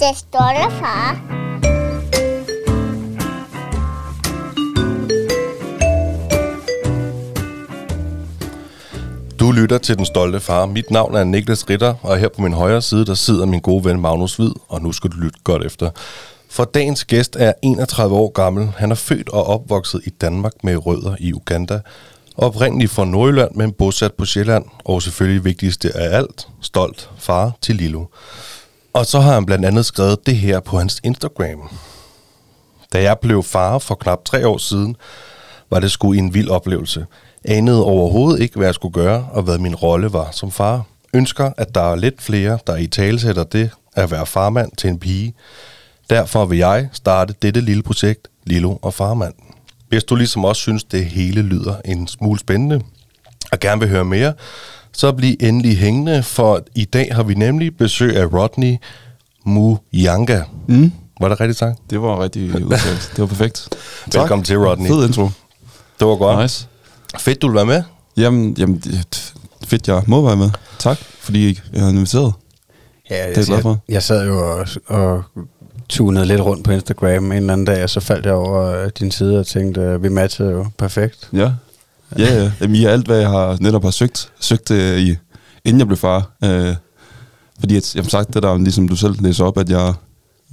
[0.00, 1.20] Det stolte far.
[9.38, 10.66] Du lytter til Den Stolte Far.
[10.66, 13.84] Mit navn er Niklas Ritter, og her på min højre side, der sidder min gode
[13.84, 15.90] ven Magnus Hvid, og nu skal du lytte godt efter.
[16.50, 18.72] For dagens gæst er 31 år gammel.
[18.76, 21.80] Han er født og opvokset i Danmark med rødder i Uganda.
[22.36, 27.76] Oprindeligt fra Nordjylland, men bosat på Sjælland, og selvfølgelig vigtigste af alt, stolt far til
[27.76, 28.04] Lilo.
[28.92, 31.70] Og så har han blandt andet skrevet det her på hans Instagram.
[32.92, 34.96] Da jeg blev far for knap tre år siden,
[35.70, 37.06] var det sgu en vild oplevelse.
[37.44, 40.82] Anede overhovedet ikke, hvad jeg skulle gøre, og hvad min rolle var som far.
[41.14, 44.98] Ønsker, at der er lidt flere, der i talesætter det at være farmand til en
[44.98, 45.34] pige.
[46.10, 49.34] Derfor vil jeg starte dette lille projekt, Lilo og Farmand.
[49.90, 52.80] Hvis du ligesom også synes, det hele lyder en smule spændende,
[53.52, 54.32] og gerne vil høre mere,
[54.92, 58.76] så bliv endelig hængende, for i dag har vi nemlig besøg af Rodney
[59.44, 60.42] Muyanga.
[60.68, 60.92] Mm.
[61.20, 61.78] Var det rigtigt sagt?
[61.90, 63.10] Det var rigtig udtalt.
[63.16, 63.68] Det var perfekt.
[64.14, 64.88] Velkommen til, Rodney.
[64.88, 65.30] Fed intro.
[66.00, 66.42] Det var godt.
[66.42, 66.66] Nice.
[67.18, 67.82] Fedt, du vil være med.
[68.16, 68.82] Jamen, jamen
[69.64, 70.50] fedt, jeg må være med.
[70.78, 72.32] Tak, fordi jeg har inviteret.
[73.10, 73.64] Ja, jeg, Det er jeg.
[73.64, 75.24] Jeg, jeg sad jo og, og
[75.90, 78.90] tunede lidt rundt på Instagram en eller anden dag, og så faldt jeg over øh,
[78.98, 81.28] din side og tænkte, at vi matchede jo perfekt.
[81.32, 81.52] Ja.
[82.18, 82.52] Ja, ja.
[82.60, 85.16] Jamen, I er alt, hvad jeg har netop har søgt, søgt øh, i,
[85.64, 86.30] inden jeg blev far.
[86.44, 86.74] Øh,
[87.60, 89.94] fordi, at, jeg har sagt det der, ligesom du selv læser op, at jeg,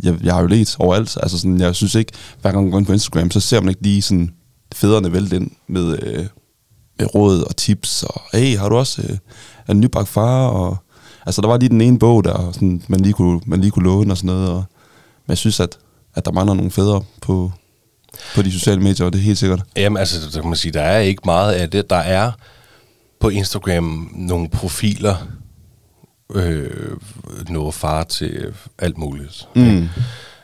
[0.03, 1.17] jeg, jeg har jo let overalt.
[1.23, 3.69] Altså sådan, jeg synes ikke, hver gang jeg går ind på Instagram, så ser man
[3.69, 4.31] ikke lige sådan
[4.75, 6.25] fædrene vælte ind med, øh,
[6.99, 9.17] med råd og tips, og hey, har du også øh,
[9.69, 10.47] en nybagt far?
[10.47, 10.77] Og,
[11.25, 13.85] altså, der var lige den ene bog, der sådan, man, lige kunne, man lige kunne
[13.85, 14.49] låne og sådan noget.
[14.49, 14.63] Og,
[15.28, 15.78] men jeg synes, at,
[16.16, 17.52] at der mangler nogle fædre på,
[18.36, 19.61] på de sociale medier, og det er helt sikkert.
[19.75, 21.89] Jamen altså, så kan man sige, der er ikke meget af det.
[21.89, 22.31] Der er
[23.19, 25.16] på Instagram nogle profiler,
[26.36, 26.69] øh,
[27.50, 29.47] noget far til alt muligt.
[29.56, 29.88] Mm.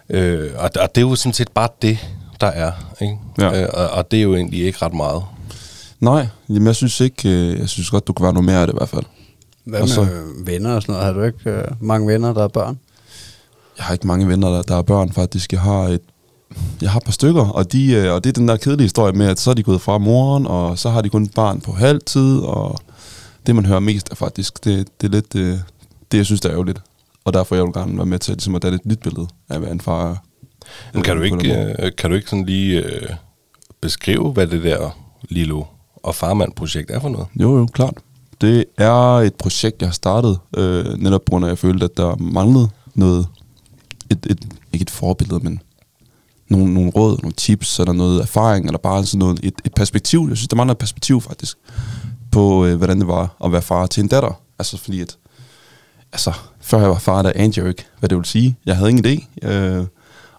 [0.09, 1.97] Øh, og, og det er jo sådan set bare det,
[2.41, 2.71] der er.
[3.01, 3.17] Ikke?
[3.37, 3.61] Ja.
[3.63, 5.23] Øh, og, og det er jo egentlig ikke ret meget.
[5.99, 8.67] Nej, jamen jeg synes ikke, øh, jeg synes godt, du kan være noget mere af
[8.67, 9.03] det i hvert fald.
[9.65, 10.07] Hvad Og med så-
[10.45, 11.05] venner og sådan noget?
[11.05, 12.79] Har du ikke øh, mange venner, der er børn?
[13.77, 15.51] Jeg har ikke mange venner, der, der er børn faktisk.
[15.53, 16.01] Jeg har et,
[16.81, 19.13] jeg har et par stykker, og, de, øh, og det er den der kedelige historie
[19.13, 21.61] med, at så er de gået fra moren, og så har de kun et barn
[21.61, 22.79] på halv tid, og
[23.47, 25.57] det man hører mest er faktisk, det, det er lidt øh,
[26.11, 26.81] det, jeg synes, der er ærgerligt.
[27.25, 29.59] Og derfor jeg vil gerne være med til ligesom, at danne et nyt billede af,
[29.59, 30.23] hvad en far.
[30.93, 33.09] Men kan du Øh, den ikke, øh, kan du ikke sådan lige øh,
[33.81, 34.89] beskrive, hvad det der
[35.29, 35.63] Lilo
[36.03, 37.27] og Farmand-projekt er for noget?
[37.35, 37.93] Jo, jo, klart.
[38.41, 41.85] Det er et projekt, jeg har startet, øh, netop på grund af, at jeg følte,
[41.85, 43.27] at der manglede noget,
[44.13, 45.61] et, et, ikke et forbillede, men
[46.49, 50.25] nogle, nogle råd, nogle tips, eller noget erfaring, eller bare sådan noget, et, et perspektiv.
[50.29, 51.57] Jeg synes, der mangler et perspektiv faktisk,
[52.31, 54.41] på øh, hvordan det var at være far til en datter.
[54.59, 55.17] Altså fordi, at,
[56.11, 58.57] altså, før jeg var far, der anede jeg ikke, hvad det ville sige.
[58.65, 59.47] Jeg havde ingen idé.
[59.47, 59.85] Øh,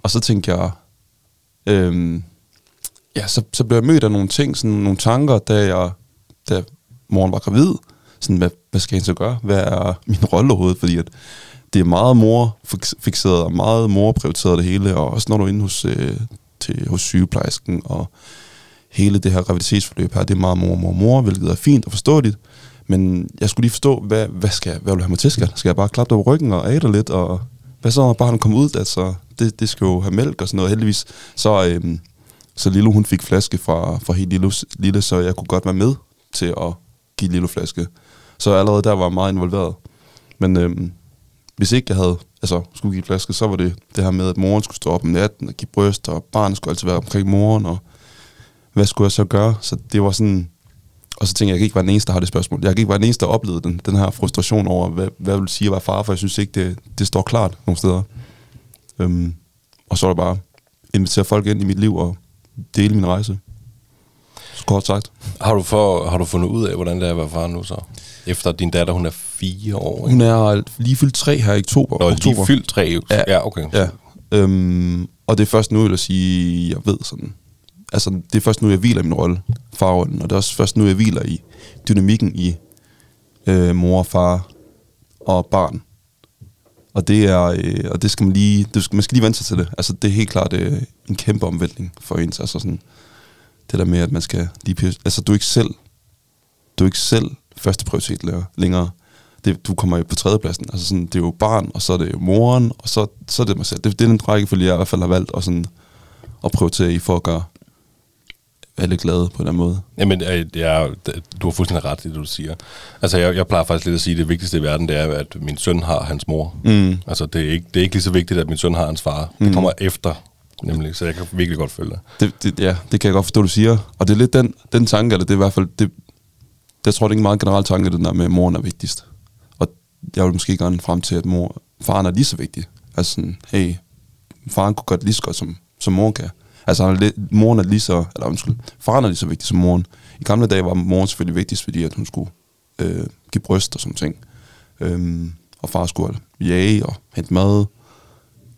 [0.02, 0.70] og så tænkte jeg,
[1.66, 2.20] øh,
[3.16, 5.90] ja, så, så blev jeg mødt af nogle ting, sådan nogle tanker, da jeg,
[6.48, 6.62] da
[7.08, 7.74] moren var gravid.
[8.20, 9.38] Sådan, hvad, hvad skal jeg så gøre?
[9.42, 10.78] Hvad er min rolle overhovedet?
[10.78, 11.10] Fordi at
[11.74, 15.60] det er meget morfixeret og meget morprioriteret det hele, og også når du er inde
[15.60, 16.16] hos, øh,
[16.60, 18.10] til, hos sygeplejersken, og
[18.90, 21.92] hele det her graviditetsforløb her, det er meget mor, mor, mor, hvilket er fint og
[21.92, 22.38] forståeligt.
[22.86, 25.30] Men jeg skulle lige forstå, hvad, hvad, skal jeg, hvad vil du have mig til,
[25.30, 27.10] Skal, Skal jeg bare klappe dig på ryggen og æde lidt?
[27.10, 27.40] Og
[27.80, 28.76] hvad så, når barnet kommer ud?
[28.76, 30.70] Altså, det, det skal jo have mælk og sådan noget.
[30.70, 31.04] Heldigvis,
[31.36, 32.00] så, øhm,
[32.56, 35.74] så Lilo, hun fik flaske fra, fra helt lille, lille, så jeg kunne godt være
[35.74, 35.94] med
[36.32, 36.72] til at
[37.18, 37.86] give Lilo flaske.
[38.38, 39.74] Så allerede der var jeg meget involveret.
[40.38, 40.92] Men øhm,
[41.56, 44.36] hvis ikke jeg havde, altså skulle give flaske, så var det det her med, at
[44.36, 47.28] moren skulle stå op om natten og give bryst, og barnet skulle altid være omkring
[47.28, 47.78] moren, og
[48.72, 49.54] hvad skulle jeg så gøre?
[49.60, 50.50] Så det var sådan,
[51.16, 52.60] og så tænkte jeg, jeg kan ikke være den eneste, der har det spørgsmål.
[52.62, 55.38] Jeg kan ikke være den eneste, der oplevede den, den her frustration over, hvad, hvad
[55.38, 58.02] vil sige at være far, for jeg synes ikke, det, det står klart nogle steder.
[58.98, 59.34] Øhm,
[59.90, 60.38] og så er det bare
[60.94, 62.16] invitere folk ind i mit liv og
[62.76, 63.38] dele min rejse.
[64.54, 65.12] Så kort sagt.
[65.40, 67.62] Har du, for, har du fundet ud af, hvordan det er at være far nu
[67.62, 67.84] så?
[68.26, 70.10] Efter din datter, hun er fire år, ikke?
[70.10, 71.98] Hun er lige fyldt tre her i oktober.
[71.98, 72.36] Nå, oktober.
[72.36, 73.00] lige fyldt tre.
[73.10, 73.22] Ja.
[73.28, 73.66] ja okay.
[73.72, 73.88] Ja.
[74.32, 77.34] Øhm, og det er først nu, jeg vil sige, jeg ved sådan...
[77.92, 79.42] Altså, det er først nu, jeg hviler i min rolle,
[79.74, 81.42] farrollen, og det er også først nu, jeg hviler i
[81.88, 82.54] dynamikken i
[83.46, 84.48] øh, mor, far
[85.20, 85.82] og barn.
[86.94, 89.38] Og det er, øh, og det skal man lige, det skal, man skal lige vente
[89.38, 89.68] sig til det.
[89.78, 92.40] Altså, det er helt klart øh, en kæmpe omvæltning for ens.
[92.40, 92.80] Altså sådan,
[93.70, 95.70] det der med, at man skal lige, altså du er ikke selv,
[96.78, 97.30] du er ikke selv
[97.64, 98.90] første prioritet læ- længere.
[99.44, 100.64] Det, du kommer jo på tredjepladsen.
[100.72, 103.42] Altså sådan, det er jo barn, og så er det jo moren, og så, så
[103.42, 103.80] er det mig selv.
[103.80, 105.64] Det, det er den rækkefølge, jeg i hvert fald har valgt at, sådan,
[106.44, 107.42] at prioritere i for at gøre
[108.76, 109.80] alle glade på den måde.
[109.98, 110.90] Jamen, øh, jeg,
[111.40, 112.54] du har fuldstændig ret i det, du siger.
[113.02, 115.04] Altså, jeg, jeg plejer faktisk lidt at sige, at det vigtigste i verden, det er,
[115.14, 116.54] at min søn har hans mor.
[116.64, 116.96] Mm.
[117.06, 119.02] Altså, det er, ikke, det er ikke lige så vigtigt, at min søn har hans
[119.02, 119.32] far.
[119.38, 119.46] Mm.
[119.46, 120.14] Det kommer efter,
[120.62, 120.96] nemlig.
[120.96, 121.98] Så jeg kan virkelig godt følge dig.
[122.20, 123.78] Det, det, ja, det kan jeg godt forstå, du siger.
[123.98, 125.90] Og det er lidt den, den tanke, eller det er i hvert fald, det,
[126.86, 129.06] jeg tror, det er en meget generel tanke, den der med, at moren er vigtigst.
[129.58, 129.68] Og
[130.16, 132.64] jeg vil måske gerne frem til, at mor, faren er lige så vigtig.
[132.96, 133.74] Altså sådan, hey,
[134.50, 136.28] faren kunne godt lige så godt, som, som mor kan.
[136.66, 139.58] Altså, han er moren er lige så, eller undskyld, faren er lige så vigtig som
[139.58, 139.86] moren.
[140.20, 142.30] I gamle dage var moren selvfølgelig vigtigst, fordi at hun skulle
[142.78, 144.16] øh, give bryst og sådan ting.
[144.80, 147.64] Øhm, og far skulle jage og hente mad.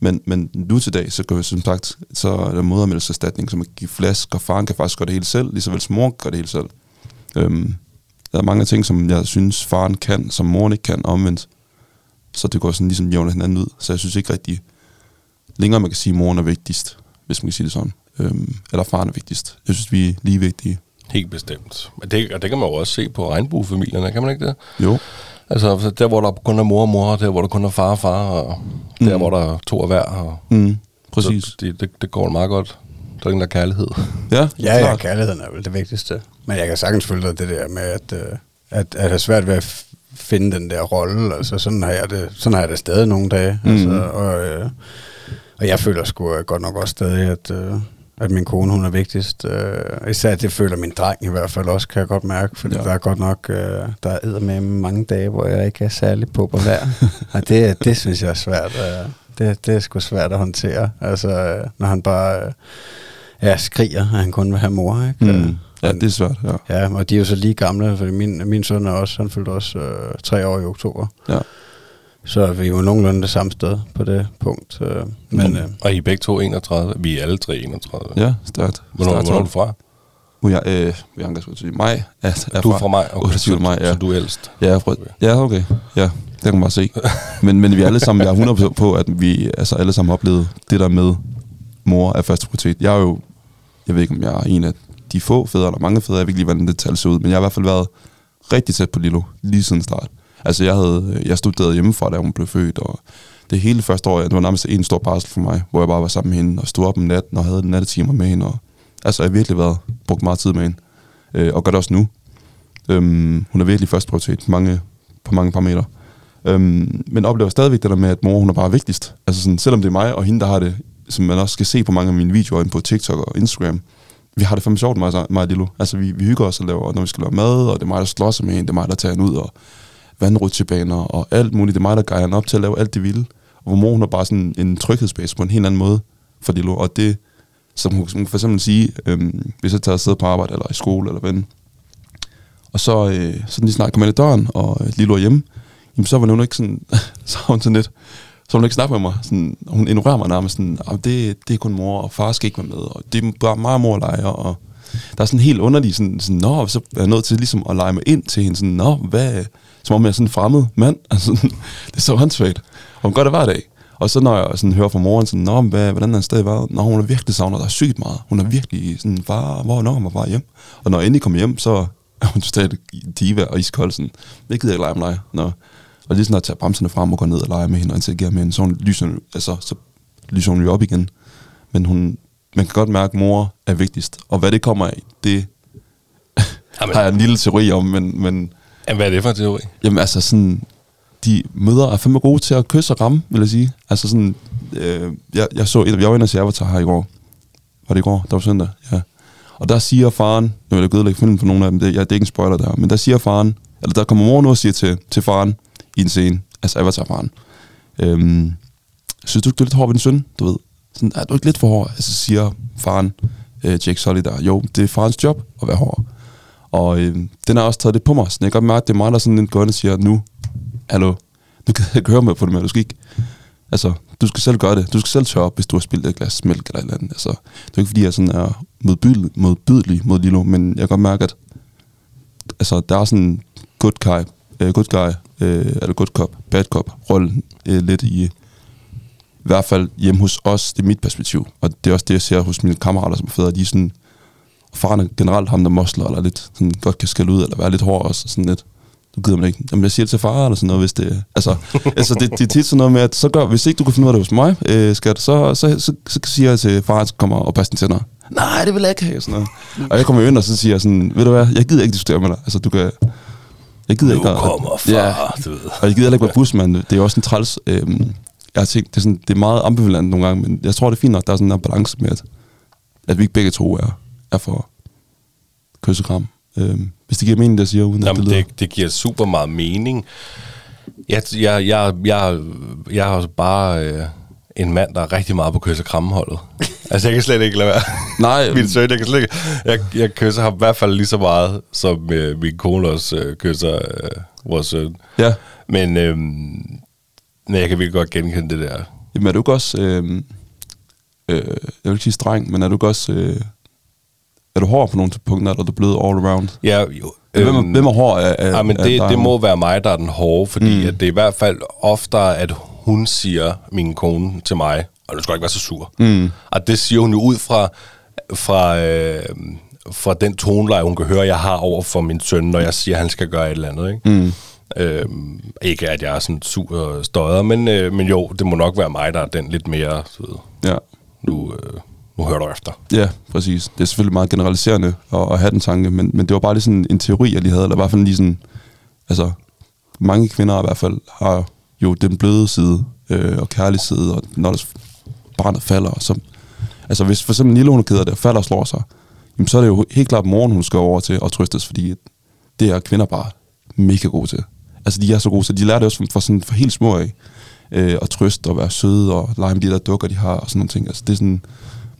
[0.00, 3.61] Men, men nu til dag, så kan vi som sagt, så er der modermælserstatning, som
[3.61, 5.94] at give flask, og faren kan faktisk gøre det hele selv, lige så vel som
[5.94, 6.70] mor gør det hele selv.
[7.37, 7.75] Øhm,
[8.36, 11.48] der er mange ting, som jeg synes, faren kan, som moren ikke kan, omvendt.
[12.34, 13.66] Så det går sådan ligesom jævner hinanden ud.
[13.78, 14.60] Så jeg synes ikke rigtig,
[15.58, 16.96] længere man kan sige, at moren er vigtigst,
[17.26, 17.92] hvis man kan sige det sådan.
[18.18, 19.58] Øhm, eller faren er vigtigst.
[19.68, 20.78] Jeg synes, vi er lige vigtige.
[21.10, 21.90] Helt bestemt.
[22.00, 24.54] Men det, og det kan man jo også se på regnbuefamilierne, kan man ikke det?
[24.80, 24.98] Jo.
[25.50, 27.90] Altså, der hvor der kun er mor og mor, der hvor der kun er far
[27.90, 28.58] og far, og
[29.00, 29.20] der Mm.
[29.20, 30.02] hvor der er to af hver.
[30.02, 30.76] Og Mm,
[31.12, 31.44] præcis.
[31.60, 32.78] Det, det, det går meget godt.
[33.34, 33.87] Der er er kærlighed.
[34.32, 36.20] Ja, Ja, ja, kærligheden er vel det vigtigste.
[36.46, 38.38] Men jeg kan sagtens følge dig det der med, at, øh,
[38.70, 39.84] at, at have svært ved at
[40.14, 41.34] finde den der rolle.
[41.37, 43.61] Altså, sådan har jeg det, sådan har jeg det stadig nogle dage.
[43.64, 43.73] Mhm.
[43.73, 44.70] Altså, og, øh,
[45.58, 47.73] og jeg føler sgu øh, godt nok også stadig, at, øh,
[48.20, 49.44] at min kone, hun er vigtigst.
[49.44, 52.58] Øh, især det føler min dreng i hvert fald også, kan jeg godt mærke.
[52.58, 52.82] Fordi Ja.
[52.82, 53.56] der er godt nok, øh,
[54.02, 56.78] der er med mange dage, hvor jeg ikke er særlig populær.
[57.32, 58.73] og det, det synes jeg er svært.
[58.76, 59.08] Øh,
[59.38, 60.90] det, det er sgu svært at håndtere.
[61.00, 62.43] Altså, øh, når han bare...
[62.46, 62.52] Øh,
[63.42, 65.32] ja, skriger, at han kun vil have mor, ikke?
[65.38, 65.56] Mm.
[65.82, 66.78] Ja, det er svært, ja.
[66.80, 69.30] Ja, og de er jo så lige gamle, fordi min, min søn er også, han
[69.30, 71.06] fyldte også øh, tre år i oktober.
[71.28, 71.38] Ja.
[72.24, 74.78] Så vi er jo nogenlunde det samme sted på det punkt.
[74.80, 76.94] Øh, men øh, Og I er begge to 31.
[76.98, 78.10] Vi er alle tre 31.
[78.16, 78.82] Ja, stærkt.
[78.92, 79.72] Hvornår, Stærkt hvornår er du fra?
[80.42, 81.72] Uja, øh, Ujanka skulle jeg sige.
[81.72, 83.06] Maj er, er Du er fra mig.
[83.14, 83.58] 28.
[83.60, 83.92] maj, ja.
[83.92, 84.50] Så du er ældst.
[84.60, 85.62] Ja, jeg er fra, ja, okay.
[85.96, 86.90] Ja, det kan man bare se.
[87.42, 90.08] Men, men vi er alle sammen, jeg er 100% på, at vi altså alle sammen
[90.08, 91.14] har oplevet det der med
[91.84, 92.76] mor er første prioritet.
[92.80, 93.18] Jeg er jo,
[93.86, 94.72] jeg ved ikke om jeg er en af
[95.12, 97.18] de få fædre, eller mange fædre, jeg ved ikke lige, hvordan det tal ser ud,
[97.18, 97.88] men jeg har i hvert fald været
[98.52, 100.08] rigtig tæt på Lilo, lige siden start.
[100.44, 102.98] Altså jeg havde, jeg studerede hjemmefra, da hun blev født, og
[103.50, 106.02] det hele første år, det var nærmest en stor barsel for mig, hvor jeg bare
[106.02, 108.58] var sammen med hende, og stod op om natten, og havde nattetimer med hende, og
[109.04, 110.76] altså jeg har virkelig været, brugt meget tid med hende,
[111.34, 112.08] øh, og gør det også nu.
[112.88, 114.80] Øhm, hun er virkelig første prioritet på mange,
[115.24, 115.84] på mange parametre.
[116.44, 119.14] Øhm, men oplever stadigvæk det der med, at mor hun er bare vigtigst.
[119.26, 120.76] Altså sådan, selvom det er mig og hende, der har det,
[121.08, 123.80] som man også skal se på mange af mine videoer inde på TikTok og Instagram,
[124.36, 125.66] vi har det fandme sjovt, mig, mig og Lilo.
[125.78, 127.86] Altså, vi, vi hygger os og laver, når vi skal lave mad, og det er
[127.86, 129.52] mig, der slås med en, det er mig, der tager en ud, og
[130.20, 131.74] vandrutsjebaner og alt muligt.
[131.74, 133.24] Det er mig, der guider op til at lave alt det vilde.
[133.56, 136.00] Og hvor mor, hun er bare sådan en tryghedsbase på en helt anden måde
[136.40, 136.76] for Lilo.
[136.76, 137.16] Og det,
[137.74, 140.66] som hun, som hun for eksempel sige, øhm, hvis jeg tager afsted på arbejde, eller
[140.70, 141.42] i skole, eller hvad
[142.72, 145.42] og så, øh, så lige snart kommer ind i døren, og øh, Lilo er hjemme,
[145.96, 146.80] jamen, så var hun ikke sådan,
[147.24, 147.90] så var hun sådan lidt,
[148.48, 149.14] så vil hun ikke snakke med mig.
[149.22, 152.46] Sådan, hun ignorerer mig nærmest sådan, ah, det, det er kun mor, og far skal
[152.46, 154.56] ikke være med, og det er bare meget og mor leger, og
[155.19, 157.76] der er sådan helt underlig, sådan, sådan, nå, så er jeg nødt til ligesom at
[157.76, 159.44] lege mig ind til hende, sådan, nå, hvad,
[159.82, 161.50] som om jeg er sådan en fremmed mand, altså, sådan,
[161.87, 162.58] det er så håndsvagt,
[162.96, 163.62] og hun gør det hver dag.
[163.98, 166.44] Og så når jeg sådan hører fra moren, sådan, nå, hvad, hvordan er han stadig
[166.44, 166.70] været?
[166.70, 168.19] Nå, hun har virkelig savnet dig sygt meget.
[168.28, 170.42] Hun er virkelig sådan, far, hvor når kommer far hjem?
[170.84, 171.87] Og når jeg endelig kommer hjem, så
[172.20, 172.81] er hun totalt
[173.20, 174.10] diva og iskold, sådan,
[174.49, 175.18] det gider jeg ikke lege med dig.
[175.32, 175.50] Nå.
[176.08, 178.30] Og lige snart tager bremserne frem og går ned og leger med hende og interagerer
[178.30, 179.75] med hende, så, hun lyser, altså, så
[180.30, 181.08] lyser hun jo op igen.
[181.72, 182.18] Men hun,
[182.56, 184.18] man kan godt mærke, at mor er vigtigst.
[184.28, 185.46] Og hvad det kommer af, det
[186.80, 188.52] Jamen, har jeg en lille teori om, men, men
[188.88, 189.60] Jamen, hvad er det for en teori?
[189.84, 190.62] Jamen altså sådan,
[191.25, 193.72] de mødre er fandme gode til at kysse og ramme, vil jeg sige.
[193.90, 194.34] Altså sådan,
[194.72, 197.06] øh, jeg, jeg så, jeg var inde og se Avatar her i går.
[197.88, 198.26] Var det i går?
[198.30, 199.00] Der var søndag, ja.
[199.54, 202.00] Og der siger faren, nu vil jeg ødelægge filmen for nogle af dem, det, ja,
[202.00, 204.48] det er ikke en spoiler der, men der siger faren, eller der kommer mor nu
[204.48, 205.54] og siger til, til faren
[205.96, 207.30] i en scene, altså Avatar-faren,
[207.98, 208.52] øhm,
[209.24, 210.56] synes du ikke, du er lidt hård ved din søn, du ved?
[210.94, 211.90] Sådan, ah, er du ikke lidt for hård?
[211.90, 213.12] Altså siger faren,
[213.64, 216.04] øh, Jake Sully der, jo, det er farens job at være hård.
[216.70, 218.32] Og øh, den har også taget det på mig.
[218.32, 220.22] Så jeg kan godt mærke, at det er mig, der sådan lidt gående siger, nu,
[220.90, 221.14] hallo,
[221.66, 222.62] nu kan jeg ikke høre med på det mere.
[222.62, 222.94] Du skal ikke,
[223.72, 224.92] altså, du skal selv gøre det.
[224.92, 226.94] Du skal selv tørre op, hvis du har spildt et glas mælk eller et eller
[226.94, 227.12] andet.
[227.12, 227.28] Altså,
[227.66, 231.00] det er ikke, fordi jeg sådan er modbydelig, modbydelig mod Lilo, men jeg kan godt
[231.00, 231.34] mærke, at
[232.60, 233.40] altså, der er sådan
[233.78, 234.20] good guy,
[234.66, 238.31] uh, good guy uh, eller good cop, bad cop rollen uh, lidt i, i
[239.45, 241.47] hvert fald hjemme hos os, det er mit perspektiv.
[241.61, 243.64] Og det er også det, jeg ser hos mine kammerater, som er fædre, de er
[243.64, 243.93] sådan,
[244.75, 247.71] faren er generelt ham, der mosler, eller lidt sådan, godt kan skælde ud, eller være
[247.71, 248.64] lidt hård også, sådan lidt,
[249.16, 249.64] du gider man ikke.
[249.73, 251.23] Jamen, jeg siger det til far, eller sådan noget, hvis det...
[251.35, 251.57] Altså,
[251.97, 253.93] altså det, det er tit sådan noget med, at så gør, hvis ikke du kan
[253.93, 256.83] finde ud af det hos mig, øh, skat, så, så, så, så, siger jeg til
[256.83, 257.99] far, at kommer og passe dine tænder.
[258.31, 259.21] Nej, det vil jeg ikke have.
[259.21, 259.49] Sådan noget.
[259.90, 261.93] Og jeg kommer ind, og så siger jeg sådan, ved du hvad, jeg gider ikke
[261.93, 262.37] diskutere med dig.
[262.45, 262.90] Altså, du kan...
[263.88, 264.31] Jeg gider Nu ikke...
[264.31, 265.14] at- kommer far, Ja,
[265.45, 265.59] du ved.
[265.83, 266.75] og jeg gider ikke være busmand.
[266.90, 267.59] Det er også en træls...
[267.66, 268.00] Øhm,
[268.55, 270.90] jeg har tænkt, det er, sådan, det er meget ambivalent nogle gange, men jeg tror,
[270.90, 272.23] det er fint nok, der er sådan en balance med, at,
[273.09, 273.99] at vi ikke begge to er,
[274.33, 274.69] er for
[275.83, 276.26] kyssekram.
[276.57, 278.43] Øhm, hvis det giver mening, det jeg siger, uden at Jamen, det lyder...
[278.43, 280.05] det, det giver super meget mening.
[281.09, 282.40] Jeg, jeg, jeg, jeg,
[282.90, 284.02] jeg også bare øh,
[284.56, 286.38] en mand, der er rigtig meget på kysse krammeholdet.
[286.90, 287.80] altså, jeg kan slet ikke lade være.
[288.20, 289.34] Nej, min søn, jeg kan slet ikke...
[289.64, 293.16] Jeg, jeg kysser ham i hvert fald lige så meget, som øh, min kone også
[293.16, 294.10] øh, kysser øh,
[294.44, 294.96] vores søn.
[295.18, 295.32] Ja,
[295.68, 298.82] Men, øh, men jeg kan virkelig godt genkende det der.
[299.14, 300.22] Jamen er du ikke også, øh,
[301.28, 301.44] øh, jeg
[301.84, 303.40] vil ikke sige streng, men er du ikke også, øh,
[304.56, 306.48] er du hård på nogle punkter, eller er du blevet all around?
[306.62, 309.08] Ja, jo, Hvem, er, hvem er hård af, af Ja, men af det, dig?
[309.08, 310.88] det må være mig, der er den hårde, fordi mm.
[310.88, 312.52] at det er i hvert fald oftere, at
[312.87, 315.93] hun siger, min kone, til mig, og du skal ikke være så sur.
[315.99, 316.31] Mm.
[316.50, 317.69] Og det siger hun jo ud fra,
[318.35, 319.23] fra, øh,
[319.93, 322.95] fra den toneleje, hun kan høre, jeg har over for min søn, når jeg siger,
[322.97, 323.88] at han skal gøre et eller andet.
[323.95, 324.11] Ikke?
[324.11, 324.33] Mm.
[324.76, 325.05] Øh,
[325.62, 328.78] ikke at jeg er sådan sur og støder, men, øh, men jo, det må nok
[328.78, 330.76] være mig, der er den lidt mere, så ved, Ja.
[331.23, 331.81] nu, øh,
[332.19, 332.73] nu hører du efter.
[332.93, 333.69] ja, præcis.
[333.69, 336.55] Det er selvfølgelig meget generaliserende at, at have den tanke, men, men det var bare
[336.55, 338.38] lige sådan en teori, jeg lige havde, eller i hvert fald lige sådan,
[339.09, 339.31] altså,
[340.00, 341.45] mange kvinder i hvert fald har
[341.83, 344.64] jo den bløde side, øh, og kærlige side, og når der
[345.38, 346.14] barnet falder, og så,
[346.88, 348.83] altså hvis for eksempel en lille underkæder der falder og slår sig,
[349.38, 351.95] jamen, så er det jo helt klart moren, hun skal over til og trøstes, fordi
[352.61, 353.26] det er kvinder bare
[353.76, 354.42] mega gode til.
[354.85, 356.97] Altså de er så gode til, de lærer det også for, sådan, for helt små
[356.97, 357.14] af,
[357.73, 360.50] øh, at trøste og være søde og lege med de der dukker, de har og
[360.50, 360.87] sådan nogle ting.
[360.87, 361.42] Altså det er sådan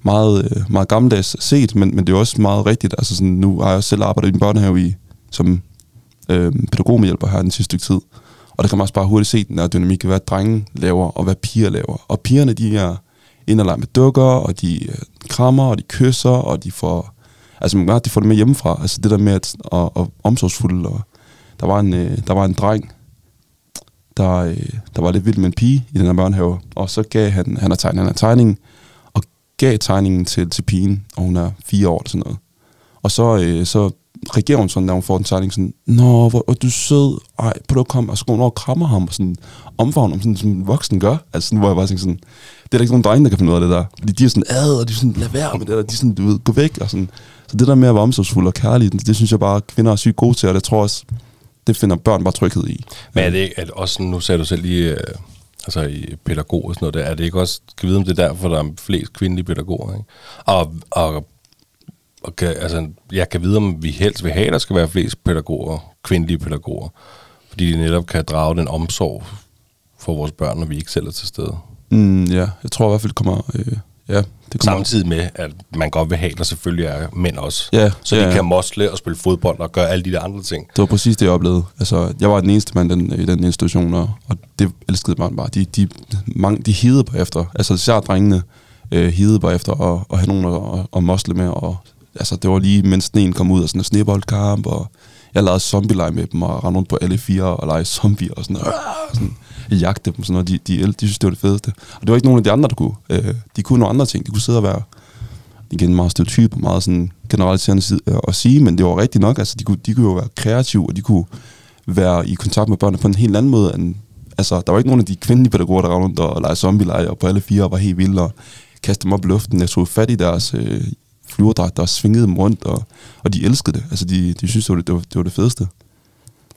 [0.03, 2.95] meget, øh, meget gammeldags set, men, men det er også meget rigtigt.
[2.99, 4.95] Altså sådan, nu har jeg selv arbejdet i en børnehave i,
[5.31, 5.61] som
[6.29, 8.01] øh, pædagogmedhjælper her den sidste stykke tid.
[8.57, 11.25] Og der kan man også bare hurtigt se den der dynamik, hvad drenge laver, og
[11.25, 12.05] hvad piger laver.
[12.09, 12.97] Og pigerne, de er
[13.47, 14.95] ind og med dukker, og de øh,
[15.29, 17.13] krammer, og de kysser, og de får...
[17.61, 18.79] Altså, man de får det med hjemmefra.
[18.81, 20.89] Altså, det der med at, at, at omsorgsfulde.
[20.89, 21.01] Og
[21.61, 22.93] der, var en, øh, der var en dreng,
[24.17, 26.59] der, øh, der var lidt vild med en pige i den her børnehave.
[26.75, 28.59] Og så gav han, han har tegnet han har tegningen,
[29.15, 29.23] og
[29.57, 32.39] gav tegningen til, til pigen, og hun er fire år eller sådan noget.
[33.03, 33.91] Og så, øh, så
[34.37, 37.53] reagerer hun sådan, når hun får den tegning, sådan, Nå, hvor er du sød, ej,
[37.69, 39.37] prøv at komme, og så går hun over og krammer ham, og sådan
[39.79, 41.17] omfavner ham, sådan, som en voksen gør.
[41.33, 43.39] Altså sådan, hvor jeg bare tænker sådan, det er der ikke nogen drenge, der kan
[43.39, 43.85] finde ud af det der.
[43.99, 45.93] Fordi de er sådan, ad, og de er sådan, lad være med det der, de
[45.93, 47.11] er sådan, du ved, gå væk, og sådan.
[47.47, 49.93] Så det der med at være omsorgsfuld og kærlig, det, det synes jeg bare, kvinder
[49.93, 51.05] er sygt gode til, og det tror jeg også,
[51.67, 52.85] det finder børn bare tryghed i.
[53.15, 54.97] Men er det ikke, at også, nu sagde du selv lige, øh,
[55.67, 58.19] altså i pædagog og sådan noget, der, er det ikke også, skal vide om det
[58.19, 60.05] er derfor, der er flest kvindelige pædagoger, ikke?
[60.45, 61.27] Og, og,
[62.27, 64.89] og kan, altså, jeg kan vide, om vi helst vil have, at der skal være
[64.89, 66.89] flest pædagoger, kvindelige pædagoger,
[67.49, 69.23] fordi de netop kan drage den omsorg
[69.99, 71.57] for vores børn, når vi ikke selv er til stede.
[71.91, 73.73] Mm, ja, jeg tror i hvert fald, det kommer, øh,
[74.09, 77.69] ja, det kommer Samtidig med, at man godt vil have, der selvfølgelig er mænd også.
[77.73, 78.33] Ja, så de ja.
[78.33, 80.67] kan mosle og spille fodbold og gøre alle de der andre ting.
[80.69, 81.65] Det var præcis det, jeg oplevede.
[81.79, 85.37] Altså, jeg var den eneste mand den, i den institution, og, og det elskede man
[85.37, 85.49] bare.
[85.55, 85.89] De, de,
[86.27, 88.43] mange, de hidede på efter, altså især drengene,
[88.93, 91.77] øh, hidede på efter at, at have nogen at, at, at mosle med, og
[92.19, 94.91] altså, det var lige, mens sneen kom ud, og sådan en sneboldkamp, og
[95.35, 98.45] jeg lavede zombie med dem, og rendte rundt på alle fire, og lege zombie, og
[98.45, 98.73] sådan, og
[99.13, 99.37] sådan
[99.71, 100.49] jagte dem, sådan noget.
[100.49, 101.73] De, de, de, de synes, det var det fedeste.
[101.95, 102.95] Og det var ikke nogen af de andre, der kunne.
[103.11, 104.27] Øh, de kunne nogle andre ting.
[104.27, 104.83] De kunne sidde og være
[105.71, 109.23] igen meget stereotyp og meget sådan generaliserende side øh, at sige, men det var rigtigt
[109.23, 109.39] nok.
[109.39, 111.25] Altså, de kunne, de kunne jo være kreative, og de kunne
[111.87, 113.75] være i kontakt med børnene på en helt anden måde.
[113.75, 113.95] End,
[114.39, 117.19] altså, der var ikke nogen af de kvindelige pædagoger, der rundt og legede zombie og
[117.19, 118.33] på alle fire og var helt vilde og
[118.83, 119.61] kaste dem op i luften.
[119.61, 120.85] Jeg tog fat i deres øh,
[121.37, 122.85] flyverdragter og svingede dem rundt, og,
[123.25, 123.85] og de elskede det.
[123.91, 125.67] Altså, de, de synes, det var det, var, det, var det fedeste.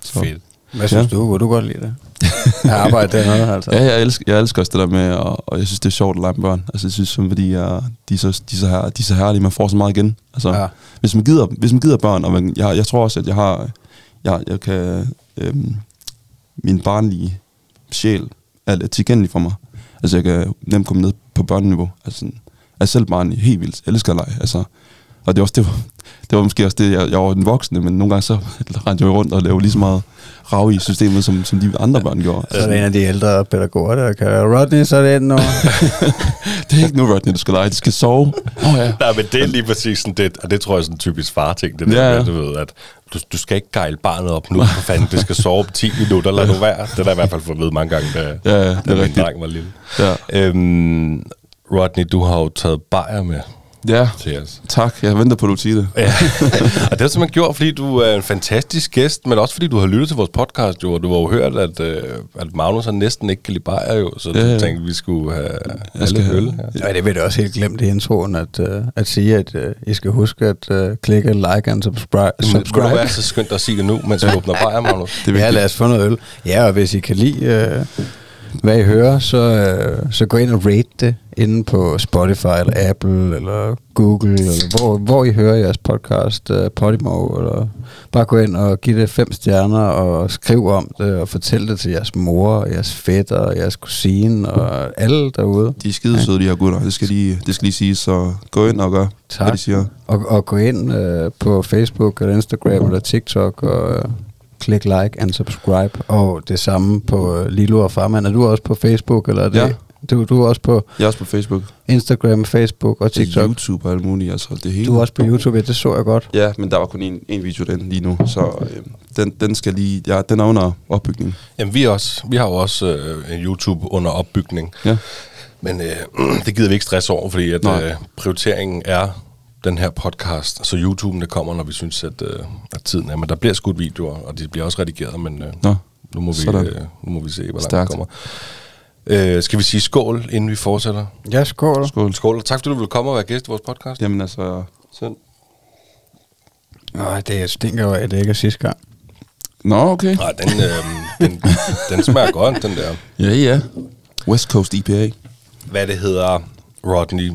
[0.04, 0.20] Så.
[0.20, 0.42] Fedt.
[0.74, 1.16] Hvad synes Ja.
[1.18, 1.22] du?
[1.26, 1.96] Kunne du godt lide det?
[2.64, 3.72] Jeg arbejder dernede, altså.
[3.72, 5.92] Ja, jeg elsker, jeg elsker også det der med, og, og jeg synes, det er
[5.92, 6.64] sjovt at lege med børn.
[6.74, 9.16] Altså, jeg synes, fordi jeg, de, er så, de, er så her, de er så
[9.16, 10.16] herlige, man får så meget igen.
[10.34, 10.68] Altså, Ja.
[11.00, 13.36] hvis, man gider, hvis man gider børn, og man, jeg, jeg tror også, at jeg
[13.36, 13.70] har,
[14.24, 15.08] jeg, jeg kan,
[15.38, 15.76] øhm,
[16.64, 17.40] min barnlige
[17.92, 18.28] sjæl
[18.66, 19.52] er tilgængelig for mig.
[20.04, 21.90] Altså, jeg kan nemt komme ned på børneniveau.
[22.06, 22.36] Altså, sådan,
[22.80, 23.82] er selv barn helt vildt.
[23.88, 24.38] Elsker at lege.
[24.42, 24.64] Altså,
[25.26, 25.74] og det var, også, det, var,
[26.30, 28.34] det var måske også det, jeg, jeg var den voksne, men nogle gange så
[28.88, 30.02] rendte jeg jo rundt og lavede lige så meget
[30.54, 32.48] rav i systemet, som, som de andre børn gjorde.
[32.52, 35.38] Så er det en af de ældre pædagoger, der kan Rodney, så er det nu.
[36.72, 37.70] Det er ikke nu, Rodney, du skal lege.
[37.70, 38.34] De skal sove.
[38.66, 38.94] Oh, ja.
[39.00, 41.00] Nej, men det er lige præcis sådan det, og det tror jeg er sådan en
[41.00, 42.18] typisk far-ting, det der Ja, ja, ja.
[42.18, 42.74] med, du ved, at
[43.14, 45.92] du, du skal ikke gejle barnet op nu, for fanden, det skal sove på 10
[46.00, 46.82] minutter, lad nu være.
[46.82, 48.78] Det har jeg i hvert fald fået at vide mange gange, da, Ja, ja, det
[48.78, 49.26] er da min rigtigt.
[49.26, 49.68] dreng var lille.
[50.00, 50.16] Ja.
[50.34, 51.24] Øhm,
[51.72, 53.40] Rodney, du har jo taget bajer med.
[53.88, 54.62] Ja, til os.
[54.70, 54.96] tak.
[55.04, 55.88] Jeg venter på, at du siger det.
[55.98, 56.04] Ja.
[56.42, 59.68] og det har du simpelthen gjort, fordi du er en fantastisk gæst, men også fordi
[59.68, 62.04] du har lyttet til vores podcast, jo, og du har jo hørt, at, øh,
[62.40, 64.52] at Magnus han næsten ikke kan lide bajer, jo, så Ja, du ja.
[64.60, 65.50] tænkte, at vi skulle have
[65.94, 66.88] alle skal have- øl her.
[66.88, 69.62] Ja, det vil jeg også helt glemt i introen, at, uh, at sige, at uh,
[69.88, 72.32] I skal huske at uh, klikke like and subscribe.
[72.40, 72.96] Men Skulle du subscribe.
[72.96, 75.22] være så skønt at sige det nu, mens vi åbner bajer, Magnus?
[75.26, 76.18] Det ja, lad os få noget øl.
[76.46, 78.06] Ja, og hvis I kan lide, uh,
[78.64, 79.68] hvad I hører, så,
[80.04, 84.78] uh, så gå ind og rate det inde på Spotify, eller Apple, eller Google, eller
[84.78, 87.68] hvor, hvor I hører jeres podcast, uh, Podimo, eller
[88.12, 91.80] bare gå ind og give det fem stjerner, og skriv om det, og fortæl det
[91.80, 95.74] til jeres mor, jeres fætter, og jeres kusine, og alle derude.
[95.84, 96.80] De er skide søde, de her gutter.
[96.80, 99.46] Det skal lige, det skal lige sige, så gå ind og gør, Tak.
[99.48, 99.86] hvad de siger.
[100.08, 104.04] Og, og gå ind øh, på Facebook eller Instagram eller TikTok og øh,
[104.60, 105.90] klik like and subscribe.
[106.08, 108.28] Og det samme på øh, Lilo og Farmand.
[108.28, 109.30] Er du også på Facebook?
[109.30, 109.70] Eller er det, Ja.
[110.10, 111.62] du, du er også på Jeg er også på Facebook.
[111.88, 113.26] Instagram, Facebook og TikTok.
[113.26, 113.44] TikTok.
[113.50, 114.32] YouTube og alt muligt.
[114.32, 114.86] Altså, det hele.
[114.86, 116.30] Du er også på YouTube, ja, det så jeg godt.
[116.34, 118.78] Ja, men der var kun en, en video den lige nu, så øh,
[119.16, 121.36] den, den skal lige, ja, den er under opbygning.
[121.60, 124.98] Jamen, vi, også, vi har jo også øh, en YouTube under opbygning, Ja.
[125.62, 125.88] men øh,
[126.46, 127.84] det gider vi ikke stress over, fordi at, Nej.
[127.84, 129.24] øh, prioriteringen er
[129.64, 132.40] den her podcast, så YouTube'en det kommer, når vi synes, at, øh,
[132.72, 133.16] at tiden er.
[133.16, 135.76] Men der bliver skudt videoer, og de bliver også redigeret, men øh, Nå,
[136.16, 137.92] nu, må vi, øh, nu må vi se, hvor langt Stærkt.
[137.92, 138.06] det kommer.
[139.08, 141.06] Øh, skal vi sige skål, inden vi fortsætter?
[141.32, 141.88] Ja, skål.
[141.88, 142.14] skål.
[142.14, 144.02] Skål, og tak fordi du ville komme og være gæst i vores podcast.
[144.02, 144.64] Jamen altså,
[145.00, 145.12] selv.
[146.94, 148.78] Nej, det stinker jo af, det ikke er sidste gang.
[149.64, 150.16] Nå, okay.
[150.16, 151.44] Nej, den, øh, den,
[151.90, 152.96] den smager godt, den der.
[153.20, 153.62] Ja, ja.
[154.28, 155.10] West Coast E IPA.
[155.66, 156.40] Hvad det hedder,
[156.84, 157.32] Rodney,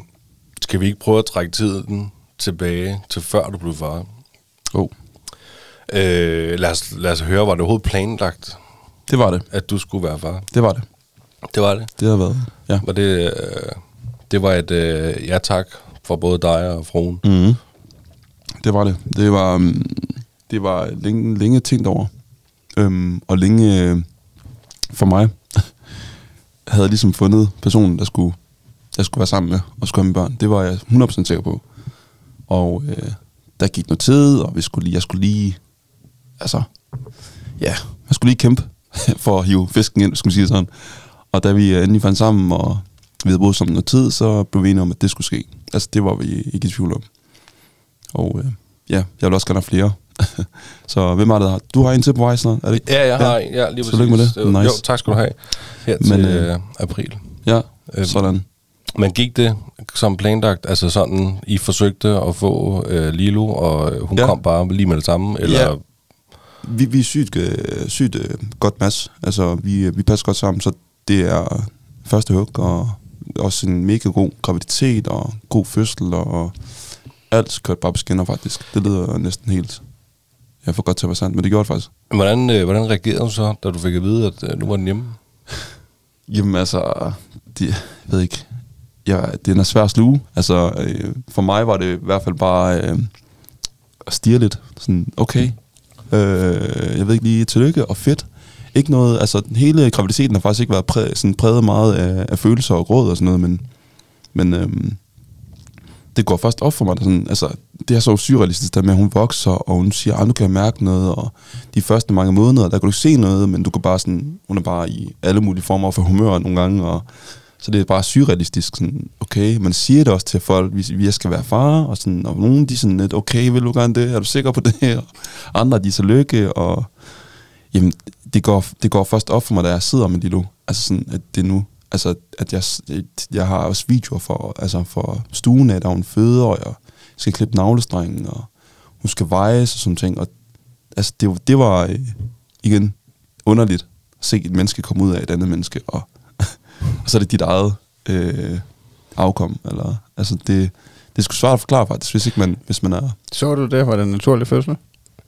[0.65, 4.05] skal vi ikke prøve at trække tiden tilbage til før du blev far?
[4.75, 4.89] Oh,
[5.93, 8.57] Øh, lad, os, lad os høre, var det overhovedet planlagt,
[9.11, 9.43] det var det.
[9.51, 10.43] at du skulle være far?
[10.55, 10.83] Det var det.
[11.55, 11.87] Det var det.
[12.01, 12.37] Det har været,
[12.69, 12.81] ja.
[12.87, 13.73] Var det, øh,
[14.31, 15.67] det var et øh, ja tak
[16.05, 17.21] for både dig og fruen.
[17.25, 17.55] Mm.
[18.65, 18.97] Det var det.
[19.17, 19.83] Det var, um,
[20.51, 22.07] det var længe, længe tænkt over.
[22.77, 24.03] Um, og længe øh,
[24.93, 25.29] for mig
[26.69, 28.35] havde jeg ligesom fundet personen, der skulle,
[28.97, 30.37] jeg skulle være sammen med og skulle have mine børn.
[30.41, 31.61] Det var jeg 100% sikker på.
[32.47, 33.09] Og øh,
[33.61, 35.57] der gik noget tid, og vi skulle lige, jeg skulle lige,
[36.41, 36.63] altså,
[37.61, 37.75] ja,
[38.09, 38.63] jeg skulle lige kæmpe
[39.25, 40.69] for at hive fisken ind, skal man sige sådan.
[41.33, 42.79] Og da vi øh, endelig fandt sammen, og
[43.25, 45.45] vi havde boet sammen noget tid, så blev vi enige om, at det skulle ske.
[45.73, 47.03] Altså, det var vi ikke i tvivl om.
[48.15, 48.51] Og øh,
[48.91, 49.93] ja, jeg vil også gerne have flere.
[50.87, 51.61] så hvem er det, der har?
[51.75, 52.93] Du har en til på vej snart, er det ikke?
[52.93, 53.65] Ja, jeg har ja.
[53.65, 54.47] ja, lige Tillykke med det.
[54.47, 54.59] Nice.
[54.59, 55.31] Jo, tak skal du have.
[55.87, 57.15] Her Men, til øh, øh, april.
[57.47, 57.61] Ja,
[57.95, 58.45] Øhm, sådan.
[58.99, 59.57] Men gik det
[59.95, 64.27] som planlagt, altså sådan, I forsøgte at få øh, Lilo, og øh, hun Ja.
[64.27, 65.61] kom bare lige med det samme, eller...
[65.71, 65.75] Ja.
[66.69, 68.31] Vi, vi er sygt, øh, sygt øh,
[68.61, 69.09] godt match.
[69.23, 70.73] Altså, vi, øh, vi passer godt sammen, så
[71.09, 71.65] det er
[72.05, 72.91] første hug, og
[73.39, 76.53] også en mega god graviditet, og god fødsel, og
[77.31, 78.75] alt kørt bare på skinner, faktisk.
[78.75, 79.83] Det lyder næsten helt...
[80.67, 81.91] Jeg får godt til at være sandt, men det gjorde det faktisk.
[82.15, 84.77] Hvordan, øh, hvordan reagerede du så, da du fik at vide, at øh, nu var
[84.77, 85.05] den hjemme?
[86.29, 87.13] Jamen altså,
[87.59, 87.75] det, jeg
[88.07, 88.45] ved ikke.
[89.07, 90.23] Ja, det er svær at sluge.
[90.37, 92.99] Altså, øh, for mig var det i hvert fald bare øh,
[94.07, 94.59] at stige lidt.
[94.81, 95.51] Sådan, okay,
[96.13, 98.27] øh, jeg ved ikke lige, tillykke og fedt.
[98.75, 102.39] Ikke noget, altså hele graviditeten har faktisk ikke været præ, sådan præget meget af, af
[102.39, 103.61] følelser og gråd og sådan noget, men,
[104.35, 104.69] men øh,
[106.17, 107.49] det går først op for mig, der sådan, altså,
[107.89, 110.45] det er så surrealistisk, der med, at hun vokser, og hun siger, at nu kan
[110.45, 111.33] jeg mærke noget, og
[111.75, 114.39] de første mange måneder, der kan du ikke se noget, men du kan bare sådan,
[114.49, 117.03] hun er bare i alle mulige former for humør nogle gange, og
[117.65, 121.11] så det er bare surrealistisk, sådan, okay, man siger det også til folk, hvis vi
[121.11, 123.95] skal være far, og, sådan, og nogen de er sådan lidt, okay, vil du gerne
[123.95, 126.85] det, er du sikker på det, og andre de er så lykke, og
[127.75, 127.93] jamen,
[128.35, 131.07] det går, det går først op for mig, da jeg sidder med Lilo, altså sådan,
[131.13, 132.63] at det nu, altså, at jeg,
[133.33, 136.75] jeg har også videoer for, altså for stuen af, der hun føder, og jeg
[137.17, 138.45] skal klippe navlestrengen, og
[139.03, 140.27] hun skal vejes og sådan ting, og
[140.97, 141.99] altså, det, det var øh,
[142.63, 142.95] igen
[143.47, 143.87] underligt
[144.19, 146.09] at se et menneske komme ud af et andet menneske, og,
[146.81, 147.75] og så er det dit eget
[148.09, 148.59] øh,
[149.17, 152.83] afkom, eller, altså det, det er sgu svært at forklare faktisk, hvis ikke man, hvis
[152.83, 153.87] man er, Så du det?
[153.87, 154.77] Var det en naturlig fødsel?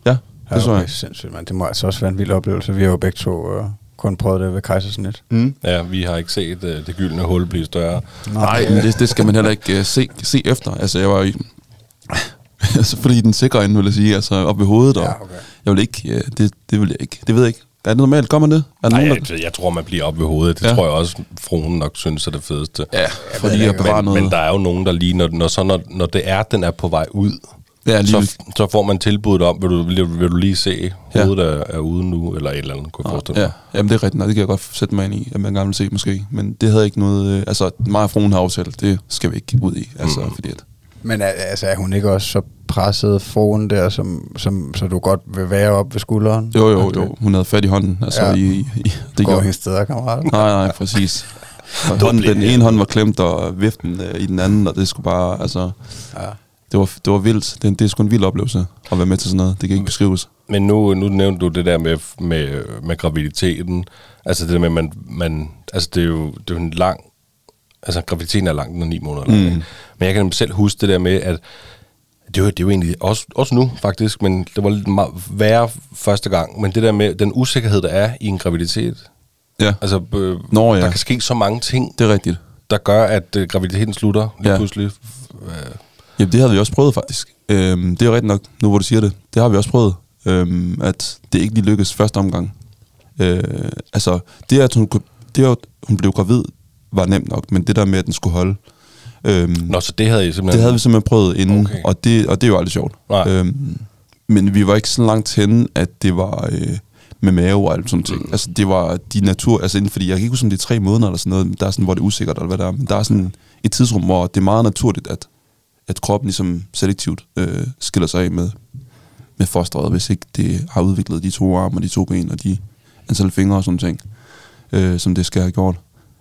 [0.06, 0.16] ja,
[0.54, 0.90] det så okay, jeg.
[0.90, 1.44] sindssygt, man.
[1.44, 2.74] Det må altså også være en vild oplevelse.
[2.74, 3.64] Vi har jo begge to øh,
[3.96, 5.22] kun prøvet det ved kejsersnit.
[5.30, 5.54] Mm.
[5.64, 8.00] Ja, vi har ikke set øh, det gyldne hul blive større.
[8.32, 10.70] Nej, men det, det skal man heller ikke uh, se, se efter.
[10.74, 11.34] Altså, jeg var i...
[12.78, 15.34] altså, fordi den sikre ende, vil jeg sige, altså op ved hovedet, og Ja, okay.
[15.64, 17.62] jeg vil ikke, uh, det, det vil jeg ikke, det ved jeg ikke.
[17.86, 18.64] Er det normalt, kommer det?
[18.84, 19.34] Er Nej, nogen, der...
[19.34, 20.58] jeg, jeg tror, man bliver op ved hovedet.
[20.58, 20.68] Det ja.
[20.68, 20.74] Ja.
[20.74, 22.86] tror jeg også, fruen nok synes er det fedeste.
[22.92, 23.06] Ja,
[23.38, 24.22] fordi at bevare men, noget.
[24.22, 26.64] men der er jo nogen, der lige, når, når, så, når, når det er, den
[26.64, 27.30] er på vej ud,
[27.86, 30.90] ja, lige, så, så får man tilbuddet om, vil du, vil, vil du lige se,
[31.14, 31.24] Ja.
[31.24, 33.52] hovedet er, er ude nu, eller et eller andet, kunne jeg forestille ja, mig.
[33.74, 35.54] jamen det er rigtigt, nej, det kan jeg godt sætte mig ind i, at man
[35.54, 36.24] gerne vil se måske.
[36.30, 39.36] Men det havde ikke noget, øh, altså mig og fruen har aftalt, det skal vi
[39.36, 40.34] ikke ud i, altså Mm.
[40.34, 40.64] fordi at
[41.02, 45.20] Men altså, er hun ikke også så presset foran der, som, som, så du godt
[45.26, 46.52] vil være op ved skulderen?
[46.54, 47.16] Jo, jo, jo.
[47.20, 47.98] Hun havde fat i hånden.
[48.02, 48.28] Altså, Ja.
[48.30, 48.36] ja.
[48.36, 50.24] i, i, Det går gjorde hendes steder, kammerat.
[50.24, 51.26] Nej, nej, præcis.
[51.90, 54.88] Og hånden, den ene hånd var klemt, og viften øh, i den anden, og det
[54.88, 55.70] skulle bare, altså...
[56.16, 56.26] Ja.
[56.72, 57.58] Det var, det var vildt.
[57.62, 59.60] Det, det er sgu en vild oplevelse at være med til sådan noget.
[59.60, 60.28] Det kan ikke beskrives.
[60.48, 63.84] Men nu, nu nævnte du det der med, med, med graviditeten.
[64.24, 67.00] Altså det der med, man, man altså det er jo, det er jo en lang,
[67.82, 69.40] altså graviditeten er lang, den er ni måneder lang.
[69.40, 69.46] Mm.
[69.46, 69.62] ikke?
[69.98, 71.38] Men jeg kan selv huske det der med, at
[72.34, 75.10] det var, det er jo egentlig også, også nu faktisk, men det var lidt meget
[75.30, 76.60] værre første gang.
[76.60, 79.10] Men det der med den usikkerhed, der er i en graviditet.
[79.60, 80.80] Ja, Altså, øh, Nå, ja.
[80.80, 82.36] der kan ske så mange ting, det er rigtigt.
[82.70, 84.56] der gør, at øh, graviditeten slutter lige Ja.
[84.58, 84.84] pludselig.
[85.42, 85.50] Øh,
[86.18, 87.28] Jamen, det har vi også prøvet faktisk.
[87.48, 89.12] Øhm, det er rigtigt nok, nu hvor du siger det.
[89.34, 89.94] Det har vi også prøvet,
[90.26, 92.54] øhm, at det ikke lige lykkedes første omgang.
[93.20, 93.42] Øh,
[93.92, 94.18] altså,
[94.50, 95.02] det at hun, kunne-
[95.36, 95.56] det at
[95.88, 96.42] hun blev gravid,
[96.92, 98.54] var nemt nok, men det der med, at den skulle holde,
[99.24, 100.52] øhm, Nå, så det havde I simpelthen...
[100.52, 101.82] det havde vi simpelthen prøvet inden, Okay.
[101.84, 102.94] og, det, og det er jo aldrig sjovt.
[103.10, 103.28] Nej.
[103.28, 103.78] Øhm,
[104.28, 106.78] men vi var ikke så langt henne, at det var øh,
[107.20, 108.20] med mave og alt sådan ting.
[108.22, 108.28] Mm.
[108.32, 109.60] Altså, det var de natur...
[109.62, 111.60] Altså, inden, fordi jeg kan ikke huske, om det er tre måneder eller sådan noget.
[111.60, 112.70] Der er sådan, hvor det er usikkert, eller hvad der er.
[112.70, 115.26] Men der er sådan et tidsrum, hvor det er meget naturligt, at,
[115.88, 118.50] at kroppen ligesom selektivt øh, skiller sig af med,
[119.38, 122.42] med fosteret, hvis ikke det har udviklet de to arme og de to ben og
[122.42, 122.58] de
[123.08, 124.00] antal fingre og sådan ting,
[124.72, 125.76] øh, som det skal have gjort.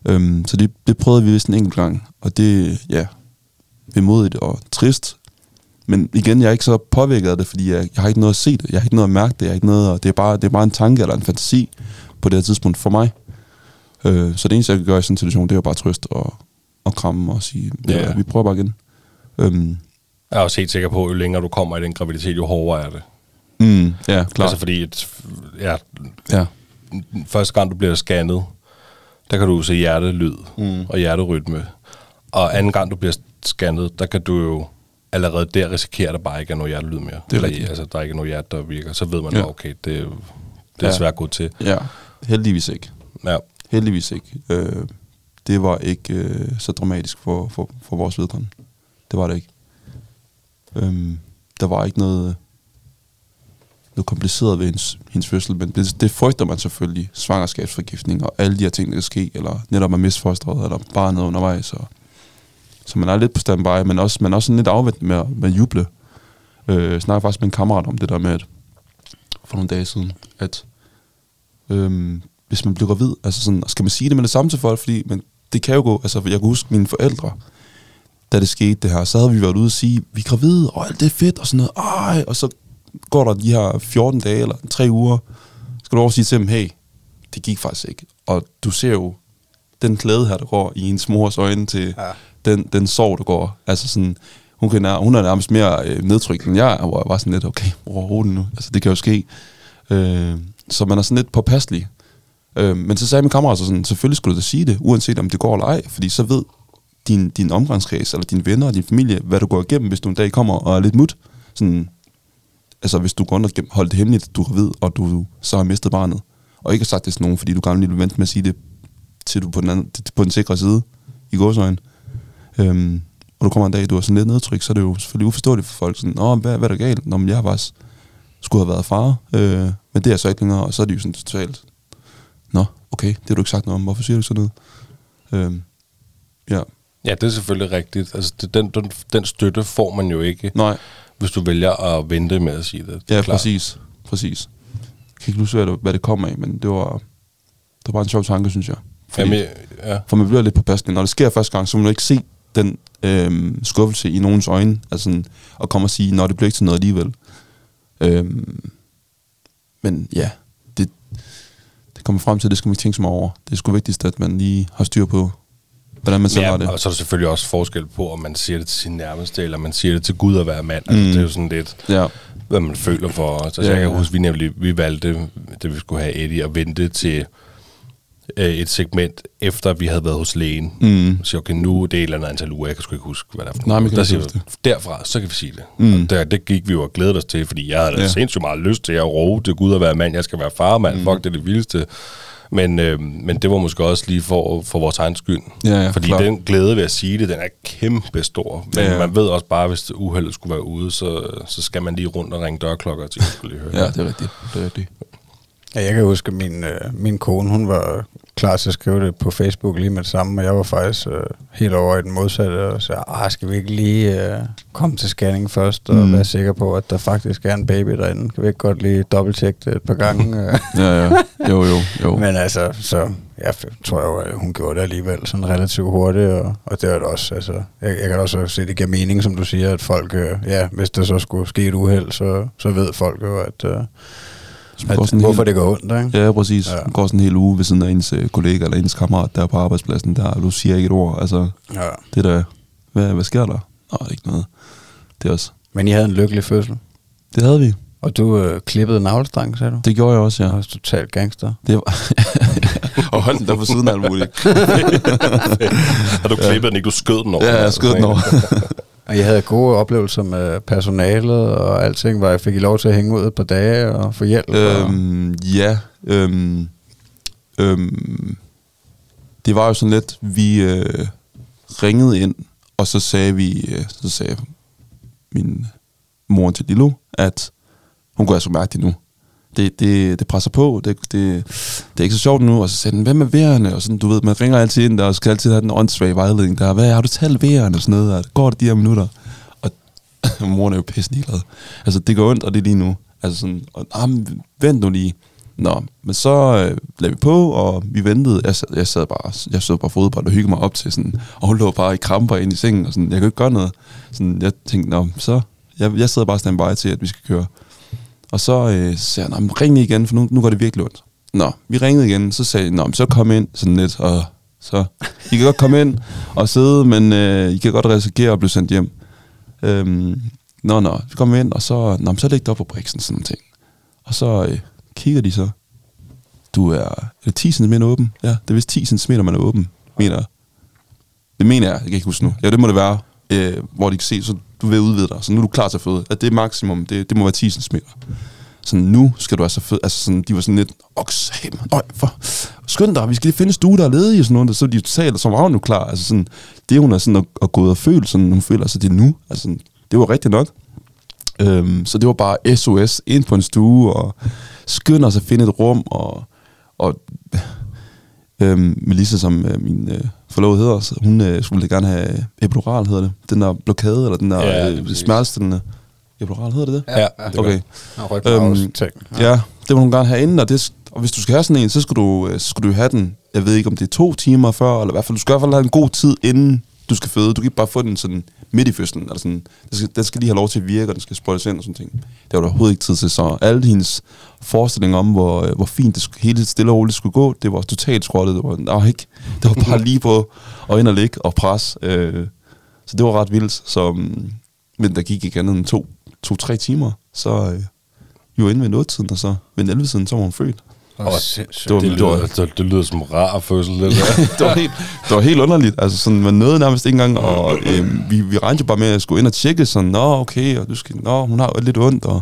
[0.05, 3.05] Øhm, så det, det prøvede vi vist en enkelt gang, og det, ja,
[3.93, 5.17] vemodigt og trist.
[5.87, 8.31] Men igen, jeg er ikke så påvirket af det, fordi jeg, jeg har ikke noget
[8.31, 10.03] at se det, jeg har ikke noget at mærke det, jeg har ikke noget, at-
[10.03, 11.69] det, er bare, det er bare en tanke eller en fantasi
[12.21, 13.11] på det her tidspunkt for mig.
[14.05, 15.73] Øh, så det eneste, jeg kan gøre i sådan en situation, det er jo bare
[15.73, 16.33] trøst og,
[16.83, 17.97] og kramme og sige, Ja.
[18.09, 18.13] ja.
[18.15, 18.73] vi prøver bare igen.
[19.37, 19.77] Øhm,
[20.31, 22.45] Jeg er også helt sikker på, at jo længere du kommer i den graviditet, jo
[22.45, 23.01] hårdere er det.
[23.59, 24.39] mm, ja, klart.
[24.39, 25.07] Altså fordi, et,
[25.59, 25.75] ja,
[26.31, 26.45] ja.
[27.27, 28.43] første gang du bliver scannet,
[29.31, 30.85] der kan du se hjertelyd mm.
[30.89, 31.67] og hjerterytme.
[32.31, 33.13] Og anden gang du bliver
[33.45, 34.67] scannet, der kan du jo
[35.11, 37.21] allerede der risikere, at der bare ikke er noget hjertelyd mere.
[37.29, 37.69] Det er rigtigt.
[37.69, 38.93] Altså, der er ikke noget hjerte, der virker.
[38.93, 39.49] Så ved man, Ja.
[39.49, 40.91] okay, det, er det er Ja.
[40.97, 41.49] svært godt til.
[41.61, 41.77] ja,
[42.27, 42.89] heldigvis ikke.
[43.25, 43.38] Ja.
[43.69, 44.41] Heldigvis ikke.
[44.49, 44.85] Øh,
[45.47, 48.51] det var ikke øh, så dramatisk for, for, for vores vedkommende.
[49.11, 49.47] Det var det ikke.
[50.75, 51.19] Øhm,
[51.59, 52.35] der var ikke noget,
[53.95, 57.10] noget kompliceret ved hendes, hendes fødsel, men det, det frygter man selvfølgelig.
[57.13, 60.77] Svangerskabsforgiftning og alle de her ting, der kan ske, eller netop at miste fosteret, eller
[60.93, 61.73] barnet undervejs.
[61.73, 61.88] Og,
[62.86, 65.15] så man er lidt på standby, men også, man er også sådan lidt afventende med,
[65.15, 65.86] at- med at juble.
[66.67, 68.45] Øh, jeg snakker faktisk med en kammerat om det der med, at
[69.45, 70.65] for nogle dage siden, at
[71.69, 74.60] øhm, hvis man bliver gravid, altså sådan, skal man sige det med det samme til
[74.60, 75.21] folk, fordi men
[75.53, 77.31] det kan jo gå, altså jeg kan huske mine forældre,
[78.31, 80.69] da det skete det her, så havde vi været ude og sige, vi er gravide,
[80.69, 82.49] og alt det er fedt, og sådan noget, ej, og så
[83.10, 85.17] går der de her 14 dage, eller 3 uger,
[85.84, 86.69] skal du over sige til dem, hey,
[87.36, 89.13] det gik faktisk ikke, og du ser jo
[89.81, 92.12] den glæde her, der går i ens mors øjne til Ja.
[92.45, 94.17] den, den sorg, der går, altså sådan,
[94.58, 97.45] hun, kan, hun er nærmest mere øh, nedtrykt end jeg, hvor jeg var sådan lidt,
[97.45, 99.23] okay, overhovedet nu, altså det kan jo ske,
[99.89, 100.34] øh,
[100.69, 101.88] så man er sådan lidt påpasselig,
[102.58, 105.19] Øh, men så sagde min kammerat så sådan, selvfølgelig skulle du da sige det, uanset
[105.19, 106.43] om det går eller ej, fordi så ved
[107.08, 110.10] din, din omgangskreds, eller dine venner og din familie, hvad du går igennem, hvis du
[110.10, 111.17] en dag kommer og er lidt mut.
[111.55, 111.89] Sådan,
[112.85, 115.57] altså hvis du går og holder det hemmeligt, at du er gravid, og du så
[115.57, 116.21] har mistet barnet,
[116.57, 118.43] og ikke har sagt det til nogen, fordi du gerne vil vente med at sige
[118.43, 118.55] det,
[119.25, 120.81] til du på den, anden, på den sikre side,
[121.31, 121.77] i gåsøjne.
[122.59, 123.01] Øhm,
[123.39, 125.27] og du kommer en dag, du er sådan lidt nedtryk, så er det jo selvfølgelig
[125.27, 125.97] uforståeligt for folk.
[125.97, 127.05] Sådan, Nå, hvad, hvad er der galt?
[127.05, 127.73] Nå, men jeg har faktisk
[128.41, 130.93] skulle have været far, øh, men det er så ikke længere, og så er det
[130.95, 131.63] jo sådan totalt,
[132.51, 133.83] Nå, okay, det har du ikke sagt noget om.
[133.83, 134.49] Hvorfor siger du sådan
[135.31, 135.45] noget?
[135.45, 135.63] Øhm,
[136.49, 136.61] ja,
[137.05, 138.15] Ja, det er selvfølgelig rigtigt.
[138.15, 140.77] Altså, det, den, den, den støtte får man jo ikke, nej,
[141.17, 143.01] hvis du vælger at vente med at sige det.
[143.10, 143.36] det er ja, klart.
[143.36, 144.49] præcis, præcis.
[144.73, 147.91] Jeg kan ikke huske, hvad det, hvad det kom af, men det var, det var
[147.91, 148.78] bare en sjov tanke, synes jeg.
[149.10, 149.45] Fordi, Jamen,
[149.84, 149.99] ja.
[150.08, 150.93] For man bliver lidt påpasselig.
[150.93, 152.21] Når det sker første gang, så må man jo ikke se
[152.56, 155.23] den øhm, skuffelse i nogens øjne, altså
[155.56, 157.13] og komme og sige, når det bliver ikke til noget alligevel.
[158.01, 158.71] Øhm,
[159.82, 160.30] men ja,
[160.78, 160.89] det,
[161.95, 163.30] det kommer frem til, at det skal man ikke tænke så meget over.
[163.45, 165.32] Det er sgu vigtigst, at man lige har styr på,
[166.05, 166.69] hvordan man selv har Ja, det.
[166.69, 169.43] og så er der selvfølgelig også forskel på, om man siger det til sin nærmeste,
[169.43, 170.83] eller man siger det til Gud at være mand.
[170.89, 171.07] Altså, Mm.
[171.11, 172.05] Det er jo sådan lidt, Ja,
[172.47, 173.37] hvad man føler for.
[173.45, 173.97] Altså, Ja, jeg kan ja.
[173.97, 175.17] huske, vi nemlig vi valgte,
[175.63, 177.25] da vi skulle have Eddie, at vente til
[178.37, 180.73] øh, et segment, efter vi havde været hos lægen.
[180.81, 181.19] Mm.
[181.23, 183.29] Så okay, nu er det et eller andet antal uger, jeg kan sgu ikke huske,
[183.33, 185.63] hvad der er for Nej, men Der siger vi, derfra, så kan vi sige det.
[185.77, 186.03] Mm.
[186.03, 188.07] Og der, det gik vi jo og glædede os til, fordi jeg havde Ja.
[188.07, 190.77] sindssygt meget lyst til at råbe til Gud at være mand, jeg skal være far,
[190.77, 191.03] mand, Mm.
[191.03, 191.85] fuck, det er det vildeste.
[192.51, 195.39] Men, øh, men det var måske også lige for, for vores egen skyld.
[195.63, 196.21] Ja, ja, Fordi klart.
[196.23, 198.65] den glæde ved at sige det, den er kæmpe stor.
[198.75, 201.81] Men Ja, ja, man ved også bare, hvis uheldet skulle være ude, så, så skal
[201.81, 203.84] man lige rundt og ringe dørklokker til, at skulle lige høre.
[203.84, 204.29] ja, det er rigtigt.
[204.53, 204.89] Det er rigtigt.
[205.75, 209.15] Ja, jeg kan huske, min, øh, min kone, hun var klar til at skrive det
[209.15, 211.13] på Facebook lige med det samme, og jeg var faktisk øh,
[211.51, 214.39] helt over i den modsatte, og sagde, ah, skal vi ikke lige øh,
[214.73, 216.13] komme til scanning først, og Mm.
[216.13, 218.29] være sikre på, at der faktisk er en baby derinde?
[218.29, 220.37] Kan vi ikke godt lige dobbelttjekke det et par gange?
[220.77, 221.09] Ja, ja.
[221.49, 222.15] Jo, jo, jo.
[222.25, 223.53] Men altså, så jeg
[223.85, 227.03] tror jo, at hun gjorde det alligevel sådan relativt hurtigt, og, og det er det
[227.07, 230.13] også, altså, jeg, jeg kan også se, det giver mening, som du siger, at folk,
[230.13, 233.65] øh, ja, hvis der så skulle ske et uheld, så, så ved folk jo, at,
[233.65, 233.77] øh,
[234.95, 236.23] Går at sådan hvorfor helt, det går ondt, ikke?
[236.25, 236.67] Ja, præcis.
[236.67, 236.75] Ja.
[236.75, 236.91] Ja.
[236.93, 239.45] går sådan en hel uge ved siden af ens øh, kollega eller ens kammerat der
[239.47, 241.17] på arbejdspladsen, der og du siger ikke et ord.
[241.21, 241.79] Altså, Ja.
[242.15, 242.43] det der,
[242.93, 243.67] hvad, hvad sker der?
[243.91, 244.45] Nå, ikke noget.
[245.21, 246.75] Det er også, Men I havde en lykkelig fødsel,
[247.35, 247.73] det havde vi.
[248.01, 249.79] og du øh, klippede navlestang, sagde du?
[249.85, 250.49] Det gjorde jeg også, ja.
[250.49, 251.53] var også totalt gangster.
[251.67, 252.11] Det var,
[253.15, 254.43] og hånden der på siden af alt muligt.
[256.21, 256.85] Har du klippet den ikke?
[256.85, 257.45] Du skød den over.
[257.45, 258.19] Ja, jeg skød den over.
[259.05, 262.87] Og jeg havde gode oplevelser med personalet og alting, hvor jeg fik I lov til
[262.87, 264.49] at hænge ud et par dage og få hjælp.
[264.49, 266.69] og, øhm, ja, øhm,
[267.59, 268.37] øhm,
[269.45, 271.07] det var jo sådan lidt, vi øh,
[271.69, 272.35] ringede ind,
[272.77, 274.37] og så sagde vi, øh, så sagde
[275.31, 275.65] min
[276.29, 277.51] mor til Lilo, at
[278.17, 278.93] hun kunne altså mærke det nu.
[279.57, 281.45] Det, det, det presser på, det, det,
[281.93, 282.61] det er ikke så sjovt nu.
[282.61, 283.75] Og så sagde den, hvem er værende?
[283.75, 286.15] Og sådan, du ved, man ringer altid ind der, og skal altid have den åndssvage
[286.15, 286.73] vejledning der.
[286.73, 287.77] Hvad har du talt værende?
[287.77, 288.17] og sådan noget?
[288.17, 289.07] Og går det de her minutter?
[289.61, 289.71] Og
[290.49, 291.39] moren er jo pisse ligeglad.
[291.85, 292.95] Altså, det går ondt, og det er lige nu.
[293.23, 295.13] Altså sådan, og, ah, men vent nu lige.
[295.57, 298.41] Nå, men så øh, lagde vi på, og vi ventede.
[298.43, 301.13] Jeg sad, jeg sad bare, jeg sad bare fodbold og hyggede mig op til sådan,
[301.35, 303.51] og hun lå bare i kramper ind i sengen, og sådan, jeg kunne ikke gøre
[303.51, 303.71] noget.
[304.11, 305.41] Sådan, jeg tænkte, nå, så,
[305.79, 307.45] jeg, jeg sidder bare standby til, at vi skal køre.
[308.31, 311.03] Og så øh, sagde jeg, "Nå, ring igen, for nu, nu går det virkelig ondt.
[311.33, 314.23] Nå, vi ringede igen, så sagde jeg, nå, så kom ind sådan lidt, og
[314.59, 314.85] så,
[315.31, 315.97] I kan godt komme ind
[316.35, 318.91] og sidde, men øh, I kan godt risikere at blive sendt hjem.
[319.63, 320.21] Øhm,
[320.63, 323.23] nå, nå, vi kommer ind, og så, nå, så læg op på briksen, sådan nogle
[323.23, 323.39] ting.
[324.03, 324.59] Og så øh,
[324.95, 325.49] kigger de så,
[326.55, 328.11] du er, er det 10 cm åben?
[328.23, 329.67] Ja, det er vist 10 cm, man er åben,
[329.99, 330.25] mener jeg.
[331.39, 332.33] Det mener jeg, jeg kan ikke huske nu.
[332.43, 332.97] Ja, det må det være,
[333.29, 335.67] øh, hvor de kan se, så du vil udvide dig, så nu er du klar
[335.67, 336.05] til at føde.
[336.09, 337.75] At det er maksimum, det, det må være 10 cm.
[338.61, 341.81] Så nu skal du altså føde, altså sådan, de var sådan lidt, åh, satan, øj,
[341.95, 342.13] for,
[342.67, 344.67] skynd dig, vi skal lige finde en stue, der er ledig, og sådan noget, så
[344.67, 346.27] de totalt, som var nu klar, altså sådan,
[346.69, 348.89] det hun er sådan at, at gå ud og føle, sådan, hun føler sig det
[348.89, 349.59] er nu, altså sådan,
[349.91, 350.47] det var rigtigt nok.
[351.39, 354.15] Øhm, så det var bare SOS ind på en stue, og
[354.67, 356.23] skynder sig at finde et rum, og,
[356.77, 356.99] og
[358.41, 360.01] øhm, Melissa, som øh, min øh,
[360.35, 363.11] forlovede hedder, så hun øh, skulle gerne have epidural, hedder det.
[363.29, 365.61] Den der blokade, eller den der Ja, ja, øh, smertestillende
[366.21, 366.93] epidural, hedder det det?
[366.97, 367.59] Ja, det Okay.
[368.27, 368.91] Øhm, ting.
[369.19, 371.63] Ja, det vil hun gerne have inden, og, det, og hvis du skal have sådan
[371.63, 373.85] en, så skal, du, øh, så skal du have den, jeg ved ikke om det
[373.85, 375.69] er to timer før, eller i hvert fald, du skal i hvert fald have en
[375.69, 377.27] god tid inden du skal føde.
[377.27, 378.23] Du kan ikke bare få den sådan
[378.55, 380.91] midt i fødslen, eller sådan, den skal, den skal lige have lov til at virke,
[380.91, 381.91] og den skal sprøjtes ind og sådan ting.
[381.91, 384.01] Det var der overhovedet ikke tid til, så alle hendes
[384.41, 387.51] forestillinger om, hvor, øh, hvor fint det skulle, hele stille og roligt skulle gå, det
[387.51, 388.35] var totalt skrottet.
[388.35, 389.05] Det var, nej, ikke.
[389.43, 390.31] Det var bare lige på
[390.67, 391.77] og ind og ligge og pres.
[391.81, 392.27] Øh,
[392.85, 393.61] så det var ret vildt.
[393.65, 394.31] Så, mm,
[394.79, 395.85] men der gik ikke andet end to,
[396.23, 397.61] to-tre timer, så øh,
[398.35, 400.63] vi inde ved noget og så ved 11 siden, så var hun født.
[400.97, 401.05] Og
[401.67, 404.15] det var- Det lyder, det, det lyder som rar fødsel, det der.
[404.38, 404.71] det, var helt,
[405.10, 405.75] det var helt underligt.
[405.77, 408.88] Altså sådan, man nåede nærmest ikke engang, og øh, vi, vi regnede jo bare med
[408.88, 411.77] at skulle ind og tjekke, sådan, nå, okay, og du skal, nå, hun har lidt
[411.77, 412.21] ondt, og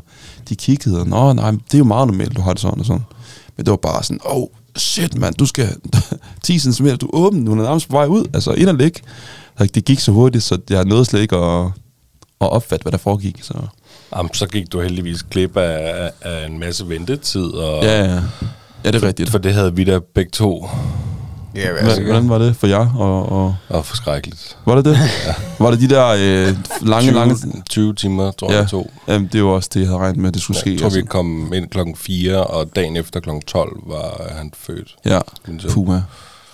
[0.49, 2.85] de kiggede, og nå, nej, det er jo meget normalt, du har det sådan og
[2.85, 3.03] sådan.
[3.57, 5.69] Men det var bare sådan, åh, oh, shit, mand, du skal
[6.43, 8.99] 10 cm, du er åben, du er nærmest på vej ud, altså ind og ligge.
[9.59, 11.65] Det gik så hurtigt, så jeg nåede slet ikke at,
[12.41, 13.39] at opfatte, hvad der foregik.
[13.43, 13.53] Så.
[14.15, 17.45] Jamen, så gik du heldigvis glip af, af en masse ventetid.
[17.45, 18.19] Og, Ja, ja,
[18.85, 19.29] ja, det er rigtigt.
[19.29, 20.69] For det havde vi da begge to.
[21.55, 22.95] Ja, Hvordan, altså, hvordan var det for jer?
[22.97, 24.57] Og, og, Og forskrækkeligt.
[24.65, 24.97] var det det?
[25.59, 27.35] Var det de der øh, lange, 20, lange...
[27.69, 28.89] 20 timer, tror jeg, Ja, det tog.
[29.07, 30.71] jamen, det var også det, jeg havde regnet med, at det skulle ske.
[30.71, 31.09] Jeg tror, vi altså.
[31.09, 34.95] kom ind klokken 4, og dagen efter klokken 12 var han født.
[35.05, 35.19] Ja,
[35.69, 35.99] puha.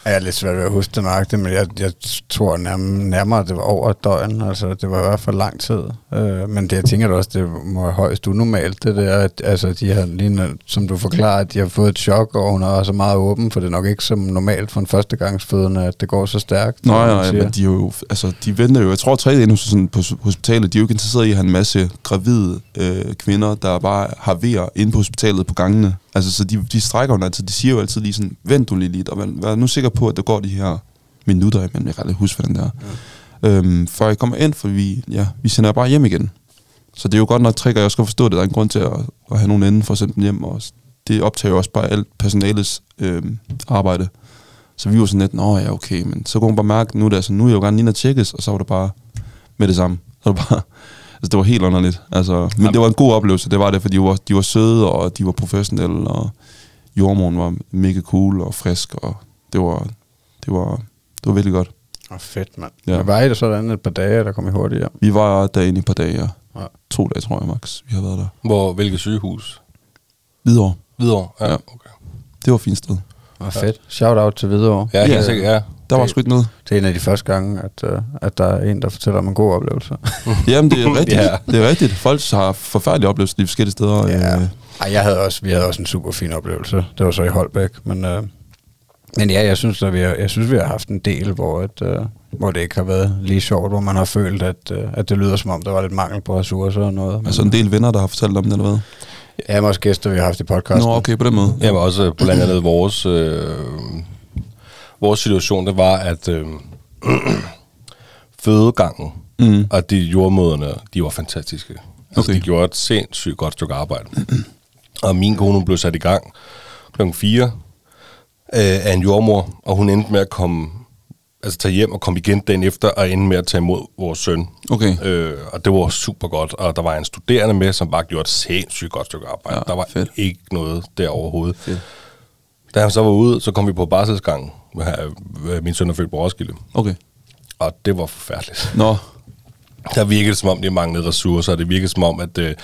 [0.09, 1.91] Jeg er lidt svært ved at huske det nøjagtigt, men jeg, jeg
[2.29, 4.41] tror nærmere, nærmere, det var over et døgn.
[4.41, 5.79] Altså, det var i hvert fald lang tid.
[6.13, 9.73] Øh, men det, jeg tænker også, det må være højst unormalt, det der, at altså,
[9.73, 12.67] de har lige, som du forklarer, at de har fået et chok, og hun er
[12.67, 16.09] også meget åben, for det er nok ikke som normalt for en førstegangsfødende, at det
[16.09, 16.85] går så stærkt.
[16.85, 18.89] Nej, nej, men de, er jo, altså, de venter jo.
[18.89, 21.35] Jeg tror, at tre inde sådan, på hospitalet, de er jo ikke interesseret i at
[21.35, 25.95] have en masse gravide øh, kvinder, der bare har vejer inde på hospitalet på gangene.
[26.15, 27.43] Altså, så de, de strækker jo altid.
[27.43, 29.89] De siger jo altid lige sådan, vent du lige lidt, og vær, vær nu sikker
[29.89, 30.77] på, at der går de her
[31.25, 31.87] minutter imellem.
[31.87, 32.69] Jeg kan aldrig huske, hvordan det er.
[33.43, 33.57] Ja.
[33.57, 36.31] Øhm, før jeg kommer ind, for vi, ja, vi sender bare hjem igen.
[36.95, 38.49] Så det er jo godt nok trick, og jeg godt forstå, at der er en
[38.49, 38.91] grund til at,
[39.31, 40.43] at have nogen inden for at sende dem hjem.
[40.43, 40.61] Og
[41.07, 43.21] det optager jo også bare alt personalets øh,
[43.67, 44.07] arbejde.
[44.75, 47.05] Så vi var sådan lidt, nå ja, okay, men så kunne hun bare mærke, nu
[47.05, 48.67] er, det, altså, nu er jeg jo gerne lige og tjekkes, og så var det
[48.67, 48.89] bare
[49.57, 49.97] med det samme.
[50.23, 50.61] Så var det bare,
[51.21, 52.01] altså det var helt underligt.
[52.12, 54.41] Altså, men det var en god oplevelse, det var det, fordi de var, de var
[54.41, 56.29] søde, og de var professionelle, og
[56.95, 59.15] jordmoren var mega cool og frisk, og
[59.53, 59.88] Det var,
[60.45, 60.75] det var,
[61.21, 61.69] det var virkelig godt.
[62.12, 62.71] Åh, oh, fedt, mand.
[62.88, 62.97] Ja.
[62.97, 64.89] Men var I der sådan et par dage, der kom I hurtigt hjem?
[65.01, 66.27] Vi var derinde i et par dage, ja.
[66.62, 66.65] Ja.
[66.89, 67.82] To dage, tror jeg, max.
[67.88, 68.27] Vi har været der.
[68.43, 69.62] Hvor, hvilket sygehus?
[70.43, 70.73] Hvidovre.
[70.97, 71.27] Hvidovre?
[71.39, 71.53] Ja, Ja.
[71.55, 71.89] okay.
[72.45, 72.97] Det var et fint sted.
[73.39, 73.82] Oh, fedt.
[73.88, 74.88] Shout out til Hvidovre.
[74.93, 75.23] Ja, helt Ja.
[75.25, 75.62] sikkert, ja.
[75.89, 76.47] Der var Det- sgu ikke noget.
[76.69, 79.19] Det er en af de første gange, at, uh, at der er en, der fortæller
[79.19, 79.93] om en god oplevelse.
[80.47, 81.17] Jamen, det er rigtigt.
[81.17, 81.23] Ja.
[81.23, 81.38] ja.
[81.52, 81.91] Det er rigtigt.
[81.91, 84.08] Folk har forfærdelige oplevelser de forskellige steder.
[84.08, 84.36] Ja.
[84.36, 84.41] Øh,
[84.82, 86.75] Ej, jeg havde også, vi havde også en super fin oplevelse.
[86.97, 88.23] Det var så i Holbæk, men, øh,
[89.17, 91.63] men ja, jeg synes, at vi har, jeg synes, vi har haft en del, hvor,
[91.63, 91.95] et, øh,
[92.39, 95.17] hvor det ikke har været lige sjovt, hvor man har følt, at, øh, at det
[95.17, 97.21] lyder som om, der var lidt mangel på ressourcer og noget.
[97.25, 98.80] Altså en del venner, der har fortalt om det, eller hvad?
[99.49, 100.89] Ja, men også gæster, vi har haft i podcasten.
[100.89, 101.54] Nå, okay, på den måde.
[101.62, 103.47] Jamen også på blandt andet vores, øh,
[105.01, 106.47] vores situation, det var, at øh,
[108.43, 109.65] fødegangen Mm.
[109.71, 111.73] og de jordmøderne, de var fantastiske.
[112.09, 112.33] Altså, Okay.
[112.33, 114.09] de gjorde et sindssygt godt stykke arbejde.
[115.03, 116.33] og min kone blev sat i gang
[116.93, 117.01] kl.
[117.13, 117.49] 4 øh,
[118.53, 120.67] af en jordmor, og hun endte med at komme,
[121.43, 124.19] altså tage hjem og komme igen dagen efter, og endte med at tage imod vores
[124.19, 124.47] søn.
[124.71, 124.97] Okay.
[125.03, 128.21] Øh, og det var super godt, og der var en studerende med, som bare gjorde
[128.21, 129.57] et sindssygt godt stykke arbejde.
[129.57, 130.09] Ja, der var fedt.
[130.15, 131.55] ikke noget der overhovedet.
[131.57, 131.79] Fedt.
[132.75, 134.51] Da han så var ude, så kom vi på barselsgangen.
[135.62, 136.53] Min søn er født på Roskilde.
[136.73, 136.95] Okay.
[137.60, 138.73] Og det var forfærdeligt.
[138.75, 138.95] Nå,
[139.95, 141.55] Der virkede som om, det manglede ressourcer.
[141.55, 142.55] Det virkede som om, at, øh,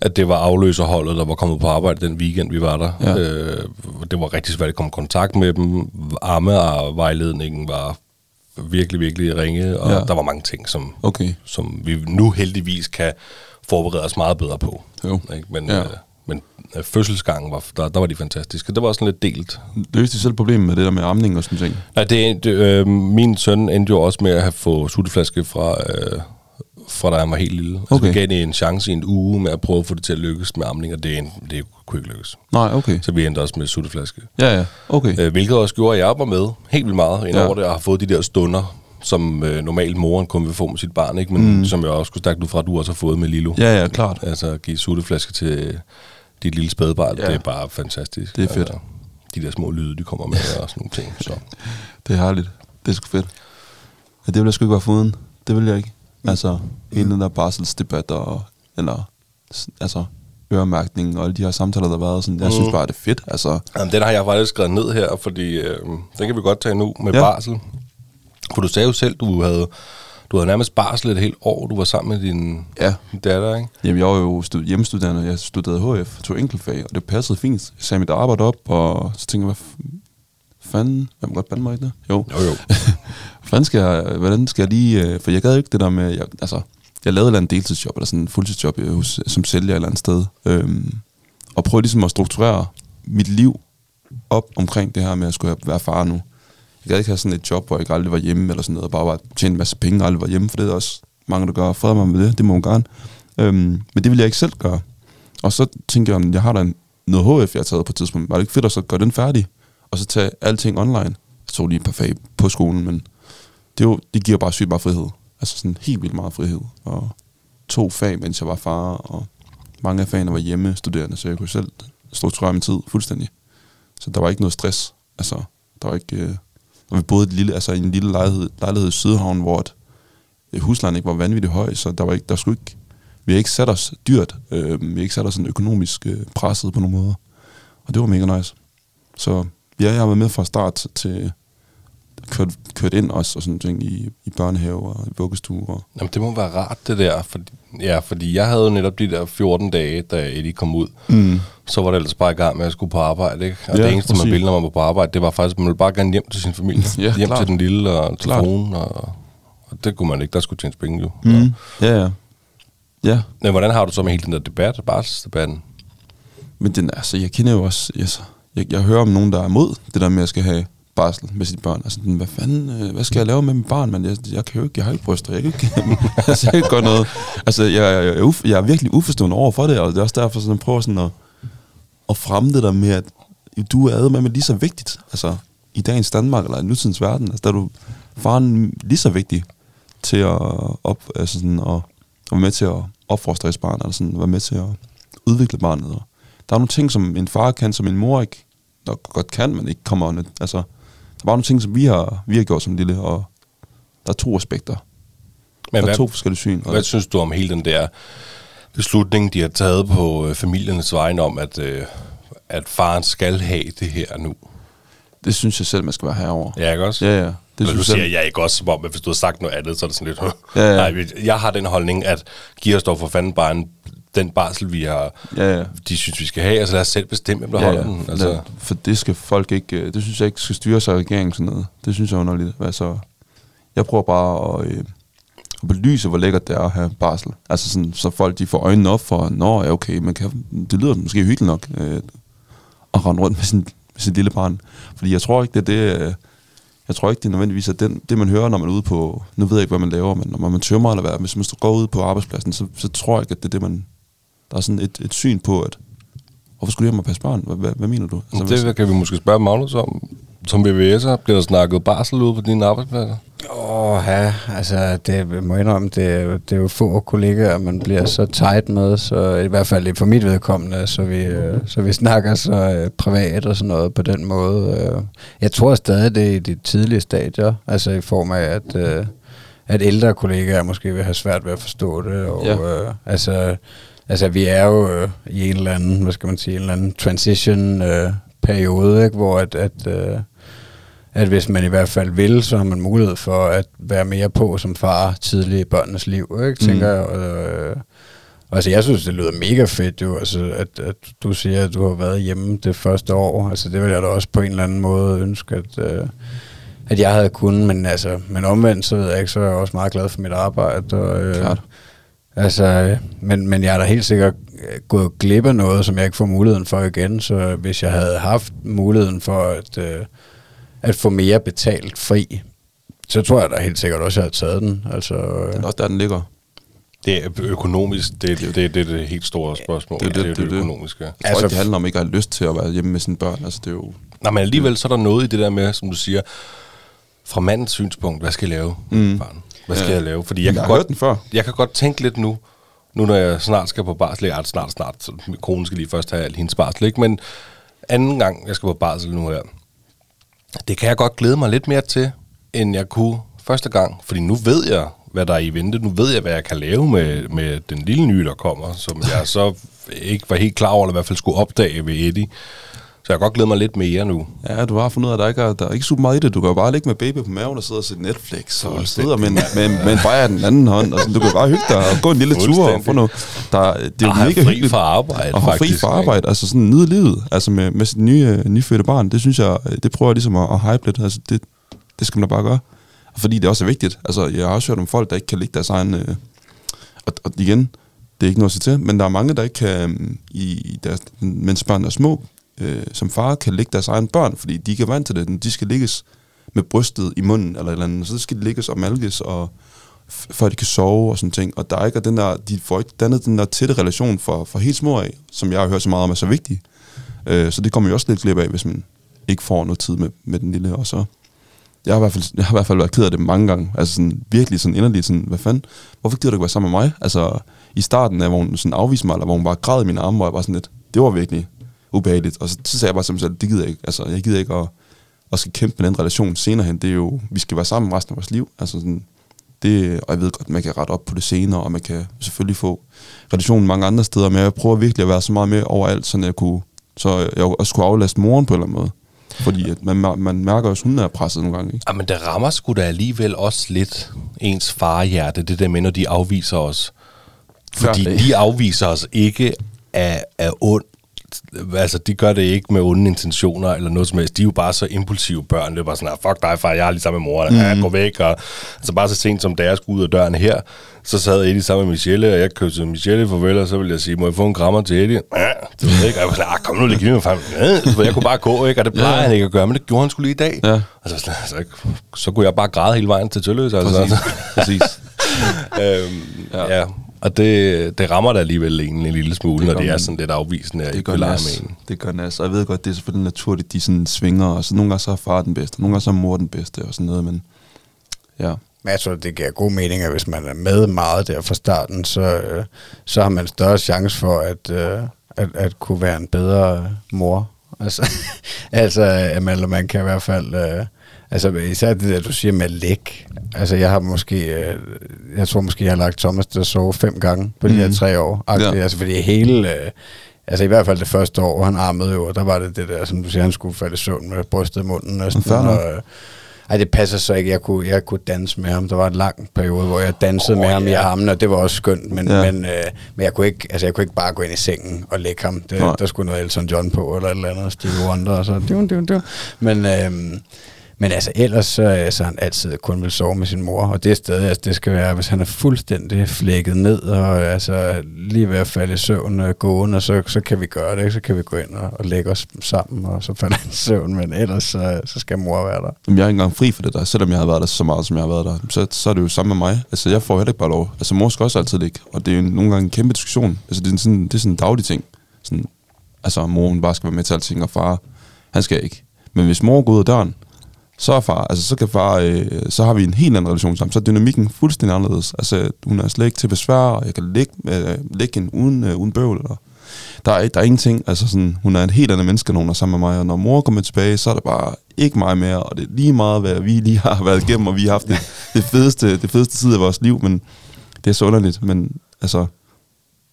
[0.00, 2.92] at det var afløserholdet, der var kommet på arbejde den weekend, vi var der.
[3.00, 3.16] Ja.
[3.18, 3.64] Øh,
[4.10, 5.90] det var rigtig svært at komme i kontakt med dem.
[6.22, 7.96] Arme og vejledningen var
[8.56, 10.00] virkelig, virkelig ringe, og Ja.
[10.00, 11.34] der var mange ting, som, okay.
[11.44, 13.12] som vi nu heldigvis kan
[13.68, 14.82] forberede os meget bedre på.
[15.04, 15.20] Jo.
[15.34, 15.46] Ikke?
[15.50, 15.80] Men, Ja.
[15.80, 15.86] øh,
[16.82, 18.72] fødselsgangen, var, der, der var de fantastiske.
[18.74, 19.60] Det var sådan lidt delt.
[19.94, 21.76] Løste de selv problemet med det der med amning og sådan ting?
[21.96, 25.70] Nej, det, det, øh, min søn endte jo også med at have fået sutteflaske fra,
[25.70, 26.20] øh,
[26.88, 27.76] fra da han var helt lille.
[27.76, 27.94] Okay.
[27.94, 30.02] Altså, vi gav det en chance i en uge med at prøve at få det
[30.04, 32.36] til at lykkes med amning, og det, en- det kunne ikke lykkes.
[32.52, 32.98] Nej, okay.
[33.02, 34.20] Så vi endte også med sutteflaske.
[34.40, 34.64] Ja, ja.
[34.88, 35.14] Okay.
[35.20, 37.42] Øh, hvilket også gjorde, at jeg var med helt vildt meget ind Ja.
[37.48, 40.78] det, og har fået de der stunder, som øh, normalt moren kun vil få med
[40.78, 41.32] sit barn, ikke?
[41.32, 41.64] men mm.
[41.64, 43.54] som jeg også skulle stærkt ud fra, at du også har fået med Lilo.
[43.58, 44.18] Ja, ja, klart.
[44.22, 45.78] Altså at give sutteflaske til
[46.42, 47.26] dit lille spædbarn, Ja.
[47.26, 48.36] det er bare fantastisk.
[48.36, 48.58] Det er fedt.
[48.58, 48.78] Altså,
[49.34, 51.14] de der små lyde, de kommer med og sådan nogle ting.
[51.20, 51.34] Så.
[52.06, 52.50] Det er herligt.
[52.86, 53.26] Det er sgu fedt.
[54.26, 55.14] Ja, det ville jeg sgu ikke være foruden.
[55.46, 55.92] Det vil jeg ikke.
[56.28, 56.58] Altså,
[56.92, 58.42] hele den der barselsdebat og,
[58.78, 59.10] eller,
[59.80, 60.04] altså,
[60.52, 62.24] øremærkning og alle de her samtaler, der har været.
[62.24, 63.20] Sådan, jeg synes bare, det er fedt.
[63.26, 65.78] Altså, Jamen, den har jeg faktisk skrevet ned her, fordi øh,
[66.18, 67.20] den kan vi godt tage nu med ja.
[67.20, 67.58] barsel.
[68.54, 69.66] For du sagde jo selv, du havde,
[70.30, 72.94] du havde nærmest barsel et helt år, du var sammen med din, Ja.
[73.12, 73.68] din datter, ikke?
[73.84, 77.72] Jamen, jeg var jo stud- hjemmestuderende, jeg studerede HF, tog enkeltfag, og det passede fint.
[77.78, 79.86] Jeg sagde mit arbejde op, og så tænkte jeg, hvad
[80.60, 81.92] fanden, jeg må godt bande mig i det?
[82.10, 82.24] Jo.
[82.32, 82.52] Jo, jo.
[83.48, 86.10] hvordan skal jeg, hvordan skal jeg lige, øh, for jeg gad ikke det der med,
[86.10, 86.60] jeg, altså,
[87.04, 89.74] jeg lavede et eller andet deltidsjob, eller sådan en fuldtidsjob øh, hos, som sælger et
[89.74, 90.94] eller andet sted, øhm,
[91.54, 92.66] og prøvede ligesom at strukturere
[93.04, 93.60] mit liv
[94.30, 96.20] op omkring det her med at skulle være far nu.
[96.84, 98.74] Jeg gad ikke have sådan et job, hvor jeg ikke aldrig var hjemme, eller sådan
[98.74, 100.72] noget, og bare var tjene en masse penge og aldrig var hjemme, for det er
[100.72, 101.72] også mange, der gør.
[101.72, 102.84] Fred mig med det, det må man gerne.
[103.38, 104.80] Øhm, men det vil jeg ikke selv gøre.
[105.42, 106.74] Og så tænker jeg, jeg har da en,
[107.06, 108.30] noget HF, jeg har taget på et tidspunkt.
[108.30, 109.46] Var det ikke fedt at så gøre den færdig,
[109.90, 110.98] og så tage alting online?
[111.46, 113.06] Jeg tog lige et par fag på skolen, men
[113.78, 115.06] det, jo, det giver bare sygt meget frihed.
[115.40, 116.60] Altså sådan helt vildt meget frihed.
[116.84, 117.08] Og
[117.68, 119.26] to fag, mens jeg var far, og
[119.82, 121.68] mange af fagene var hjemme studerende, så jeg kunne selv
[122.12, 123.28] strukturere min tid fuldstændig.
[124.00, 124.94] Så der var ikke noget stress.
[125.18, 125.42] Altså,
[125.82, 126.16] der var ikke...
[126.16, 126.34] Øh,
[126.90, 129.74] og vi boede et lille, altså, i en lille lejlighed, lejlighed i Sydhavn, hvor et,
[130.52, 132.76] øh, huslejen ikke var vanvittigt høj, så der var ikke, der skulle ikke,
[133.24, 136.26] vi har ikke sat os dyrt, øh, vi har ikke sat os sådan økonomisk øh,
[136.34, 137.14] presset på nogen måder.
[137.84, 138.54] Og det var mega nice.
[139.16, 139.44] Så
[139.80, 141.32] ja, jeg har været med fra start til
[142.30, 145.64] kørt, kørt ind også og sådan ting i, i børnehave og i vuggestue.
[145.68, 147.22] Og, Jamen, det må være rart, det der.
[147.22, 150.86] Fordi, ja, fordi jeg havde jo netop de der 14 dage, da Eddie kom ud.
[151.08, 151.40] mm.
[151.66, 153.56] Så var det ellers bare i gang med at skulle på arbejde, ikke?
[153.68, 155.58] Og Ja, det eneste, man ville, når man var på arbejde, det var faktisk, at
[155.58, 156.84] man ville bare gerne hjem til sin familie.
[156.98, 157.38] Ja, hjem klart.
[157.38, 159.08] til den lille og til fruen, og,
[159.70, 160.32] og det kunne man ikke.
[160.32, 161.10] Der skulle tjenes penge jo.
[161.24, 161.52] Mm.
[161.80, 162.08] Ja, ja.
[163.04, 165.62] Ja, Men hvordan har du så med hele den der debat, barselsdebatten?
[166.58, 168.22] Men den, altså, jeg kender jo også, yes,
[168.56, 170.66] jeg, jeg hører om nogen, der er imod det der med, at jeg skal have
[171.00, 171.80] barsel med sit børn.
[171.84, 174.44] Altså, den, hvad fanden, øh, hvad skal jeg lave med mit barn, men jeg, jeg
[174.44, 175.70] kan jo ikke, jeg har ikke bryster, jeg kan ikke,
[176.28, 177.06] altså, jeg kan ikke gøre noget.
[177.46, 179.98] Altså, jeg, jeg, jeg, er uf, jeg er virkelig uforstående over for det, og det
[179.98, 181.10] er også derfor, sådan, jeg prøver sådan at,
[182.08, 183.04] at fremme det der med, at
[183.72, 185.36] du er med med lige så vigtigt, altså,
[185.74, 187.70] i dagens Danmark, eller i nutidens verden, altså, der er du
[188.16, 189.42] faren lige så vigtig
[190.02, 190.38] til at,
[190.84, 191.82] op, altså sådan, at, at
[192.32, 194.66] være med til at opfostre et barn, eller sådan, være med til at
[195.26, 195.90] udvikle barnet.
[195.90, 196.02] Og
[196.48, 198.44] der er nogle ting, som en far kan, som en mor ikke
[198.86, 200.22] nok godt kan, men ikke kommer.
[200.40, 200.62] Altså,
[201.20, 203.24] der er bare nogle ting, som vi har, vi har gjort som lille, og
[204.06, 204.76] der er to aspekter.
[205.72, 206.62] Men der er hvad, to forskellige syn.
[206.64, 207.88] Og hvad synes du om hele den der
[208.72, 211.82] beslutning, de har taget på øh, familiernes vegne om, at, øh,
[212.48, 214.34] at faren skal have det her nu?
[215.24, 216.52] det synes jeg selv, man skal være herover.
[216.58, 217.06] Ja, ikke også?
[217.06, 217.26] Ja, ja.
[217.58, 219.42] Det Men du siger jeg, jeg ikke også, som om, at hvis du havde sagt
[219.42, 220.20] noget andet, så er det sådan lidt...
[220.56, 220.90] Ja, ja.
[220.90, 222.24] Nej, jeg har den holdning, at
[222.60, 223.68] giver os dog for fanden bare en,
[224.14, 225.64] den barsel, vi har, Ja, ja.
[225.88, 226.58] de synes, vi skal have.
[226.58, 227.88] Altså lad os selv bestemme, hvem der ja, holder ja.
[227.88, 228.04] den.
[228.08, 230.94] Altså, Ja, for det skal folk ikke, øh, det synes jeg ikke skal styre sig
[230.94, 231.66] af regeringen sådan noget.
[231.84, 232.52] Det synes jeg er underligt.
[232.60, 232.98] Altså,
[233.76, 234.84] jeg prøver bare at, øh,
[235.62, 237.32] at belyse, hvor lækkert det er at have barsel.
[237.50, 240.80] Altså sådan, så folk de får øjnene op for, nå ja, okay, man kan, det
[240.80, 242.00] lyder måske hyggeligt nok øh,
[242.94, 244.60] at rende rundt med sin, med sin lille barn.
[244.96, 246.12] Fordi jeg tror ikke, det er det, øh,
[246.88, 248.82] jeg tror ikke, det er nødvendigvis at den, det, man hører, når man er ude
[248.82, 251.36] på, nu ved jeg ikke, hvad man laver, men når man tømmer eller hvad, hvis
[251.36, 253.86] man går ud på arbejdspladsen, så, så tror jeg ikke, at det er det, man,
[254.50, 255.78] der er sådan et, et syn på, at
[256.58, 257.42] hvorfor skulle du hjem og passe barn?
[257.46, 258.22] Hvad, hvad, hvad mener du?
[258.32, 260.08] Altså, hvis- det kan vi måske spørge Magnus om.
[260.46, 263.16] Som VVS'er, bliver der snakket barsel ude på dine arbejdspladser?
[263.68, 268.04] Åh, ja, altså, det jeg må indrømme, det, det er jo få kollegaer, man bliver
[268.04, 271.92] så tight med, så i hvert fald for mit vedkommende, så vi, øh, så vi
[271.92, 274.76] snakker så øh, privat og sådan noget på den måde.
[274.96, 275.02] øh.
[275.40, 278.76] Jeg tror stadig, det er i de tidlige stadier, altså i form af, at,
[279.68, 282.54] at ældre kollegaer måske vil have svært ved at forstå det, og Ja.
[282.56, 283.56] øh, altså,
[284.10, 286.72] altså, vi er jo øh, i en eller anden, hvad skal man sige, en eller
[286.72, 288.10] anden transition øh,
[288.42, 290.16] periode, ikke, hvor at, at øh,
[291.14, 294.30] at hvis man i hvert fald vil, så har man mulighed for at være mere
[294.30, 297.20] på som far tidligt i børnenes liv, ikke, tænker Mm.
[297.20, 297.28] jeg.
[297.30, 297.76] Øh,
[298.52, 301.88] altså, jeg synes, det lyder mega fedt jo, altså, at, at du siger, at du
[301.88, 303.50] har været hjemme det første år.
[303.50, 306.06] Altså, det vil jeg da også på en eller anden måde ønske, at, øh,
[306.90, 309.54] at jeg havde kunnet, men, altså, men omvendt, så ved jeg ikke, så er jeg
[309.54, 310.96] også meget glad for mit arbejde.
[310.96, 311.60] Og, øh, Klart.
[312.36, 315.96] Altså, øh, men, men jeg er da helt sikkert øh, gået glip af noget, som
[315.96, 320.04] jeg ikke får muligheden for igen, så hvis jeg havde haft muligheden for at, øh,
[320.82, 322.40] at få mere betalt fri,
[323.08, 324.86] så tror jeg da helt sikkert også, at jeg havde taget den.
[324.92, 326.22] Altså, øh, Det er også der, den ligger.
[327.04, 330.00] Det er økonomisk, det, det, det, det er det helt store spørgsmål.
[330.00, 330.56] Det er det, det, det er det det.
[330.56, 331.04] økonomiske.
[331.04, 332.70] Jeg tror Altså, altså, ikke, det handler om ikke at have lyst til at være
[332.72, 333.44] hjemme med sine børn.
[333.44, 333.92] Altså, det er jo...
[334.22, 336.20] Nej, men alligevel så er der noget i det der med, som du siger,
[337.24, 338.74] fra mandens synspunkt, hvad skal jeg lave?
[338.90, 339.18] Mm.
[339.18, 339.42] Barn?
[339.70, 339.94] Hvad skal Ja.
[339.94, 340.24] jeg lave?
[340.24, 341.16] Fordi jeg, Jeg kan har godt, hørt den før.
[341.32, 342.38] jeg kan godt tænke lidt nu,
[342.94, 345.88] nu når jeg snart skal på barsel, er snart, snart, så min kone skal lige
[345.88, 347.00] først have al hendes barsel, ikke?
[347.00, 347.18] men
[347.88, 349.40] anden gang, jeg skal på barsel nu her,
[350.68, 352.10] det kan jeg godt glæde mig lidt mere til,
[352.52, 355.88] end jeg kunne første gang, fordi nu ved jeg, hvad der er i vente, nu
[355.88, 359.28] ved jeg, hvad jeg kan lave med, med den lille nye, der kommer, som jeg
[359.36, 359.54] så
[359.92, 362.26] ikke var helt klar over, eller i hvert fald skulle opdage ved Eddie.
[363.10, 364.26] Så jeg kan godt glæde mig lidt mere nu.
[364.48, 366.16] Ja, du har fundet ud af, at der ikke er, der er ikke super meget
[366.16, 366.34] i det.
[366.34, 368.88] Du kan jo bare ligge med baby på maven og sidde og se Netflix og
[368.88, 370.92] sidde med, med, med en bajer i den anden hånd.
[370.92, 371.14] Og sådan.
[371.14, 373.10] Du kan bare hygge dig og gå en lille tur og få noget.
[373.52, 374.70] Der, det er jo Og mega fri hyggeligt.
[374.70, 376.28] fra arbejde, Og fri fra arbejde.
[376.28, 379.08] Altså sådan nyde livet altså med, med sit nye, nyfødte barn.
[379.08, 380.98] Det synes jeg, det prøver jeg ligesom at, at hype lidt.
[380.98, 381.40] Altså det,
[381.98, 382.58] det skal man da bare gøre.
[383.16, 383.98] Fordi det også er vigtigt.
[384.04, 385.94] Altså jeg har også hørt om folk, der ikke kan ligge deres egen...
[385.94, 386.08] Øh,
[387.06, 387.58] og, og igen,
[388.20, 390.10] det er ikke noget at sige til, men der er mange, der ikke kan, øh,
[390.30, 392.24] i i deres, mens børn er små,
[392.60, 395.42] øh, som far kan ligge deres egen børn, fordi de ikke er vant til det.
[395.42, 396.04] De skal ligges
[396.54, 398.06] med brystet i munden, eller et eller andet.
[398.06, 399.50] Så skal de ligges og malkes, og
[400.08, 401.58] før de kan sove og sådan ting.
[401.58, 404.44] Og der er ikke den der, de får ikke dannet den der tætte relation for,
[404.44, 406.60] for helt små af, som jeg har hørt så meget om er så vigtig.
[407.26, 408.84] Øh, så det kommer jo også lidt glip af, hvis man
[409.28, 410.76] ikke får noget tid med, med den lille.
[410.76, 411.04] Og så,
[411.86, 413.46] jeg har, i hvert fald, jeg har i hvert fald været ked af det mange
[413.46, 413.72] gange.
[413.78, 415.64] Altså sådan, virkelig sådan inderligt sådan, hvad fanden,
[416.00, 416.92] hvorfor gider du ikke være sammen med mig?
[417.00, 417.38] Altså
[417.76, 420.00] i starten af, hvor hun sådan afviste mig, eller hvor hun bare græd i mine
[420.00, 421.48] arme, hvor jeg var sådan lidt, det var virkelig
[421.92, 422.36] ubehageligt.
[422.40, 423.80] Og så, så sagde jeg bare til mig selv, det gider jeg ikke.
[423.84, 424.66] Altså jeg gider ikke at,
[425.32, 426.78] at skal kæmpe med den relation senere hen.
[426.78, 428.48] Det er jo, vi skal være sammen resten af vores liv.
[428.58, 429.04] Altså sådan,
[429.62, 432.06] det, og jeg ved godt, man kan rette op på det senere, og man kan
[432.20, 432.80] selvfølgelig få
[433.32, 436.18] relationen mange andre steder, men jeg prøver virkelig at være så meget med overalt, så
[436.18, 436.60] jeg kunne,
[436.96, 438.90] så jeg også kunne aflaste moren på en eller anden måde.
[439.40, 441.72] Fordi at man, man mærker også, at hun er presset nogle gange.
[441.72, 441.84] Ikke?
[441.88, 446.08] Jamen, det rammer sgu da alligevel også lidt ens farhjerte, det der med, når de
[446.08, 446.92] afviser os.
[447.76, 448.18] Fordi dag.
[448.18, 449.54] de afviser os ikke
[449.92, 450.84] af, af ond.
[451.76, 454.36] Altså, de gør det ikke med onde intentioner eller noget som helst.
[454.36, 455.72] De er jo bare så impulsive børn.
[455.72, 457.48] Det er bare sådan, "Ah, fuck dig, far, jeg er lige sammen med mor.
[457.50, 457.56] Mm.
[457.56, 458.20] Ja, gå væk.
[458.20, 458.36] Og,
[458.78, 460.60] altså, bare så sent som da jeg skulle ud af døren her,
[461.04, 464.00] så sad Eddie sammen med Michelle, og jeg kyssede Michelle farvel, og så ville jeg
[464.00, 465.20] sige, må jeg få en krammer til Eddie?
[465.36, 465.48] Ja,
[465.80, 466.18] det ved jeg ikke.
[466.18, 467.38] Og jeg var sådan, "Ah, kom nu lige, giv mig fem.
[467.58, 468.80] Ja, jeg kunne bare gå, ikke?
[468.80, 469.22] Og det plejer Ja.
[469.22, 470.60] han ikke at gøre, men det gjorde han skulle lige i dag.
[470.64, 470.80] Ja.
[471.04, 471.56] Altså, sådan, altså,
[472.16, 473.74] så kunne jeg bare græde hele vejen til Tølløs.
[473.74, 473.98] Altså.
[473.98, 474.20] Præcis.
[474.54, 474.82] Præcis.
[475.82, 476.78] øhm, ja.
[476.78, 476.84] Ja.
[477.20, 480.16] Og det, det rammer da alligevel en, en lille smule, Det når det er sådan
[480.16, 481.60] lidt afvisende, at Det ikke gør nas.
[481.60, 481.76] med en.
[481.88, 482.40] Det gør nas.
[482.40, 485.00] Og jeg ved godt, det er selvfølgelig naturligt, de sådan svinger, og så nogle gange
[485.00, 487.24] så er far den bedste, nogle gange så er mor den bedste, og sådan noget,
[487.24, 487.42] men
[488.38, 488.54] ja.
[488.82, 491.54] Men jeg tror, det giver god mening, at hvis man er med meget der fra
[491.54, 492.64] starten, så, øh,
[493.04, 495.02] så har man større chance for at, øh,
[495.36, 497.50] at, at kunne være en bedre mor.
[497.80, 498.10] Altså,
[498.72, 500.54] altså man, eller man kan i hvert fald...
[500.54, 500.86] Øh,
[501.30, 503.26] altså især det der, du siger med læg.
[503.54, 504.54] Altså jeg har måske...
[504.54, 504.74] Øh,
[505.36, 507.82] jeg tror måske, jeg har lagt Thomas til at sove fem gange på de Mhm.
[507.82, 508.44] her tre år.
[508.48, 508.58] Ja.
[508.58, 508.74] Ja.
[508.82, 509.74] Altså fordi hele...
[509.74, 509.90] Øh,
[510.46, 513.04] Altså i hvert fald det første år, han armede jo, der var det det der,
[513.04, 515.42] som du siger, han skulle falde i søvn med brystet i munden næsten.
[515.46, 515.66] Nok.
[515.66, 516.00] Og, øh,
[516.70, 517.50] ej, det passer så ikke.
[517.50, 518.88] Jeg kunne, jeg kunne danse med ham.
[518.88, 520.90] Der var en lang periode, hvor jeg dansede oh, med ham ja.
[520.90, 522.12] i armen, og det var også skønt.
[522.12, 522.52] Men, ja.
[522.52, 522.70] men, øh,
[523.16, 525.42] men jeg, kunne ikke, altså, jeg kunne ikke bare gå ind i sengen og lægge
[525.42, 525.60] ham.
[525.60, 525.94] Det, Nej.
[525.98, 528.60] der skulle noget Elton John på, eller et eller andet Stevie Wonder, og så.
[529.60, 530.38] Men, øh,
[531.02, 534.10] men altså, ellers så, øh, han altid kun vil sove med sin mor, og det
[534.10, 538.48] er stadig, altså, det skal være, hvis han er fuldstændig flækket ned, og altså lige
[538.48, 541.12] ved at falde i søvn og gående, og så, så kan vi gøre det, ikke?
[541.12, 543.74] så kan vi gå ind og, og lægge os sammen, og så falder han i
[543.74, 545.90] søvn, men ellers så, så skal mor være der.
[546.06, 547.04] Jamen, jeg er ikke engang fri for det der.
[547.04, 549.14] Selvom jeg har været der så meget, som jeg har været der, så, så er
[549.14, 549.82] det jo samme med mig.
[549.92, 550.90] Altså, jeg får heller ikke bare lov.
[550.94, 552.00] Altså, mor skal også altid ligge.
[552.12, 553.58] Og det er jo nogle gange en kæmpe diskussion.
[553.68, 555.04] Altså, det er sådan, det er sådan en daglig ting.
[555.42, 555.64] Sådan,
[556.24, 558.00] altså, mor hun bare skal være med til alting, og far,
[558.50, 559.04] han skal ikke.
[559.34, 560.34] Men hvis mor går ud af døren,
[561.00, 563.76] så er far, altså så kan far, øh, så har vi en helt anden relation
[563.76, 563.92] sammen.
[563.92, 565.34] Så er dynamikken fuldstændig anderledes.
[565.38, 568.84] Altså, hun er slet ikke til besvær, og jeg kan ligge, øh, ligge hende uden,
[568.84, 569.36] øh, uden bøvl.
[569.36, 569.56] Eller.
[570.24, 572.68] Der, er, der er ingenting, altså sådan, hun er en helt anden menneske, når hun
[572.68, 575.38] er sammen med mig, og når mor kommer tilbage, så er det bare ikke mig
[575.38, 577.92] mere, og det er lige meget, hvad vi lige har været igennem, og vi har
[577.92, 578.18] haft det,
[578.54, 580.40] det, fedeste, det fedeste tid af vores liv, men
[581.04, 581.90] det er så underligt, men
[582.22, 582.46] altså,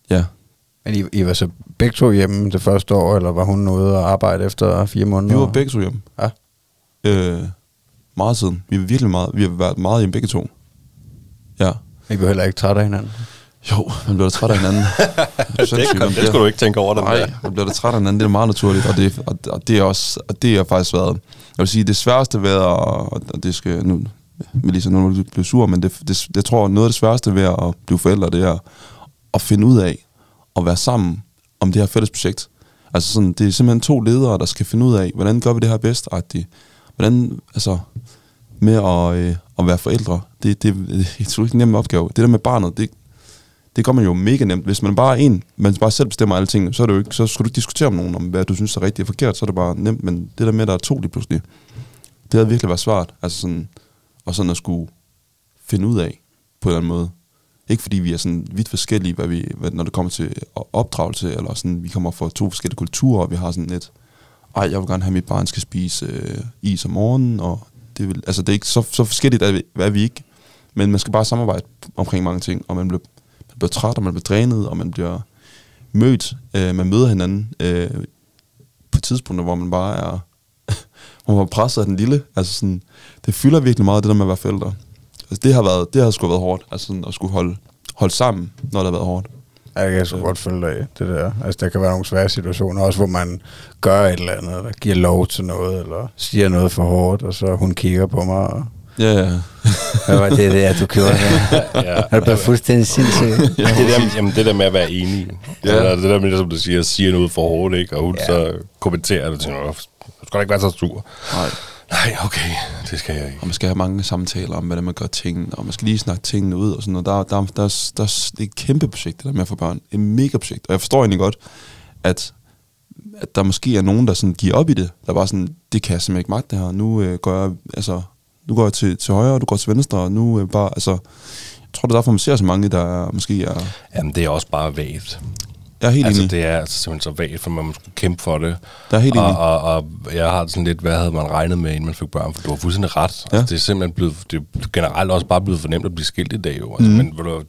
[0.10, 0.24] ja,
[0.86, 1.48] Men I, I var så
[1.78, 5.36] begge to hjemme det første år, eller var hun ude og arbejde efter fire måneder?
[5.36, 6.02] vi var begge to hjemme.
[6.20, 6.30] Ja.
[7.04, 7.42] Øh,
[8.18, 8.64] meget siden.
[8.70, 10.50] Vi var virkelig meget, vi har været meget hjemme begge to.
[11.60, 11.72] Ja.
[12.10, 13.12] I var heller ikke trætte af hinanden?
[13.72, 14.84] Jo, man bliver da træt af hinanden.
[15.58, 17.28] Det, kan, det skal du ikke tænke over, den Nej, der.
[17.44, 18.20] man bliver da træt af hinanden.
[18.20, 20.94] Det er meget naturligt, og det, og, og det er også, og det har faktisk
[20.94, 24.02] været, jeg vil sige, det sværeste ved at, og det skal, nu,
[24.54, 27.36] Melissa, nu må du blive sur, men det, det, jeg tror, noget af det sværeste
[27.36, 28.58] ved at blive forældre, det er
[29.34, 30.08] at finde ud af,
[30.56, 31.24] at være sammen
[31.60, 32.50] om det her fælles projekt.
[32.94, 35.60] Altså sådan, det er simpelthen to ledere, der skal finde ud af, hvordan gør vi
[35.60, 36.44] det her bedst, -agtigt.
[36.98, 37.78] Hvordan, altså,
[38.60, 42.08] med at, øh, at være forældre, det, det, det er ikke en nem opgave.
[42.08, 42.90] Det der med barnet, det,
[43.76, 44.66] det gør man jo mega nemt.
[44.66, 47.00] Hvis man bare er en, man bare selv bestemmer alle tingene, så, er det jo
[47.00, 49.08] ikke, så skal du ikke diskutere med nogen om, hvad du synes er rigtigt og
[49.08, 50.04] forkert, så er det bare nemt.
[50.04, 51.42] Men det der med, at der er to lige pludselig,
[52.24, 53.14] det havde virkelig været svært.
[53.22, 53.70] Altså sådan,
[54.26, 54.92] og sådan at skulle
[55.66, 56.22] finde ud af
[56.62, 57.10] på en eller anden måde.
[57.70, 60.36] Ikke fordi vi er sådan vidt forskellige, hvad vi, hvad, når det kommer til
[60.74, 63.92] opdragelse, eller sådan, vi kommer fra to forskellige kulturer, og vi har sådan et,
[64.58, 67.68] ej, jeg vil gerne have, at mit barn skal spise øh, is om morgenen, og
[67.98, 70.24] det, vil, altså, det er ikke så, så forskelligt, er vi, er vi ikke.
[70.74, 73.02] Men man skal bare samarbejde omkring mange ting, og man bliver,
[73.50, 75.20] man bliver træt, og man bliver drænet, og man bliver
[75.92, 77.90] mødt, øh, man møder hinanden øh,
[78.92, 80.20] på tidspunkter, hvor man bare er,
[81.26, 82.24] hvor man er presset af den lille.
[82.36, 82.82] Altså sådan,
[83.26, 84.74] det fylder virkelig meget, det der med at være forældre.
[85.22, 87.56] Altså, det har været, det har sgu været hårdt, altså sådan, at skulle holde,
[87.96, 89.28] holde sammen, når det har været hårdt.
[89.78, 91.32] Ja, Jeg kan sgu godt følge dig det der.
[91.46, 93.42] Altså, der kan være nogle svære situationer, også hvor man
[93.82, 97.34] gør et eller andet, eller giver lov til noget, eller siger noget for hårdt, og
[97.34, 98.64] så hun kigger på mig, og
[99.00, 99.30] Ja, ja.
[100.08, 101.10] hvad var det der, du gjorde?
[101.88, 102.02] Ja.
[102.12, 103.26] Er du blevet fuldstændig sindssyg?
[103.28, 105.28] det, der, jamen, det der med at være enig.
[105.66, 105.84] Ja.
[105.84, 105.96] Ja.
[105.96, 107.98] Det der med, som du siger, siger noget for hårdt, ikke?
[107.98, 108.34] og hun Ja.
[108.34, 108.46] ja.
[108.52, 109.76] så kommenterer det til noget.
[110.22, 111.06] Du skal da ikke være så sur.
[111.34, 111.46] Nej.
[111.92, 112.52] Nej, okay,
[112.92, 113.38] det skal jeg ikke.
[113.42, 116.00] Og man skal have mange samtaler om, hvordan man gør tingene, og man skal lige
[116.00, 117.06] snakke tingene ud og sådan noget.
[117.06, 119.56] Der, der, der, der, der, det er et kæmpe projekt, det der med at få
[119.56, 119.82] børn.
[119.92, 120.68] Et mega projekt.
[120.68, 121.38] Og jeg forstår egentlig godt,
[122.04, 122.34] at,
[123.18, 124.90] at der måske er nogen, der sådan giver op i det.
[125.06, 126.72] Der er bare sådan, det kan jeg simpelthen ikke magte det her.
[126.72, 128.02] Nu øh, går jeg, altså,
[128.48, 130.70] nu går jeg til, til højre, og du går til venstre, og nu øh, bare,
[130.70, 133.62] altså, jeg tror, det er derfor, man ser så mange, der er, måske er,
[133.96, 135.20] Jamen, det er også bare vagt.
[135.82, 136.32] Jeg er helt Altså, enig.
[136.32, 138.58] det er altså simpelthen så vagt, for man skulle kæmpe for det.
[138.92, 139.38] Der er helt og, enig.
[139.38, 142.34] og, og, jeg har sådan lidt, hvad havde man regnet med, inden man fik børn?
[142.34, 143.26] For du har fuldstændig ret.
[143.32, 143.36] Ja.
[143.38, 143.42] Ja.
[143.42, 146.34] Altså, det er simpelthen blevet, det er generelt også bare blevet fornemt at blive skilt
[146.34, 146.74] i dag, jo.
[146.76, 147.00] Altså, Mhm.
[147.06, 147.16] mm.
[147.16, 147.42] Men du,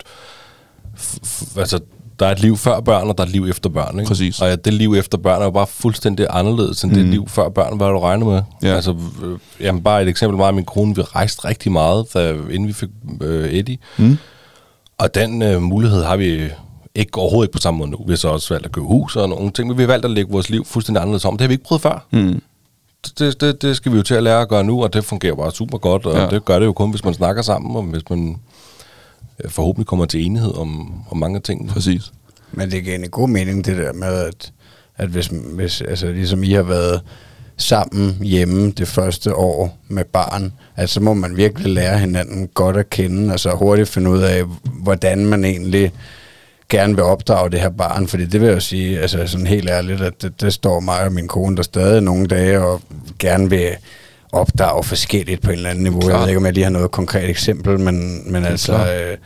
[1.61, 1.81] altså,
[2.19, 3.99] der er et liv før børn, og der er et liv efter børn.
[3.99, 4.09] Ikke?
[4.09, 4.41] Præcis.
[4.41, 6.99] Og ja, det liv efter børn er jo bare fuldstændig anderledes end mm.
[6.99, 8.43] det liv før børn, hvad du regnet med.
[8.63, 8.75] Ja.
[8.75, 12.33] Altså, øh, jamen, bare et eksempel, mig og min kone, vi rejste rigtig meget, da,
[12.33, 12.89] inden vi fik
[13.21, 13.79] øh, Eddie.
[13.99, 14.19] Mm.
[14.99, 16.49] Og den øh, mulighed har vi
[16.99, 17.99] ikke overhovedet ikke på samme måde nu.
[18.07, 20.05] Vi har så også valgt at købe hus og nogle ting, men vi har valgt
[20.05, 21.33] at lægge vores liv fuldstændig anderledes om.
[21.37, 22.07] Det har vi ikke prøvet før.
[22.11, 22.43] Mm.
[23.19, 25.35] Det, det, det skal vi jo til at lære at gøre nu, og det fungerer
[25.35, 26.27] bare super godt, og Ja.
[26.27, 28.37] det gør det jo kun, hvis man snakker sammen, og hvis man
[29.49, 31.69] forhåbentlig kommer til enighed om, om mange ting.
[31.69, 32.13] Præcis.
[32.53, 34.53] Men det giver en god mening, det der med, at,
[34.97, 37.01] at hvis, hvis altså, ligesom I har været
[37.57, 42.77] sammen hjemme det første år med barn, altså, så må man virkelig lære hinanden godt
[42.77, 45.93] at kende, og så hurtigt finde ud af, hvordan man egentlig
[46.69, 49.69] gerne vil opdrage det her barn, fordi det vil jeg jo sige, altså sådan helt
[49.71, 52.81] ærligt, at det, det står mig og min kone der stadig nogle dage, og
[53.19, 53.69] gerne vil
[54.33, 56.01] opdrage forskelligt på en eller anden niveau.
[56.01, 56.11] Klar.
[56.11, 58.73] Jeg ved ikke, om jeg lige har noget konkret eksempel, men, men altså...
[58.73, 59.17] Øh,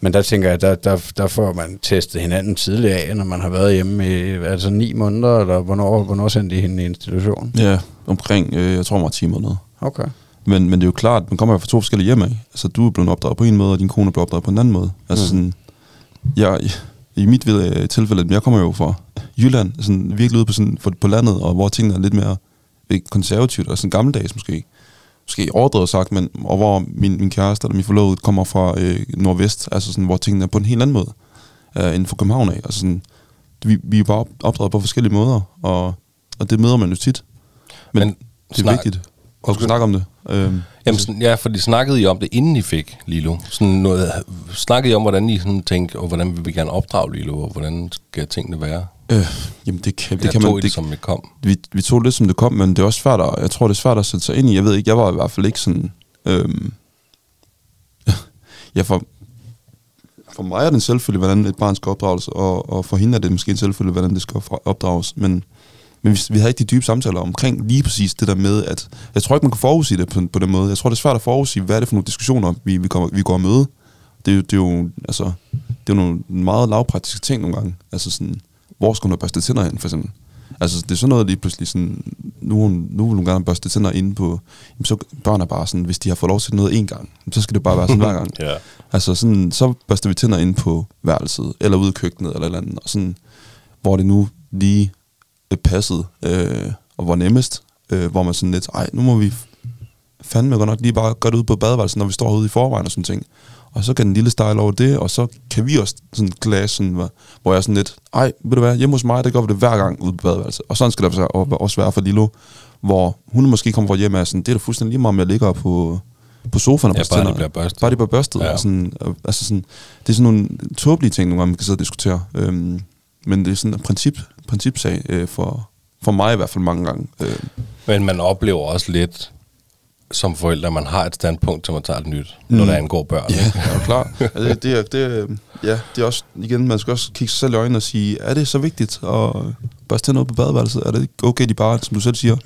[0.00, 3.40] men der tænker jeg, der, der, der får man testet hinanden tidligt af, når man
[3.40, 7.52] har været hjemme i altså ni måneder, eller hvornår, hvornår sendte I hende i institution?
[7.58, 9.56] Ja, omkring, øh, jeg tror, mig 10 måneder.
[9.80, 10.04] Okay.
[10.46, 12.28] Men, men det er jo klart, man kommer jo fra to forskellige hjem af.
[12.52, 14.50] Altså, du er blevet opdraget på en måde, og din kone er blevet opdraget på
[14.50, 14.90] en anden måde.
[15.08, 15.28] Altså Mhm.
[15.28, 15.52] sådan,
[16.36, 16.60] jeg,
[17.16, 18.94] i mit øh, tilfælde, jeg kommer jo fra
[19.38, 22.36] Jylland, sådan virkelig ude på, sådan, på, landet, og hvor tingene er lidt mere
[22.90, 24.64] øh, konservativt og sådan gammeldags måske.
[25.28, 29.00] Måske overdrevet sagt, men og hvor min, min kæreste eller min forlovede kommer fra øh,
[29.16, 31.12] nordvest, altså sådan, hvor tingene er på en helt anden måde
[31.78, 32.56] øh, end for København af.
[32.64, 33.02] Altså sådan,
[33.64, 35.94] vi, vi er bare op- opdraget på forskellige måder, og,
[36.38, 37.24] og det møder man jo tit.
[37.94, 38.16] Men, Men men
[38.50, 39.00] det er snak- vigtigt
[39.48, 40.04] at skulle snakke om det.
[40.28, 43.36] Øhm, Jamen, sådan, ja, fordi snakkede I om det, inden I fik Lilo?
[43.50, 44.12] Sådan noget,
[44.54, 47.50] snakkede I om, hvordan I sådan tænkte, og hvordan vil vi gerne opdrage Lilo, og
[47.52, 48.86] hvordan skal tingene være?
[49.12, 49.26] øh,
[49.66, 50.54] jamen, det kan, det kan man...
[50.54, 51.28] Det, Det, som det kom.
[51.42, 53.68] vi, vi tog det, som det kom, men det er også svært at, jeg tror,
[53.68, 54.54] det er svært at sætte sig ind i.
[54.54, 55.92] Jeg ved ikke, jeg var i hvert fald ikke sådan...
[56.24, 56.72] Øhm,
[58.76, 59.02] ja, for,
[60.32, 63.14] for mig er det en selvfølge, hvordan et barn skal opdrages, og, og for hende
[63.16, 65.16] er det måske en selvfølge, hvordan det skal opdra- opdrages.
[65.16, 65.44] Men,
[66.06, 68.88] men vi, vi havde ikke de dybe samtaler omkring lige præcis det der med, at
[69.14, 70.68] jeg tror ikke, man kan forudsige det på, på den måde.
[70.68, 72.88] Jeg tror, det er svært at forudsige, hvad er det for nogle diskussioner, vi, vi,
[72.88, 73.66] kommer, vi går og møde.
[74.26, 75.24] Det er, jo, det er jo, altså,
[75.68, 77.74] det er jo nogle meget lavpraktiske ting nogle gange.
[77.92, 78.40] Altså sådan,
[78.78, 80.10] hvor skal hun have børstet tænder hen, for eksempel?
[80.60, 82.02] Altså, det er sådan noget lige pludselig sådan,
[82.40, 84.40] nu, nu vil hun gerne børste tænder inde på,
[84.74, 87.08] jamen, så børn er bare sådan, hvis de har fået lov til noget en gang,
[87.32, 88.30] så skal det bare være sådan hver gang.
[88.40, 88.54] Ja.
[88.92, 92.46] Altså sådan, så børster vi tænder ind på værelset, eller ude i køkkenet, eller et
[92.46, 93.16] eller andet, og sådan,
[93.82, 94.92] hvor det nu lige
[95.50, 99.32] er passet, øh, og hvor nemmest, øh, hvor man sådan lidt, ej, nu må vi
[100.20, 102.48] fandme godt nok lige bare gøre det ud på badeværelset, når vi står ude i
[102.48, 103.26] forvejen og sådan ting.
[103.72, 106.76] Og så kan den lille style over det, og så kan vi også sådan clash,
[106.76, 107.10] sådan, hvor-
[107.46, 109.56] jeg er sådan lidt, ej, ved du hvad, hjemme hos mig, der gør vi det
[109.56, 110.62] hver gang ude på badeværelset.
[110.68, 112.28] Og sådan skal det så også være for Lilo,
[112.80, 115.18] hvor hun måske kommer fra hjem er sådan, det er da fuldstændig lige meget, om
[115.18, 115.98] jeg ligger på,
[116.52, 117.80] på sofaen og Ja, bare de bliver børstet.
[117.80, 118.40] Bare de bliver børstet.
[118.40, 118.52] Ja.
[118.52, 118.92] Og sådan,
[119.24, 119.64] altså sådan,
[120.06, 122.20] det er sådan nogle tåbelige ting, nogle gange, man kan sidde og diskutere.
[122.34, 122.80] Øhm,
[123.26, 124.18] men det er sådan en princip,
[124.48, 125.70] principsag øh, for,
[126.02, 127.06] for mig i hvert fald mange gange.
[127.22, 127.38] Øh,
[127.86, 129.32] Men man oplever også lidt
[130.12, 132.56] som forældre, man har et standpunkt, til man tager et nyt, mm.
[132.56, 133.30] når det angår børn.
[133.30, 134.10] ja, er du klar?
[134.20, 135.26] Ja, det, det, er, det, er,
[135.62, 138.18] ja, det er også, igen, man skal også kigge sig selv i øjnene og sige,
[138.20, 139.32] er det så vigtigt at
[139.88, 140.82] børste tænder ud på badeværelset?
[140.86, 142.36] Er det okay, de bare, som du selv siger,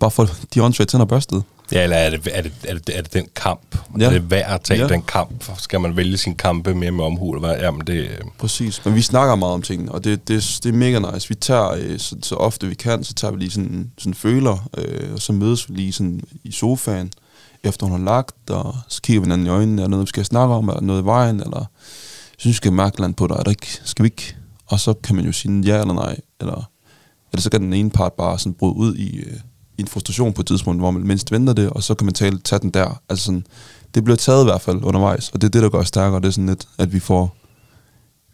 [0.00, 1.42] bare får de åndssvage tænder børstet?
[1.72, 3.78] Ja, eller er det, er det, er det, er det den kamp?
[3.98, 4.04] Ja.
[4.04, 4.88] Er det værd at tage ja.
[4.88, 5.44] Den kamp?
[5.58, 7.32] Skal man vælge sin kampe mere med omhu?
[7.32, 7.58] Eller hvad?
[7.60, 8.08] Jamen, det,
[8.38, 11.28] Præcis, men vi snakker meget om tingene, og det, det, det er mega nice.
[11.28, 14.68] Vi tager øh, så, så ofte vi kan, så tager vi lige sådan, sådan føler,
[14.78, 17.12] øh, og så mødes vi lige sådan i sofaen,
[17.64, 20.24] efter hun har lagt, og så kigger vi hinanden i øjnene, er noget, vi skal
[20.24, 21.64] snakke om, er der noget i vejen, eller
[22.38, 24.36] synes vi skal mærke eller andet på dig, er der ikke, skal vi ikke?
[24.66, 26.70] Og så kan man jo sige ja eller nej, eller,
[27.32, 29.40] eller så kan den ene part bare sådan bryde ud i, øh,
[29.78, 32.14] i en frustration på et tidspunkt, hvor man mindst venter det, og så kan man
[32.14, 33.00] tale, tage den der.
[33.08, 33.46] Altså sådan,
[33.94, 36.20] det bliver taget i hvert fald undervejs, og det er det, der gør os stærkere,
[36.20, 37.34] det er sådan lidt, at vi får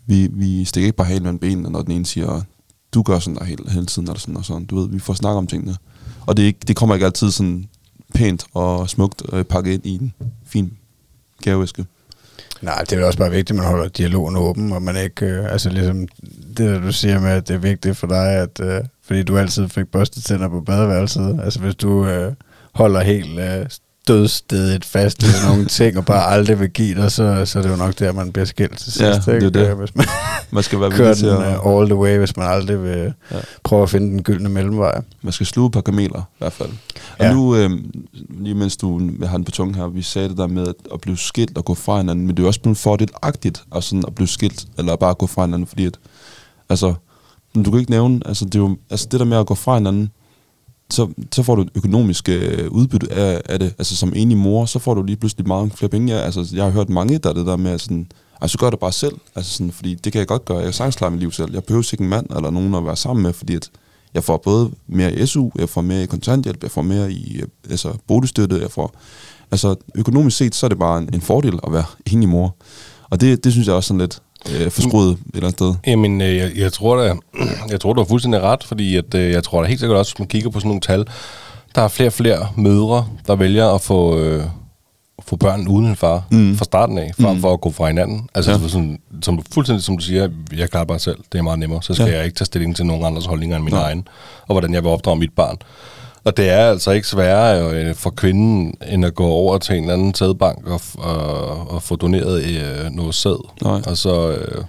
[0.07, 2.42] vi, vi stikker ikke bare halen mellem benene, når den ene siger,
[2.95, 4.64] du gør sådan der hele, hele tiden, eller sådan og sådan.
[4.64, 5.76] Du ved, vi får snakket om tingene.
[6.26, 7.68] Og det, er ikke, det kommer ikke altid sådan
[8.14, 10.12] pænt og smukt øh, pakket ind i en
[10.47, 10.72] fin
[11.42, 11.84] gaveæske.
[12.62, 15.26] Nej, det er jo også bare vigtigt, at man holder dialogen åben, og man ikke,
[15.26, 16.09] øh, altså ligesom
[16.49, 19.38] det der du siger med, at det er vigtigt for dig, at øh, fordi du
[19.38, 22.32] altid fik børstet tænder på badeværelset, altså hvis du øh,
[22.74, 23.66] holder helt øh,
[24.09, 27.70] dødstedet fast i nogle ting, og bare aldrig vil give dig, så, så er det
[27.70, 29.76] jo nok der, man bliver skilt til sidst, Ja, det er det.
[29.76, 30.07] Hvis man
[30.50, 31.28] Man skal være kører den
[31.66, 33.36] uh, all the way, hvis man aldrig vil Ja.
[33.62, 35.00] prøve at finde den gyldne mellemvej.
[35.22, 36.68] Man skal sluge et par kameler, i hvert fald.
[37.18, 37.32] Og Ja.
[37.32, 37.70] nu, øh,
[38.40, 41.00] lige mens du har den på tungen her, vi sagde det der med at, at
[41.00, 44.05] blive skilt og gå fra hinanden, men det er jo også blevet fordelagtigt at, sådan
[44.07, 45.98] at blive skilt, eller bare gå fra hinanden, fordi at,
[46.70, 46.94] altså,
[47.55, 49.55] men du kan ikke nævne, altså det, er jo, altså det der med at gå
[49.55, 50.11] fra hinanden,
[50.90, 53.74] så, så får du et økonomisk øh, udbytte af, af det.
[53.78, 56.14] Altså som enig mor, så får du lige pludselig meget flere penge.
[56.14, 58.07] Ja, altså, jeg har hørt mange, der er det der med, at sådan,
[58.40, 59.14] altså gør det bare selv.
[59.34, 60.57] Altså sådan, fordi det kan jeg godt gøre.
[60.57, 61.52] Jeg kan sagtens klare mit liv selv.
[61.52, 63.70] Jeg behøver ikke en mand eller nogen at være sammen med, fordi at
[64.14, 67.40] jeg får både mere i SU, jeg får mere i kontanthjælp, jeg får mere i
[67.40, 68.94] øh, altså, boligstøtte, jeg får...
[69.50, 72.57] Altså økonomisk set, så er det bare en, en fordel at være enig mor.
[73.11, 74.22] Og det, det synes jeg også sådan lidt
[74.53, 75.74] øh, forskruet et eller andet sted.
[75.86, 77.14] Jamen, øh, jeg, jeg, tror da,
[77.72, 80.12] jeg tror, du har fuldstændig ret, fordi at, øh, jeg tror da helt sikkert også,
[80.12, 81.05] hvis man kigger på sådan nogle tal,
[81.74, 84.45] der er flere og flere mødre, der vælger at få, øh,
[85.26, 86.57] få børn uden en far mm.
[86.57, 87.40] fra starten af, frem Mm.
[87.40, 88.28] for at gå fra hinanden.
[88.34, 88.59] Altså Ja.
[88.59, 88.68] ja.
[88.68, 91.95] sådan, som, fuldstændig som du siger, jeg klarer bare selv, det er meget nemmere, så
[91.95, 92.11] skal Ja.
[92.12, 92.16] ja.
[92.16, 93.82] jeg ikke tage stilling til nogen andres holdninger end min Nej.
[93.82, 94.09] egen,
[94.47, 95.57] og hvordan jeg vil opdrage mit barn.
[96.25, 99.83] Og det er altså ikke sværere øh, for kvinden, end at gå over til en
[99.83, 103.45] eller anden sædbank og, og, og få doneret øh, noget sæd.
[103.62, 103.81] Nej.
[103.87, 104.64] Og så, øh,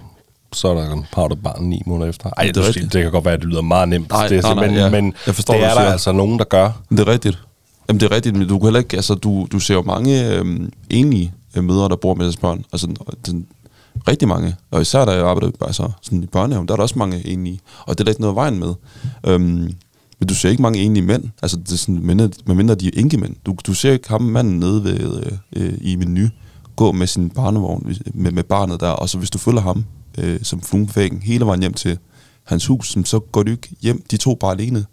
[0.52, 2.30] så er der, har du barn ni måneder efter.
[2.36, 4.10] Ej, Det er det, det, kan godt være, at det lyder meget nemt.
[4.10, 5.00] Nej, det, er nej, nej, simpelthen- ja.
[5.00, 6.70] Men Jeg forstår, det er der altså nogen, der gør.
[6.90, 7.38] Det er rigtigt.
[7.88, 10.34] Jamen, det er rigtigt, men du kan heller ikke, altså, du, du ser jo mange
[10.34, 10.72] øhm,
[11.56, 12.64] øh, mødre, der bor med deres børn.
[12.72, 12.86] Altså,
[13.26, 13.46] den,
[14.08, 14.54] rigtig mange.
[14.70, 17.60] Og især da jeg arbejdede altså, sådan i børnehaven, der er der også mange enlige.
[17.86, 18.74] Og det er der ikke noget vejen med.
[19.26, 19.74] Øhm,
[20.20, 21.24] men du ser ikke mange enlige mænd.
[21.42, 23.36] Altså, det er sådan, mindre, medmindre de er enkemænd.
[23.46, 26.28] Du, du ser ikke ham manden nede ved, øh, øh, i menu
[26.76, 29.84] gå med sin barnevogn, med, med barnet der, og så hvis du følger ham
[30.18, 31.98] øh, som fluen hele vejen hjem til
[32.44, 34.84] hans hus, så- går du ikke hjem, de to bare alene,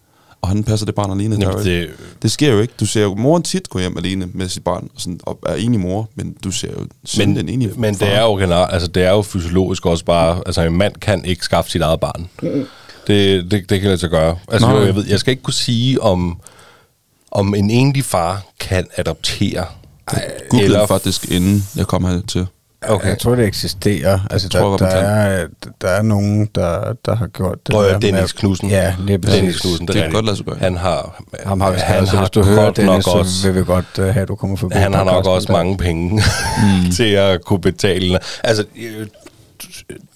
[0.42, 1.36] og han passer det barn alene.
[1.36, 1.90] Jamen, ikke- det,
[2.22, 2.74] det sker jo ikke.
[2.80, 5.56] Du ser jo moren tit gå hjem alene med sit barn, og, sådan, og er
[5.56, 8.74] enig mor, men du ser jo sådan men, en enig men det er jo generelt,
[8.74, 12.00] altså det er jo fysiologisk også bare, altså en mand kan ikke skaffe sit eget
[12.00, 12.30] barn.
[13.08, 14.38] Det, det, det kan lade sig gøre.
[14.52, 16.40] Altså jo, jeg, ved, jeg skal ikke kunne sige, om,
[17.32, 19.66] om en enlig far kan adoptere.
[20.50, 22.48] Googlede Eller- faktisk, inden jeg kom her til.
[22.88, 23.08] Okay.
[23.10, 24.20] Jeg tror, det eksisterer.
[24.32, 25.04] Altså, tror der, godt, der, kan.
[25.06, 25.48] er,
[25.82, 27.76] der er nogen, der, der har gjort det.
[27.76, 28.70] Nå, ja, Dennis Knudsen.
[28.70, 29.40] Ja, lige præcis.
[29.40, 30.14] Dennis Knudsen, Det kan rigtigt.
[30.16, 30.58] godt lade sig gøre.
[30.60, 33.66] Han har, Ham har han han har Hvis du hører Dennis, nok så vil vi
[33.66, 34.76] godt uh, have, at du kommer forbi.
[34.76, 36.10] Han har nok også mange penge
[36.64, 36.92] mm.
[36.98, 38.20] til at kunne betale.
[38.44, 39.08] Altså, øh,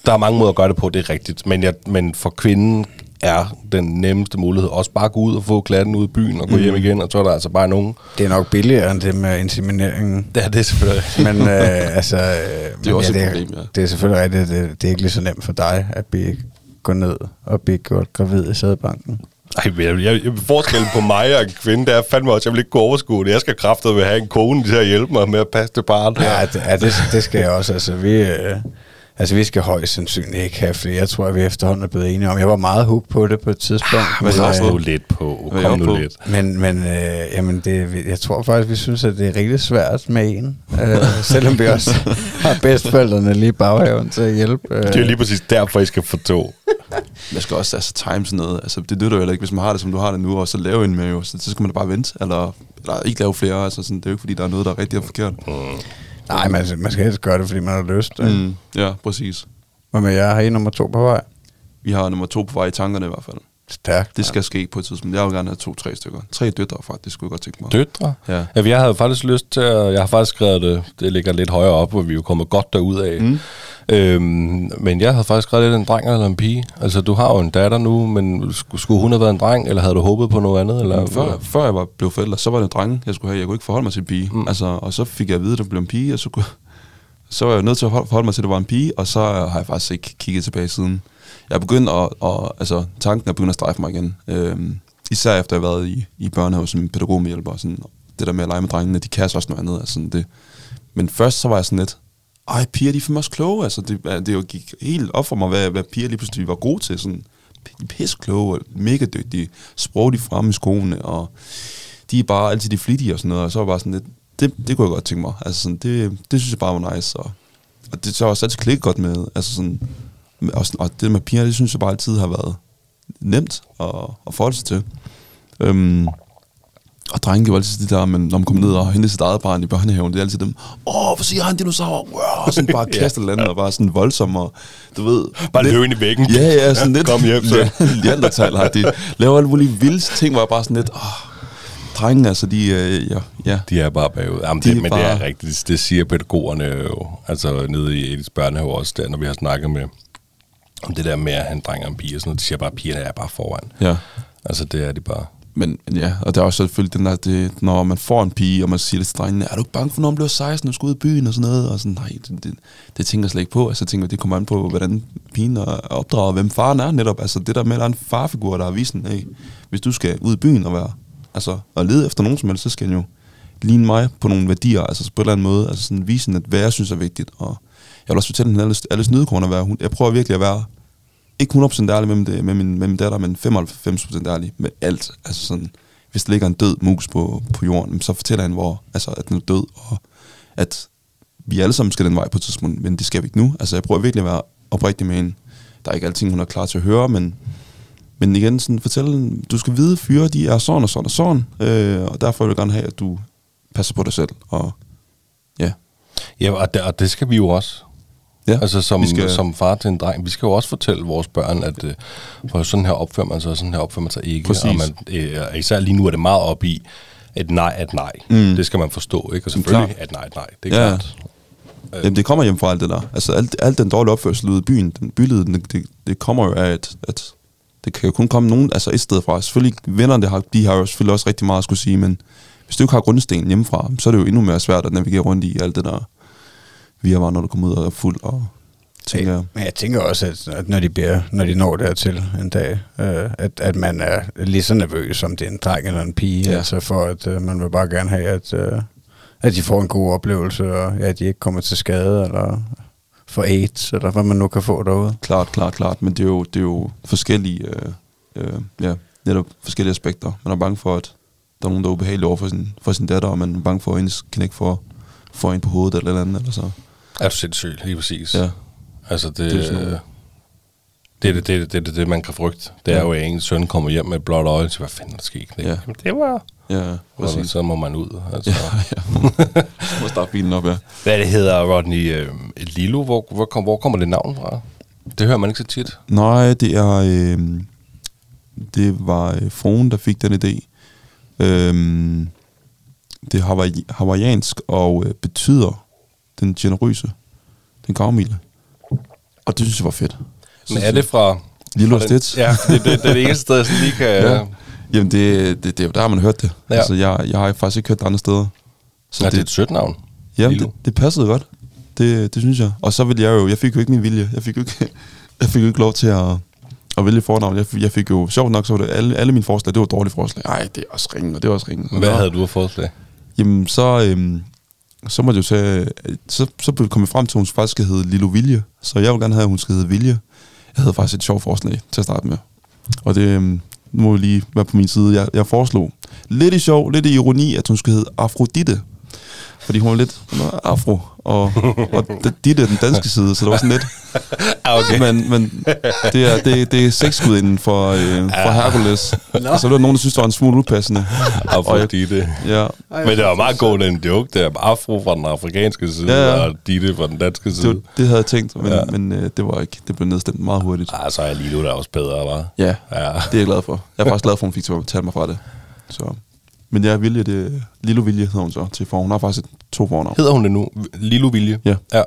[0.05, 1.45] der er mange måder at gøre det på, det er rigtigt.
[1.45, 2.85] Men, jeg, men for kvinden
[3.21, 6.41] er den nemmeste mulighed også bare at gå ud og få klatten ud i byen
[6.41, 6.61] og gå mm.
[6.61, 7.95] hjem igen, og så er der altså bare nogen.
[8.17, 10.27] Det er nok billigere end det med insemineringen.
[10.35, 12.17] Ja, det er selvfølgelig Men øh, altså...
[12.17, 13.61] Øh, det også ja, et problem, ja.
[13.75, 16.37] Det er selvfølgelig rigtigt, det, det er ikke lige så nemt for dig at blive,
[16.83, 19.21] gå ned og blive gjort gravid i sædebanken.
[19.57, 22.49] Ej, men jeg, jeg, jeg, forskellen på mig og en kvinde, det er fandme også,
[22.49, 23.31] jeg vil ikke kunne overskue det.
[23.31, 25.73] Jeg skal kraftet ved at have en kone til at hjælpe mig med at passe
[25.75, 26.15] det barn.
[26.19, 27.73] Ja, det, ja det, det skal jeg også.
[27.73, 28.55] Altså, vi, øh,
[29.17, 30.95] altså, vi skal højst sandsynligt ikke have flere.
[30.95, 32.37] Jeg tror, at vi efterhånden er blevet enige om.
[32.39, 34.05] Jeg var meget hooked på det på et tidspunkt.
[34.21, 35.49] Men jeg også øh, nu lidt på.
[35.51, 35.95] Kom jeg nu på?
[35.95, 36.13] lidt.
[36.29, 40.09] Men, men øh, jamen det, jeg tror faktisk, vi synes, at det er rigtig svært
[40.09, 40.57] med en.
[40.81, 41.91] Øh, selvom vi også
[42.43, 44.63] har bedstforældrene lige i baghaven til at hjælpe.
[44.71, 46.53] Øh, Det er jo lige præcis derfor, I skal få to.
[47.33, 48.59] Man skal også altså, time sådan noget.
[48.63, 50.39] Altså, det nytter jo heller ikke, hvis man har det, som du har det nu,
[50.39, 51.21] og så lave en med jo.
[51.21, 53.63] Så, så skal man da bare vente, eller, eller ikke lave flere.
[53.63, 55.33] Altså, sådan, det er jo ikke, fordi der er noget, der er rigtigt og forkert.
[56.29, 58.19] Nej, man, man skal helst gøre det, fordi man har lyst.
[58.19, 58.25] Mm.
[58.25, 59.45] Mm, ja, præcis.
[59.91, 60.33] Hvad med jer?
[60.33, 61.21] Har I nummer to på vej?
[61.83, 63.37] Vi har nummer to på vej i tankerne i hvert fald.
[63.69, 64.17] Stærkt.
[64.17, 65.17] Det skal ske på et tidspunkt.
[65.17, 66.19] Jeg vil gerne have to-tre stykker.
[66.31, 67.71] Tre døtre faktisk, skulle jeg godt tænke mig.
[67.71, 68.13] Døtre?
[68.27, 68.45] Ja.
[68.55, 69.93] Ja, jeg havde faktisk lyst til at...
[69.93, 72.49] Jeg har faktisk skrevet det, det ligger lidt højere op, hvor vi er jo kommet
[72.49, 73.21] godt derud af.
[73.21, 73.39] Mm.
[73.89, 76.63] Øhm, men jeg havde faktisk skrevet lidt en dreng eller en pige.
[76.81, 79.67] Altså, du har jo en datter nu, men skulle, skulle hun have været en dreng,
[79.67, 80.81] eller havde du håbet på noget andet?
[80.81, 83.39] Eller, Før, før jeg var blev forælder, så var det en drenge, jeg skulle have.
[83.39, 84.29] Jeg kunne ikke forholde mig til en pige.
[84.33, 84.47] Mm.
[84.47, 86.45] Altså, og så fik jeg at vide, at det blev en pige, og så, kunne,
[87.29, 89.07] så var jeg nødt til at forholde mig til, at det var en pige, og
[89.07, 91.01] så har jeg faktisk ikke kigget tilbage siden.
[91.49, 94.15] Jeg er begyndt at, at altså, tanken er begyndt at strejfe mig igen.
[94.27, 94.79] Øhm,
[95.11, 97.57] især efter jeg har været i, i børnehave som pædagogmedhjælper.
[97.57, 97.77] Sådan,
[98.19, 99.79] det der med at lege med drengene, de kan også noget andet.
[99.79, 100.25] Altså, sådan det.
[100.93, 101.97] Men først så var jeg sådan lidt,
[102.47, 103.63] ej, piger, de er fandme også kloge.
[103.63, 106.47] Altså, det, øh, det jo gik helt op for mig, hvad, hvad piger lige pludselig
[106.47, 106.99] var gode til.
[106.99, 107.23] Sådan,
[107.65, 109.49] de er pisse kloge og mega dygtige.
[109.75, 111.29] Sprogligt fremme i skoene, og
[112.11, 113.43] de er bare altid de flittige og sådan noget.
[113.43, 114.03] Og så var bare sådan lidt,
[114.39, 115.33] det, det kunne jeg godt tænke mig.
[115.45, 117.19] Altså sådan, det, det synes jeg bare var nice.
[117.19, 117.31] Og,
[117.91, 119.25] og det så også altid klikket godt med.
[119.35, 119.81] Altså sådan,
[120.53, 122.55] og, og det med piger, det synes jeg bare altid har været
[123.19, 124.83] nemt at, at forholde sig til.
[125.59, 126.07] Øhm,
[127.13, 129.21] og drenge, det var altid det der, men når man kommer ned og henter sit
[129.21, 130.55] eget barn i børnehaven, det er altid dem,
[130.85, 132.07] åh, hvor siger han dinosaur?
[132.11, 134.53] Wow, og sådan bare kaster landet og bare sådan voldsom, og
[134.97, 135.25] du ved...
[135.53, 136.31] Bare lidt- løb ind i væggen.
[136.31, 137.07] Ja, ja, sådan lidt...
[137.07, 137.69] Kom hjem, så.
[138.03, 141.01] Leandertal har de laver alle mulige vilde ting, hvor jeg bare sådan lidt, åh,
[141.95, 143.59] drenge, altså de, øh, ja, ja.
[143.69, 144.39] De er bare bagud.
[144.43, 145.63] Jamen, De det, men det er bare- rigtigt.
[145.67, 147.07] Det siger pædagogerne jo.
[147.27, 149.83] Altså nede i Ediths børnehave også, der, når vi har snakket med
[150.83, 152.39] om det der med at han dreng og en pige og sådan noget.
[152.39, 153.71] De siger bare, at pigerne er bare foran.
[153.81, 153.95] ja.
[154.45, 155.25] Altså, det er de bare.
[155.57, 158.31] Men, men ja, og der er også selvfølgelig den der, det, når man får en
[158.31, 160.27] pige, og man siger det til drengene, er du ikke bange for, når man bliver
[160.27, 161.69] 16 og skal ud i byen og sådan noget?
[161.69, 162.53] Og sådan, nej, det, det,
[162.97, 163.67] det tænker jeg slet ikke på.
[163.67, 165.03] Altså, jeg tænker, det kommer an på, hvordan
[165.33, 167.21] pigen er opdraget, og hvem faren er netop.
[167.21, 169.27] Altså, det der med, at der er en farfigur, der er visen, hey,
[169.69, 170.91] hvis du skal ud i byen og være,
[171.33, 173.03] altså, og lede efter nogen som helst, så skal den jo
[173.61, 176.43] ligne mig på nogle værdier, altså på en eller anden måde, altså sådan visen, at
[176.47, 177.57] hvad jeg synes er vigtigt, og
[178.07, 180.41] jeg vil også fortælle hende alle, alle snydekorn at være, hun, jeg prøver virkelig at
[180.41, 180.63] være,
[181.39, 184.69] ikke 100% ærlig med, det, øh, med, min, med min datter, men 95% ærlig med
[184.81, 185.71] alt, altså sådan,
[186.11, 189.29] hvis der ligger en død mus på, på jorden, så fortæller han, hvor, altså, at
[189.29, 189.97] den er død, og
[190.57, 190.87] at
[191.45, 193.55] vi alle sammen skal den vej på et tidspunkt, men det skal vi ikke nu.
[193.59, 195.33] Altså, jeg prøver virkelig at være oprigtig med hende.
[195.85, 197.35] Der er ikke alting, hun er klar til at høre, men,
[198.19, 201.11] men igen, sådan, fortæl hende, du skal vide, fyre, de er sådan og sådan og
[201.11, 203.19] sådan, øh, og derfor vil jeg gerne have, at du
[203.75, 204.71] passer på dig selv, og
[205.59, 205.71] ja.
[206.39, 207.83] Ja, og det, og det skal vi jo også
[208.47, 208.59] ja.
[208.61, 211.27] Altså som, vi skal, som far til en dreng, vi skal jo også fortælle vores
[211.27, 211.93] børn, at øh,
[212.51, 214.47] for sådan her opfører man sig, og sådan her opfører man sig ikke.
[214.47, 214.63] Præcis.
[214.63, 216.81] Og man, øh, især lige nu er det meget op i,
[217.35, 218.11] at nej et nej.
[218.29, 218.35] Mm.
[218.55, 219.47] Det skal man forstå, ikke?
[219.47, 220.47] Og selvfølgelig at nej et nej.
[220.63, 220.87] Det er Ja.
[220.89, 221.15] klart.
[222.03, 223.01] Jamen, det kommer hjem fra alt det der.
[223.13, 226.45] Altså, alt, alt den dårlige opførsel ude i byen, den bylede, det, det, det kommer
[226.45, 227.23] jo af, at, at
[227.85, 229.41] det kan jo kun komme nogen, altså et sted fra.
[229.41, 232.21] Selvfølgelig, vennerne, det har, de har jo selvfølgelig også rigtig meget at skulle sige, men
[232.65, 235.21] hvis du ikke har grundstenen hjemmefra, så er det jo endnu mere svært at navigere
[235.21, 236.07] rundt i alt det der,
[237.01, 238.45] vi har når du kommer ud og er fuld og
[239.07, 239.43] tænker, jeg.
[239.53, 243.29] Men jeg tænker også, at, når, de bliver, når de når dertil en dag, øh,
[243.37, 246.49] at, at man er lige så nervøs, som det er en dreng eller en pige,
[246.51, 246.57] Ja.
[246.57, 248.81] altså for at øh, man vil bare gerne have, at, øh,
[249.41, 252.61] at de får en god oplevelse, og ja, at de ikke kommer til skade, eller
[253.27, 255.15] får AIDS, eller hvad man nu kan få derude.
[255.21, 256.01] Klart, klart, klart.
[256.01, 257.91] Men det er jo, det er jo forskellige, øh,
[258.35, 258.93] øh, ja,
[259.25, 260.31] netop forskellige aspekter.
[260.45, 261.13] Man er bange for, at
[261.61, 263.59] der er nogen, der er ubehagelige over for sin, for sin datter, og man er
[263.59, 264.83] bange for, at hendes knæk får,
[265.33, 266.39] får en på hovedet eller eller andet.
[266.39, 266.69] Eller så.
[267.21, 268.35] Er du sindssyg, lige præcis.
[268.35, 268.49] Ja.
[269.09, 269.83] Altså, det, Det er det, sådan
[271.21, 272.69] det, er det, det, det, det, det, man kan frygte.
[272.85, 273.03] Det er Ja.
[273.03, 275.23] jo, at ens søn kommer hjem med et blåt øje, så hvad fanden er der
[275.23, 275.49] sket?
[275.57, 275.63] Ja.
[275.63, 276.43] Jamen, det var...
[276.69, 277.49] Ja, Og præcis.
[277.49, 278.21] så må man ud.
[278.33, 278.51] Altså.
[278.51, 278.81] Ja,
[279.55, 279.61] ja.
[280.01, 280.77] Må starte bilen op, ja.
[281.03, 283.03] Hvad det hedder, Rodney øh, Lilo?
[283.03, 284.59] Hvor, hvor, kom, hvor kommer det navn fra?
[285.19, 285.97] Det hører man ikke så tit.
[286.07, 286.87] Nej, det er...
[286.95, 287.61] Øh,
[288.75, 290.59] det var øh, fruen, der fik den idé.
[291.45, 292.29] Øhm,
[293.31, 295.86] det er hawaii, hawaiiansk og øh, betyder
[296.39, 297.11] den generøse,
[297.87, 298.35] den gavmilde.
[299.45, 300.17] Og det synes jeg var fedt.
[300.69, 301.37] Men er det fra...
[301.75, 302.37] Lilo og Stitch?
[302.37, 304.07] Ja, det, det, det er det eneste sted, jeg sådan lige kan...
[304.07, 304.45] Ja.
[304.93, 306.51] Jamen, det, det, det, der har man hørt det.
[306.69, 306.75] Ja.
[306.75, 308.45] Altså, jeg, jeg har faktisk ikke hørt det andre steder.
[309.11, 309.95] Så ja, det, det er et sødt navn.
[310.37, 311.47] Jamen, det, det passede godt.
[311.97, 312.71] Det, det synes jeg.
[312.81, 314.29] Og så ville jeg jo, jeg fik jo ikke min vilje.
[314.33, 314.89] Jeg fik jo ikke,
[315.41, 316.23] jeg fik jo ikke lov til at,
[316.97, 317.57] at vælge fornavn.
[317.57, 319.79] Jeg, fik- jeg fik jo, sjovt nok, så var det alle, alle mine forslag, det
[319.79, 320.43] var dårlige forslag.
[320.45, 321.99] Nej, det er også ringen, og det er også ringen.
[321.99, 322.89] Hvad havde du af forslag?
[323.37, 324.43] Jamen, så, øhm,
[325.07, 325.87] så måtte jeg jo sige,
[326.29, 328.63] så, så blev- det kommet frem til, at hun faktisk skal hedde Lilo Vilje.
[328.81, 330.19] Så jeg ville gerne have, at hun skal hedde Vilje.
[330.77, 332.37] Jeg havde faktisk et sjovt forslag til at starte med.
[333.03, 335.15] Og det øhm, nu må vi lige være på min side.
[335.21, 335.91] Jeg, jeg foreslog
[336.29, 338.81] lidt i sjov, lidt i ironi, at hun skulle hedde Afrodite.
[339.67, 341.51] Fordi hun var lidt hun var afro, og,
[341.93, 342.05] og
[342.45, 343.85] Ditte er den danske side, så det var sådan lidt.
[344.63, 344.99] Ah, okay.
[344.99, 345.63] Men, men
[346.13, 348.99] det er, det, det er sexguden for, øh, for Hercules.
[348.99, 351.05] Så det var nogen, der synes, det var en smule upassende.
[351.47, 352.29] Afrodite.
[352.47, 354.49] Ja, Men det var meget god en joke der.
[354.59, 356.45] Afro fra den afrikanske side, Ja, ja.
[356.45, 357.67] og Ditte fra den danske side.
[357.73, 358.83] det, det havde jeg tænkt, men, Ja.
[358.91, 359.77] men øh, det var ikke.
[359.87, 360.89] Det blev nedstemt meget hurtigt.
[360.93, 362.45] Ah, så er Lilo der også bedre, var.
[362.57, 362.73] Ja, Ja.
[362.91, 363.81] det er jeg glad for.
[363.97, 365.37] Jeg er faktisk glad for, at hun fik til at betale mig fra det.
[365.89, 366.13] Så.
[366.69, 369.01] Men jeg er vilje, det Lilo Vilje hedder hun så til for.
[369.01, 370.15] Hun har faktisk et, to fornavn.
[370.17, 370.67] Hedder hun det nu?
[370.93, 371.59] Lilo Vilje?
[371.65, 371.75] Ja.
[371.93, 372.03] Ja.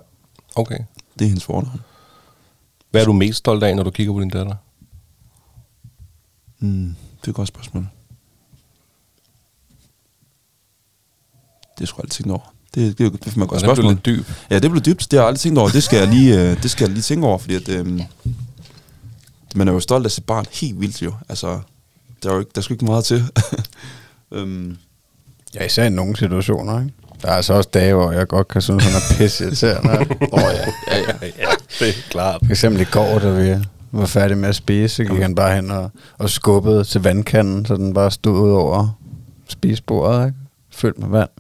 [0.57, 0.79] Okay.
[1.19, 1.81] Det er hendes fornavn.
[2.91, 4.55] Hvad er du mest stolt af, når du kigger på din datter?
[6.59, 7.87] Mm, det er et godt spørgsmål.
[11.79, 12.55] Det er sgu aldrig tænkt over.
[12.75, 13.93] Det, det, er jo- det er for mig et godt Og den blev spørgsmål.
[14.17, 14.35] lidt dyb.
[14.51, 15.11] Ja, det blev dybt.
[15.11, 15.69] Det har jeg aldrig tænkt over.
[15.69, 18.01] Det skal jeg lige, øh, det skal jeg lige tænke over, fordi at, øh,
[19.55, 21.15] man er jo stolt af sit barn helt vildt jo.
[21.29, 21.61] Altså,
[22.23, 23.25] der er jo ikke, der skal ikke meget til.
[24.33, 24.77] øhm,
[25.55, 26.93] Ja, især i nogle situationer, ikke?
[27.23, 29.91] Der er altså også dage, hvor jeg godt kan synes, han er pisse irriterende.
[30.33, 30.49] Åh ja,
[30.97, 31.27] ja, ja.
[31.39, 31.51] ja,
[31.81, 32.41] det er klart.
[32.45, 35.55] For eksempel i går, da vi var færdige med at spise, så gik han bare
[35.55, 38.99] hen og, og skubbede til vandkanden, så den bare stod ud over
[39.49, 40.39] spisebordet, ikke?
[40.71, 41.31] Fyldt med vand.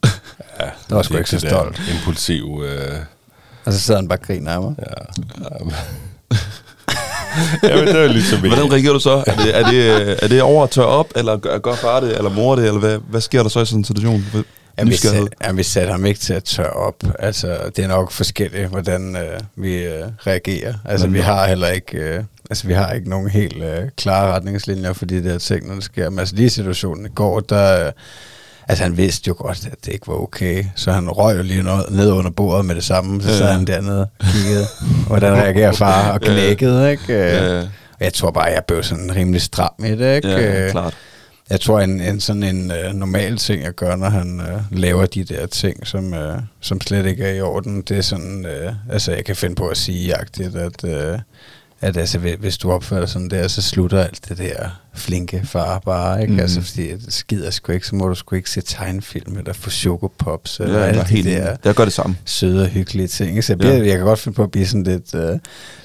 [0.60, 1.80] Ja, Det var sgu ikke så stolt.
[1.94, 2.62] Impulsiv...
[2.66, 2.96] Øh,
[3.64, 4.74] Og så sidder han bare og griner af mig.
[4.78, 4.84] ja.
[5.60, 5.72] ja.
[7.62, 9.24] Jamen, det er ligesom hvordan reagerer du så?
[9.26, 12.16] Er det, er det, er det over at tørre op, eller gør, gør far det,
[12.16, 14.26] eller mor det, eller hvad, hvad sker der så i sådan en situation?
[14.32, 14.42] Hvad-
[14.78, 16.94] Ja, vi, sat, ja, vi satte ham ikke til at tørre op.
[17.18, 20.74] Altså, det er nok forskelligt, hvordan øh, vi øh, reagerer.
[20.84, 21.98] Altså, Men- vi har heller ikke...
[21.98, 25.74] Øh, altså, vi har ikke nogen helt øh, klare retningslinjer for de der ting, når
[25.74, 26.10] det sker.
[26.10, 27.86] Men altså, lige i situationen i går, der...
[27.86, 27.92] Øh,
[28.70, 30.64] altså, han vidste jo godt, at det ikke var okay.
[30.76, 33.22] Så han røg jo lige noget ned under bordet med det samme.
[33.22, 33.52] Så sad ja.
[33.52, 34.66] han dernede og kiggede,
[35.06, 36.38] hvordan reagerer far, og Ja, ja.
[36.38, 37.12] knækkede, ikke?
[37.12, 37.68] Ja, og
[38.00, 40.28] Jeg tror bare, jeg blev sådan rimelig stram i det, ikke?
[40.28, 40.94] Ja, Øh, klart.
[41.50, 45.06] jeg tror, en, en sådan en øh, normal ting at gøre, når han øh, laver
[45.06, 48.72] de der ting, som, øh, som slet ikke er i orden, det er sådan, øh,
[48.90, 51.18] altså jeg kan finde på at sige jagtigt, at, øh,
[51.82, 55.78] at altså, hvis- du opfører dig sådan der, så slutter alt det der flinke far
[55.78, 56.32] bare, ikke?
[56.32, 56.40] Mm.
[56.40, 59.70] Altså, fordi det skider sgu ikke, så må du sgu ikke se tegnfilm, eller få
[59.70, 61.56] chokopops, eller Ja, jeg alle er de helt der.
[61.64, 62.16] Jeg gør det samme.
[62.24, 63.44] søde og hyggelige ting.
[63.44, 63.70] Så jeg, Ja.
[63.70, 65.38] bliver, jeg kan godt finde på at blive sådan lidt øh,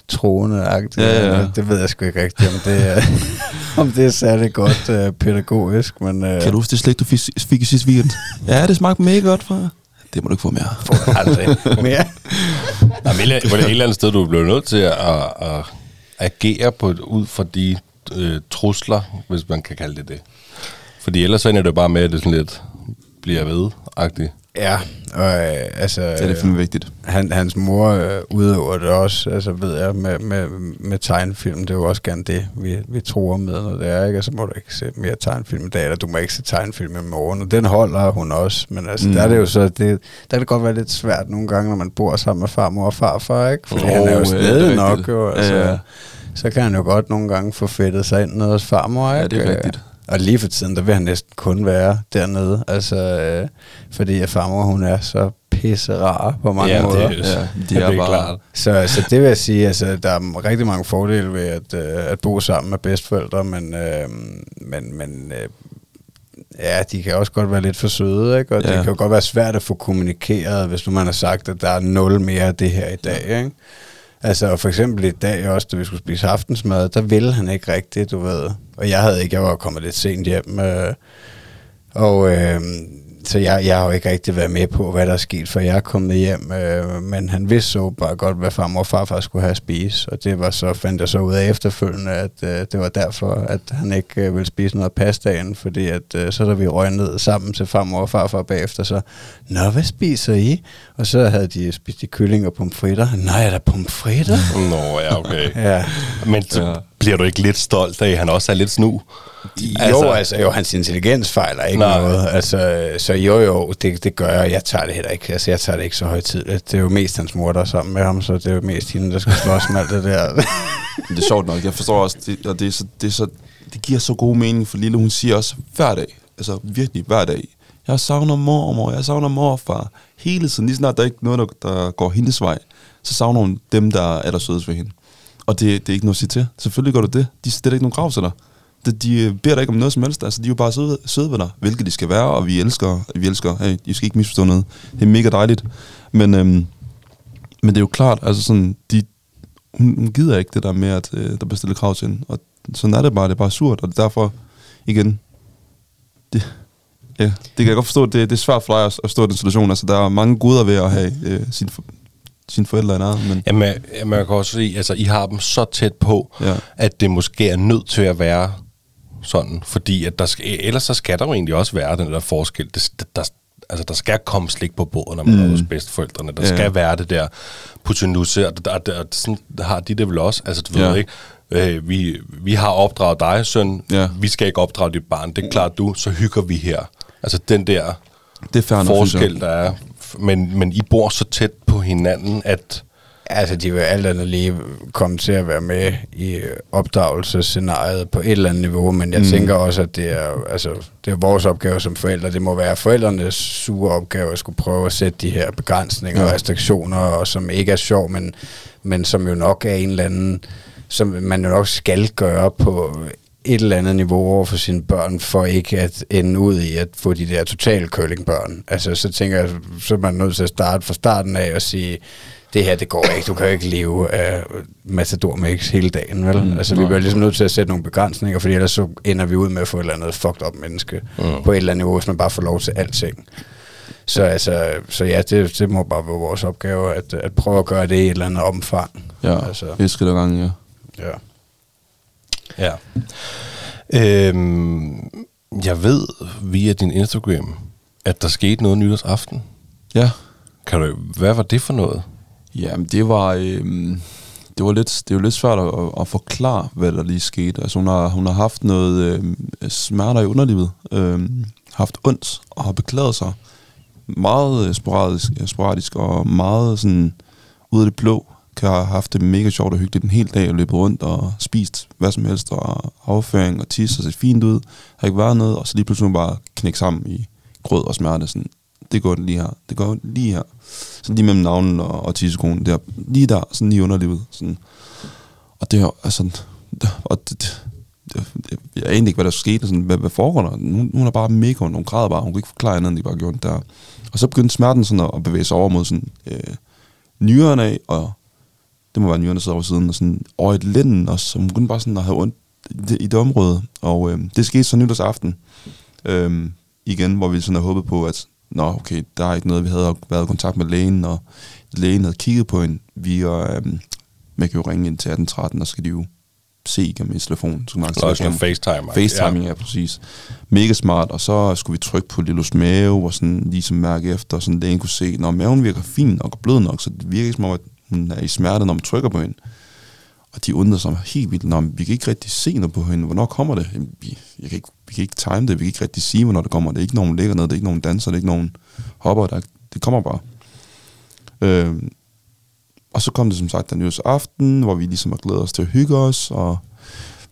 [0.10, 1.02] troende-agtig.
[1.02, 1.48] Ja, ja, ja.
[1.56, 3.02] Det ved jeg sgu ikke rigtigt, om det er,
[3.82, 7.04] om det er særlig godt øh, pædagogisk, men øh, Kan du huske det slik, du
[7.06, 8.10] fik, fik i sidste weekend?
[8.48, 9.70] ja, det smagte mega godt, far.
[10.14, 10.76] Det må du ikke få mere.
[10.86, 11.48] får aldrig
[11.84, 12.06] mere.
[12.82, 15.64] Nå, men et- på et eller andet sted, du bliver nødt til at, at, at
[16.20, 17.78] agere på, ud fra de
[18.16, 20.22] øh, trusler, hvis man kan kalde det det.
[21.00, 22.62] Fordi ellers så ender det bare med, at det sådan lidt
[23.22, 24.32] bliver ved-agtigt.
[24.58, 24.78] Ja,
[25.14, 26.02] og øh, altså...
[26.02, 26.88] Det er det fandme vigtigt.
[27.04, 30.48] Han, hans mor øh, udøver det også, altså ved jeg, med, med,
[30.80, 31.60] med tegnefilm.
[31.60, 34.16] Det er jo også gerne det, vi, vi tror med, når det er, ikke?
[34.16, 36.96] Altså må du ikke se mere tegnefilm i dag, eller du må ikke se tegnefilm
[36.96, 37.42] i morgen.
[37.42, 39.12] Og den holder hun også, men altså, Mm.
[39.12, 39.16] mm.
[39.16, 39.98] der er det jo så, det, der
[40.32, 42.94] kan det godt være lidt svært nogle gange, når man bor sammen med farmor og
[42.94, 43.68] farfar, ikke?
[43.68, 45.30] Fordi Åh, han er jo ja, er snedig nok, jo.
[45.30, 45.78] Ja, Altså, ja.
[46.36, 49.24] Så kan han jo godt nogle gange få fedtet sig ind nede hos farmor, Ja,
[49.24, 49.36] ikke?
[49.36, 49.80] det er rigtigt.
[50.08, 53.48] Og lige for tiden, der vil han næsten kun være dernede, altså, øh,
[53.92, 57.08] fordi at farmor, hun er så pisse rar på mange Ja, det måder.
[57.08, 58.08] er- Ja, det det er er bare...
[58.08, 58.40] klart.
[58.54, 62.12] Så, så det vil jeg sige, altså, der er rigtig mange fordele ved at, øh,
[62.12, 64.10] at bo sammen med bedsteforældre, men, øh,
[64.62, 65.50] men, men øh,
[66.60, 68.56] Ja, de kan også godt være lidt for søde, ikke?
[68.56, 68.64] Og.
[68.64, 68.68] Ja.
[68.70, 71.62] det kan jo godt være svært at få kommunikeret, hvis nu man har sagt, at
[71.62, 73.52] der er nul mere af det her i dag, ikke?
[74.24, 77.74] Altså for eksempel i dag også, da vi skulle spise aftensmad, der ville han ikke
[77.74, 78.50] rigtigt, du ved.
[78.78, 80.60] Og jeg havde ikke, jeg var kommet lidt sent hjem.
[80.60, 80.94] Øh,
[81.96, 82.62] og øh,
[83.28, 85.60] så jeg, jeg har jo ikke rigtig været med på, hvad der er sket, for
[85.60, 86.52] jeg er kommet hjem.
[86.52, 90.10] Øh, men han vidste så bare godt, hvad farmor og farfar skulle have at spise.
[90.12, 93.32] Og det var så, fandt jeg så ud af efterfølgende, at øh, det var derfor,
[93.32, 95.56] at han ikke øh, ville spise noget af pastaen.
[95.56, 99.02] Fordi at, øh, så da vi røg ned sammen til farmor og farfar bagefter, så,
[99.50, 100.64] Nå, hvad spiser I?
[100.98, 103.08] Og så havde de spist de kylling og pomfritter.
[103.18, 104.38] Nej, er der pomfritter?
[104.70, 105.56] Nå, ja, okay.
[105.56, 105.86] ja.
[106.26, 106.74] Men så Ja.
[107.06, 109.02] Bliver du ikke lidt stolt af, at han også er lidt snu?
[109.80, 112.00] Altså, jo, altså, jo, hans intelligens fejler ikke Nej.
[112.00, 112.28] noget.
[112.32, 114.52] Altså, så jo, jo, det, det gør jeg.
[114.52, 115.34] Jeg tager det heller ikke.
[115.34, 116.72] Altså, jeg tager det ikke så højtidligt.
[116.72, 118.62] Det er jo mest hans mor, der er sammen med ham, så det er jo
[118.62, 120.34] mest hende, der skal slås med alt det der.
[121.10, 121.64] Det er sjovt nok.
[121.64, 123.28] Jeg forstår også, det, og det, er så, det, er så,
[123.74, 127.26] det giver så god mening, for Lille, hun siger også hver dag, altså virkelig hver
[127.26, 127.48] dag,
[127.88, 129.92] jeg savner mormor, jeg savner morfar.
[130.18, 132.58] Hele tiden, lige snart der er ikke noget, der, der går hendes vej,
[133.04, 134.92] så savner hun dem, der er der sødest ved hende.
[135.46, 136.48] Og det, det er ikke noget at sige til.
[136.58, 137.28] Selvfølgelig gør du det.
[137.46, 138.32] De stiller ikke nogen krav til dig.
[138.86, 140.24] De, de øh, beder dig ikke om noget som helst.
[140.24, 142.60] Altså, de er jo bare søde, søde ved dig, hvilket de skal være, og vi
[142.60, 144.66] elsker, vi elsker, hey, I skal ikke misforstå noget.
[144.92, 145.64] Det er mega dejligt.
[146.12, 146.68] Men, øhm,
[147.64, 149.04] men det er jo klart, altså sådan, de,
[149.74, 152.26] hun, hun gider ikke det der med, at øh, der bliver stillet krav til hende.
[152.28, 152.40] Og
[152.74, 154.34] sådan er det bare, det er bare surt, og det er derfor,
[154.86, 155.20] igen,
[156.34, 156.56] det,
[157.20, 159.24] ja, det kan jeg godt forstå, det, det er svært for dig at, at stå
[159.24, 159.70] i den situation.
[159.70, 161.70] Altså, der er mange goder ved at have øh, sin
[162.50, 165.40] sine forældre i nærheden, men Jamen, jamen, jeg kan også se, altså, I har dem
[165.40, 166.54] så tæt på, Ja.
[166.78, 168.54] at det måske er nødt til at være
[169.24, 172.20] sådan, fordi at der skal, ellers så skal der jo egentlig også være den der
[172.20, 172.70] forskel.
[172.76, 173.24] Det, der,
[173.70, 175.44] altså, der skal komme slik på bordet, når man mm.
[175.46, 176.32] er hos bedsteforældrene.
[176.38, 176.50] Der Ja.
[176.50, 176.56] ja.
[176.56, 177.28] skal være det der
[177.84, 180.42] putinusser, og der, der, sådan har de det vel også.
[180.46, 180.88] Altså, du Ja.
[180.90, 181.12] ved ikke,
[181.52, 184.10] øh, vi, vi har opdraget dig, søn, Ja.
[184.20, 185.34] vi skal ikke opdrage dit barn.
[185.34, 186.80] Det er klart, du, så hygger vi her.
[187.24, 187.94] Altså, den der
[188.54, 189.74] det er nok, forskel, der er.
[190.20, 192.84] Men, men I bor så tæt på hinanden, at
[193.26, 194.56] altså, de vil alt andet lige
[194.94, 199.28] komme til at være med i opdragelsesscenariet på et eller andet niveau, men jeg mm.
[199.28, 200.70] tænker også, at det er, altså,
[201.06, 202.32] det er vores opgave som forældre.
[202.32, 206.28] Det må være forældrenes sure opgave at skulle prøve at sætte de her begrænsninger Ja.
[206.28, 208.36] og restriktioner, og som ikke er sjov, men,
[208.84, 210.44] men som jo nok er en eller anden,
[210.88, 213.00] som man jo nok skal gøre på
[213.46, 216.88] et eller andet niveau over for sine børn, for ikke at ende ud i at
[216.98, 218.64] få de der totale curlingbørn.
[218.68, 219.50] Altså, så tænker jeg,
[219.82, 221.98] så er man nødt til at starte fra starten af og sige,
[222.54, 223.28] det her, det går ikke.
[223.28, 224.44] Du kan jo ikke leve af
[224.84, 226.44] Matador Mix hele dagen, vel?
[226.44, 229.26] Mm, altså, vi bliver ligesom nødt til at sætte nogle begrænsninger, fordi ellers så ender
[229.26, 231.24] vi ud med at få et eller andet fucked up menneske mm.
[231.44, 233.26] på et eller andet niveau, hvis man bare får lov til alting.
[234.06, 237.66] Så, altså, så ja, det, det må bare være vores opgave, at, at prøve at
[237.66, 239.14] gøre det i et eller andet omfang.
[239.24, 239.66] Ja, Altså,
[240.14, 240.50] gangen, ja.
[241.08, 241.12] ja.
[242.58, 242.72] Ja.
[243.94, 245.10] Øhm,
[245.66, 246.08] jeg ved
[246.44, 247.56] via din Instagram,
[248.06, 249.42] at der skete noget nytårsaften.
[249.96, 250.12] Ja,
[250.68, 252.02] Kan du, hvad var det for noget?
[252.56, 254.02] Jamen, det var, øhm,
[254.58, 257.62] det var lidt, det er jo lidt svært at, at forklare, hvad der lige skete.
[257.62, 262.64] Altså, hun har, hun har haft noget øhm, smerter i underlivet, øhm, haft ondt og
[262.64, 263.34] har beklaget sig
[264.08, 267.14] meget øh, sporadisk, øh, sporadisk og meget sådan
[267.72, 268.26] ud af det blå.
[268.56, 271.34] Kan have haft det mega sjovt og hyggeligt en hel dag og løbet rundt og
[271.40, 274.60] spist hvad som helst og afføring og tis og set fint ud.
[274.98, 277.26] Har ikke været noget, og så lige pludselig bare knække sammen i
[277.64, 278.28] grød og smerte.
[278.28, 278.50] Sådan,
[278.92, 280.44] det går lige her, det går lige her.
[281.04, 282.78] Så lige mellem navnen og, og tissekonen, der,
[283.08, 284.26] lige der, sådan lige underlivet.
[284.32, 284.58] Sådan.
[285.60, 286.30] Og det er altså,
[287.04, 287.66] og det,
[288.14, 290.50] det, det, jeg anede ikke, hvad der skete, sådan, hvad, hvad foregår der?
[290.50, 292.98] Hun, hun er bare mega ondt, hun græder bare, hun kunne ikke forklare andet, end
[292.98, 293.60] de bare gjorde det der.
[294.12, 296.56] Og så begyndte smerten sådan at, at bevæge sig over mod sådan, øh,
[297.20, 298.12] nyrerne af, og
[298.96, 301.80] det må være sidder over siden, og sådan over et lænden så hun begyndte bare
[301.80, 302.36] sådan at have ondt
[302.70, 303.62] i det, i det område.
[303.82, 305.36] Og øh, det skete så nytårsaften,
[306.06, 306.50] øh,
[306.86, 309.70] igen, hvor vi sådan havde håbet på, at nå, okay, der er ikke noget, vi
[309.70, 311.20] havde været i kontakt med lægen, og
[311.74, 312.80] lægen havde kigget på hende.
[312.96, 313.80] Vi og, øhm,
[314.36, 316.06] man kan jo ringe ind til 1813, og så skal de jo
[316.68, 317.68] se igennem en telefon.
[317.68, 318.94] Så man Nå, sådan en FaceTime.
[318.94, 319.50] FaceTiming, ja.
[319.50, 320.02] ja, præcis.
[320.50, 324.38] Mega smart, og så skulle vi trykke på Lillos mave, og sådan ligesom mærke efter,
[324.38, 327.34] og sådan lægen kunne se, når maven virker fin og blød nok, så det virker
[327.34, 329.36] som om, at hun er i smerte, når man trykker på hende.
[330.34, 333.06] Og de undrer sig helt vildt, når vi kan ikke rigtig se noget på hende.
[333.06, 333.70] Hvornår kommer det?
[333.74, 336.24] Jamen, vi, jeg kan ikke, vi kan ikke time det, vi kan ikke rigtig sige,
[336.24, 336.72] hvornår det kommer.
[336.72, 338.56] Det er ikke nogen ligger ned, det er ikke nogen danser, det er ikke nogen
[338.98, 339.42] hopper, der,
[339.74, 340.20] det kommer bare.
[341.42, 341.76] Øh,
[342.94, 345.62] og så kom det som sagt den aften, hvor vi ligesom har glædet os til
[345.62, 346.58] at hygge os, og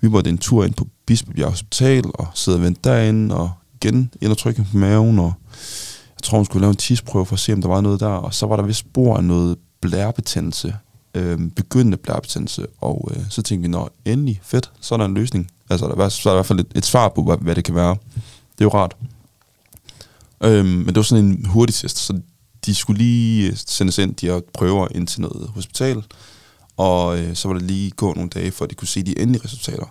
[0.01, 4.13] vi var en tur ind på Bispebjerg Hospital, og sidde og vente derinde, og igen
[4.21, 5.33] ind og trykke på maven, og
[6.09, 8.07] jeg tror, hun skulle lave en tidsprøve for at se, om der var noget der,
[8.07, 10.75] og så var der vist spor af noget blærebetændelse,
[11.13, 15.13] øh, begyndende blærebetændelse, og øh, så tænkte vi, nå, endelig, fedt, så er der en
[15.13, 15.51] løsning.
[15.69, 17.55] Altså, der var, så er der i hvert fald et, et svar på, hvad, hvad
[17.55, 17.95] det kan være.
[18.57, 18.95] Det er jo rart.
[20.43, 22.19] Øh, men det var sådan en hurtig test, så
[22.65, 26.03] de skulle lige øh, sendes ind, de her prøver ind til noget hospital,
[26.77, 29.19] og øh, så var det lige gå nogle dage, for at de kunne se de
[29.19, 29.85] endelige resultater.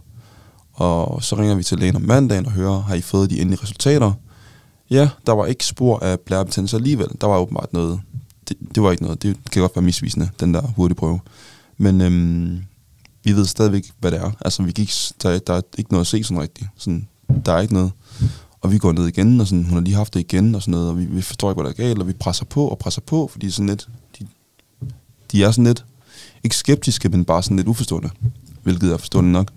[0.72, 3.62] Og så ringer vi til lægen om mandagen og hører, har I fået de endelige
[3.62, 4.12] resultater?
[4.90, 7.08] Ja, der var ikke spor af blærebetændelse alligevel.
[7.20, 8.00] Der var åbenbart noget.
[8.58, 9.22] Det, det var ikke noget.
[9.22, 11.20] Det kan godt være misvisende, den der hurtige prøve.
[11.78, 12.62] Men øhm,
[13.24, 14.30] vi ved stadigvæk, hvad det er.
[14.40, 14.92] Altså, vi gik,
[15.22, 16.70] der, der er ikke noget at se sådan rigtigt.
[16.76, 17.08] Sådan,
[17.46, 17.92] der er ikke noget.
[18.60, 20.72] Og vi går ned igen, og sådan, hun har lige haft det igen, og sådan
[20.72, 22.78] noget, og vi, vi forstår ikke, hvad der er galt, og vi presser på og
[22.78, 23.88] presser på, fordi sådan lidt,
[24.18, 24.26] de,
[25.32, 25.84] de er sådan lidt,
[26.44, 28.10] ikke skeptiske, men bare sådan lidt uforstående,
[28.62, 29.52] hvilket er forstående nok.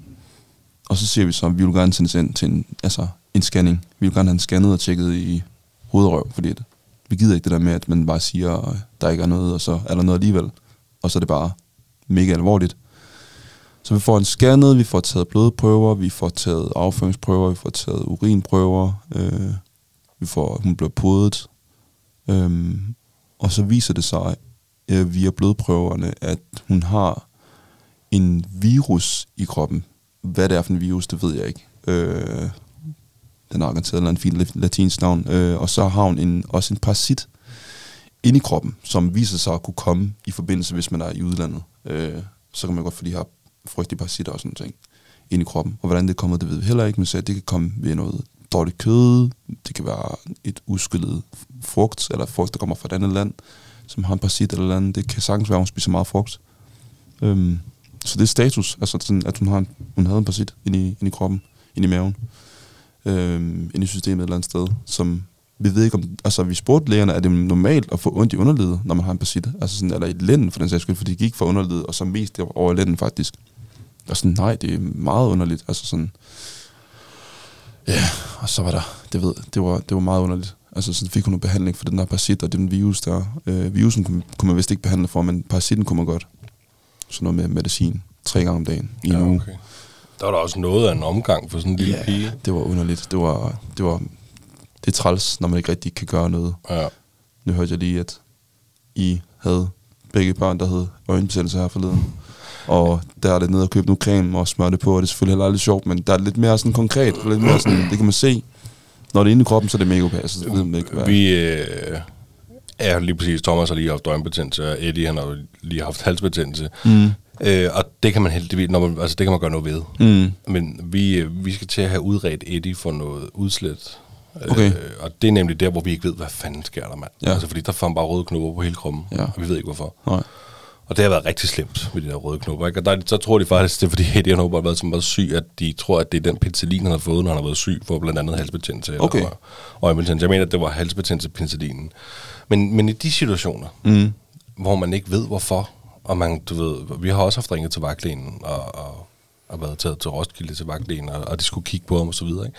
[0.89, 3.41] Og så siger vi så, at vi vil gerne sendes ind til en, altså, en
[3.41, 3.85] scanning.
[3.99, 5.43] Vi vil gerne have den scannet og tjekket i
[5.83, 6.63] hovedrøv, fordi det,
[7.09, 9.53] vi gider ikke det der med, at man bare siger, at der ikke er noget,
[9.53, 10.51] og så er der noget alligevel.
[11.03, 11.51] Og så er det bare
[12.07, 12.77] mega alvorligt.
[13.83, 17.69] Så vi får en scannet, vi får taget blodprøver, vi får taget afføringsprøver, vi får
[17.69, 19.51] taget urinprøver, øh,
[20.19, 21.47] vi får, hun bliver podet.
[22.29, 22.75] Øh,
[23.39, 24.35] og så viser det sig
[24.91, 27.27] øh, via blodprøverne, at hun har
[28.11, 29.85] en virus i kroppen.
[30.21, 31.67] Hvad det er for en virus, det ved jeg ikke.
[31.87, 32.49] Øh,
[33.55, 35.27] den har garanteret eller en fin latinsk navn.
[35.29, 37.27] Øh, og så har hun en, også en parasit
[38.23, 41.21] inde i kroppen, som viser sig at kunne komme i forbindelse, hvis man er i
[41.21, 41.61] udlandet.
[41.85, 42.21] Øh,
[42.53, 43.23] så kan man godt få de her
[43.65, 44.75] frygtelige parasitter og sådan ting
[45.29, 45.77] ind i kroppen.
[45.81, 47.95] Og hvordan det kommer, det ved vi heller ikke, men så det kan komme ved
[47.95, 49.29] noget dårligt kød,
[49.67, 51.21] det kan være et uskyllet
[51.61, 53.33] frugt, eller frugt, der kommer fra et andet land,
[53.87, 54.95] som har en parasit eller andet.
[54.95, 56.39] Det kan sagtens være, at hun spiser meget frugt.
[57.21, 57.59] Øhm,
[58.05, 60.79] så det er status, altså sådan, at hun, har en, hun havde en parasit inde
[60.79, 61.41] i, inde i kroppen,
[61.75, 62.15] inde i maven,
[63.05, 65.23] øhm, inde i systemet et eller andet sted, som
[65.59, 68.35] vi ved ikke om, altså vi spurgte lægerne, er det normalt at få ondt i
[68.37, 69.47] underlivet, når man har en parasit?
[69.61, 71.95] Altså sådan, eller i lænden for den sags skyld, for de gik fra underlivet, og
[71.95, 73.33] så mest over i lænden faktisk.
[74.09, 75.65] Og sådan, nej, det er meget underligt.
[75.67, 76.11] Altså sådan,
[77.87, 78.03] ja,
[78.39, 78.81] og så var der,
[79.13, 80.55] det ved, det var, det var meget underligt.
[80.75, 83.39] Altså så fik hun en behandling for den der parasit og den virus der.
[83.45, 86.27] Øh, virusen kunne, kunne man vist ikke behandle for, men parasitten kunne man godt.
[87.09, 89.35] Sådan noget med medicin, tre gange om dagen i en Ja, uge.
[89.41, 89.51] okay.
[90.19, 92.31] Der var der også noget af en omgang for sådan en lille Ja, pige.
[92.45, 93.07] det var underligt.
[93.11, 93.97] Det var, det var,
[94.81, 96.55] det er træls, når man ikke rigtig kan gøre noget.
[96.69, 96.87] Ja.
[97.45, 98.17] Nu hørte jeg lige, at
[98.95, 99.67] I havde
[100.13, 102.13] begge børn, der hed øjenbetændelse her forleden.
[102.67, 105.05] Og der er det nede og købe noget creme og smøre det på, og det
[105.05, 107.77] er selvfølgelig heller aldrig sjovt, men der er lidt mere sådan konkret, lidt mere sådan,
[107.89, 108.43] det kan man se.
[109.13, 110.17] Når det er inde i kroppen, så er det mega okay.
[110.17, 111.05] Altså, det ved ikke, hvad.
[111.05, 111.97] Vi øh,
[112.79, 116.69] er lige præcis, Thomas har lige haft døgnbetændelse, og Eddie han har lige haft halsbetændelse.
[116.85, 117.09] Mm.
[117.41, 119.81] Øh, og det kan man heldigvis, når man, altså det kan man gøre noget ved.
[119.99, 120.31] Mm.
[120.53, 123.97] Men vi, øh, vi skal til at have udredt Eddie for noget udslæt.
[124.49, 124.67] Okay.
[124.71, 127.11] Øh, og det er nemlig der, hvor vi ikke ved, hvad fanden sker der, mand.
[127.21, 127.31] Ja.
[127.31, 129.21] Altså, fordi der får han bare røde knopper på hele kroppen, Ja.
[129.23, 129.95] og vi ved ikke, hvorfor.
[130.07, 130.23] Nej.
[130.87, 132.67] Og det har været rigtig slemt med de der røde knopper.
[132.67, 132.79] Ikke?
[132.79, 134.85] Og der, så tror de faktisk, det er fordi Eddie han har åbenbart været så
[134.85, 137.37] meget syg, at de tror, at det er den penicillin, han har fået, når han
[137.37, 139.17] har været syg, for blandt andet halsbetændelse Okay.
[139.19, 139.31] eller
[139.81, 140.23] øjenbetændelse.
[140.23, 141.91] Jeg mener, at det var halsbetændelse penicillinen.
[142.47, 144.13] Men, men i de situationer, Mm.
[144.57, 145.69] hvor man ikke ved, hvorfor,
[146.05, 149.07] og man, du ved, vi har også haft ringet til vagtlægen, og, og,
[149.49, 152.13] og været taget til Roskilde til vagtlægen, og, og de skulle kigge på ham og
[152.13, 152.57] så videre, ikke?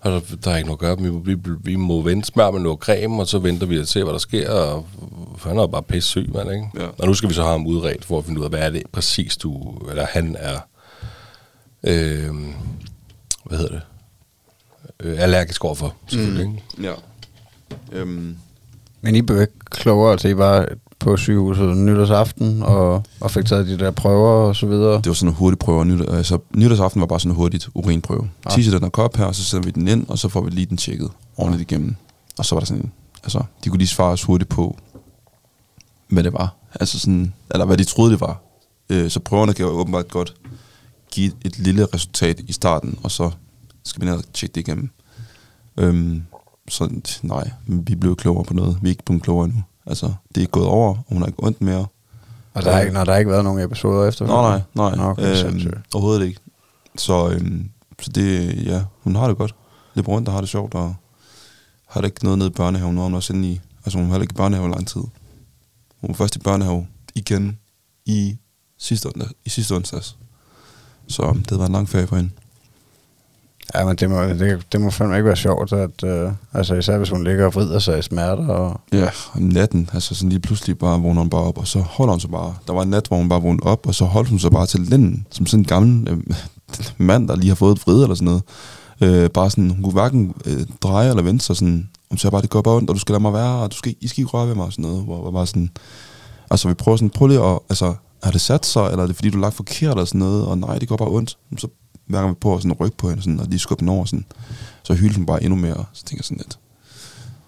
[0.00, 0.98] Og der, der er ikke noget at gøre.
[0.98, 3.88] Vi, må- vi, vi må vente smør med noget creme, og så venter vi at
[3.88, 4.86] se, hvad der sker, og
[5.38, 6.68] for han er bare pisse syg, mand, ikke?
[6.78, 6.86] Ja.
[6.98, 8.70] Og nu skal vi så have ham udredt, for at finde ud af, hvad er
[8.70, 10.58] det præcis, du, eller han er,
[11.84, 12.34] øh,
[13.44, 13.82] hvad hedder det,
[15.00, 16.54] øh, allergisk overfor, selvfølgelig, mm.
[16.78, 16.88] ikke?
[16.88, 16.94] Ja.
[17.92, 18.36] Øhm,
[19.00, 20.68] Men I blev ikke klogere til, I var
[21.06, 24.96] på sygehuset nytårsaften og, og fik taget de der prøver og så videre.
[24.96, 25.84] det var sådan en hurtig prøve.
[25.84, 28.30] Nyt, altså, nytårsaften var bare sådan en hurtigt urinprøve.
[28.44, 28.50] Ja.
[28.50, 30.50] Tisser den her kop her, og så sætter vi den ind, og så får vi
[30.50, 31.96] lige den tjekket ordentligt igennem.
[32.38, 32.92] Og så var der sådan en,
[33.22, 34.76] altså, de kunne lige svare os hurtigt på,
[36.08, 36.54] hvad det var.
[36.80, 38.42] Altså sådan, eller hvad de troede, det var.
[38.90, 40.34] Øh, så prøverne kan jo åbenbart godt
[41.10, 43.30] give et lille resultat i starten, og så
[43.84, 44.90] skal vi ned og tjekke det igennem.
[45.76, 46.22] Øhm,
[46.68, 48.78] så nej, vi blev klogere på noget.
[48.82, 49.62] Vi er ikke blevet klogere endnu.
[49.86, 51.86] Altså, det er gået over, og hun har ikke ondt mere.
[52.54, 54.26] Og der er ikke, når der har ikke været nogen episoder efter?
[54.26, 54.96] Nej, nej, nej.
[54.96, 56.40] Nå, okay, øhm, overhovedet ikke.
[56.98, 59.54] Så, øhm, så det, ja, hun har det godt.
[59.94, 60.94] Lidt rundt, der har det sjovt, og
[61.88, 64.10] har det ikke noget nede i børnehaven, nu er hun også inde i, altså hun
[64.10, 65.00] har ikke i børnehave lang tid.
[66.00, 67.58] Hun var først i børnehave igen
[68.04, 68.36] i
[68.78, 69.08] sidste,
[69.44, 70.16] i sidste onsdags.
[71.08, 72.30] Så det har været en lang ferie for hende.
[73.76, 76.98] Ja, men det må, det, det må fandme ikke være sjovt, at, øh, altså især
[76.98, 78.46] hvis hun ligger og vrider sig i smerter.
[78.46, 81.80] Og, Ja, om natten, altså sådan lige pludselig bare vågner hun bare op, og så
[81.80, 82.54] holder hun sig bare.
[82.66, 84.66] Der var en nat, hvor hun bare vågnede op, og så holdt hun sig bare
[84.66, 86.18] til lænden, som sådan en gammel øh,
[87.08, 88.42] mand, der lige har fået et vrid eller sådan noget.
[89.00, 92.42] Øh, bare sådan, hun kunne hverken øh, dreje eller vende sig sådan, hun sagde bare,
[92.42, 94.20] det går bare ondt, og du skal lade mig være, og du skal, I skal
[94.20, 95.04] ikke røre ved mig og sådan noget.
[95.04, 95.70] Hvor, hvor bare sådan,
[96.50, 99.16] altså vi prøver sådan, prøv lige at, altså, har det sat sig, eller er det
[99.16, 101.36] fordi, du har lagt forkert eller sådan noget, og nej, det går bare ondt.
[101.58, 101.68] Så
[102.06, 104.04] hver gang vi prøver sådan at rykke på hende, sådan, og lige skubbe den over,
[104.04, 104.24] sådan,
[104.82, 105.84] så hyldte hun bare endnu mere.
[105.92, 106.58] Så tænker jeg sådan lidt,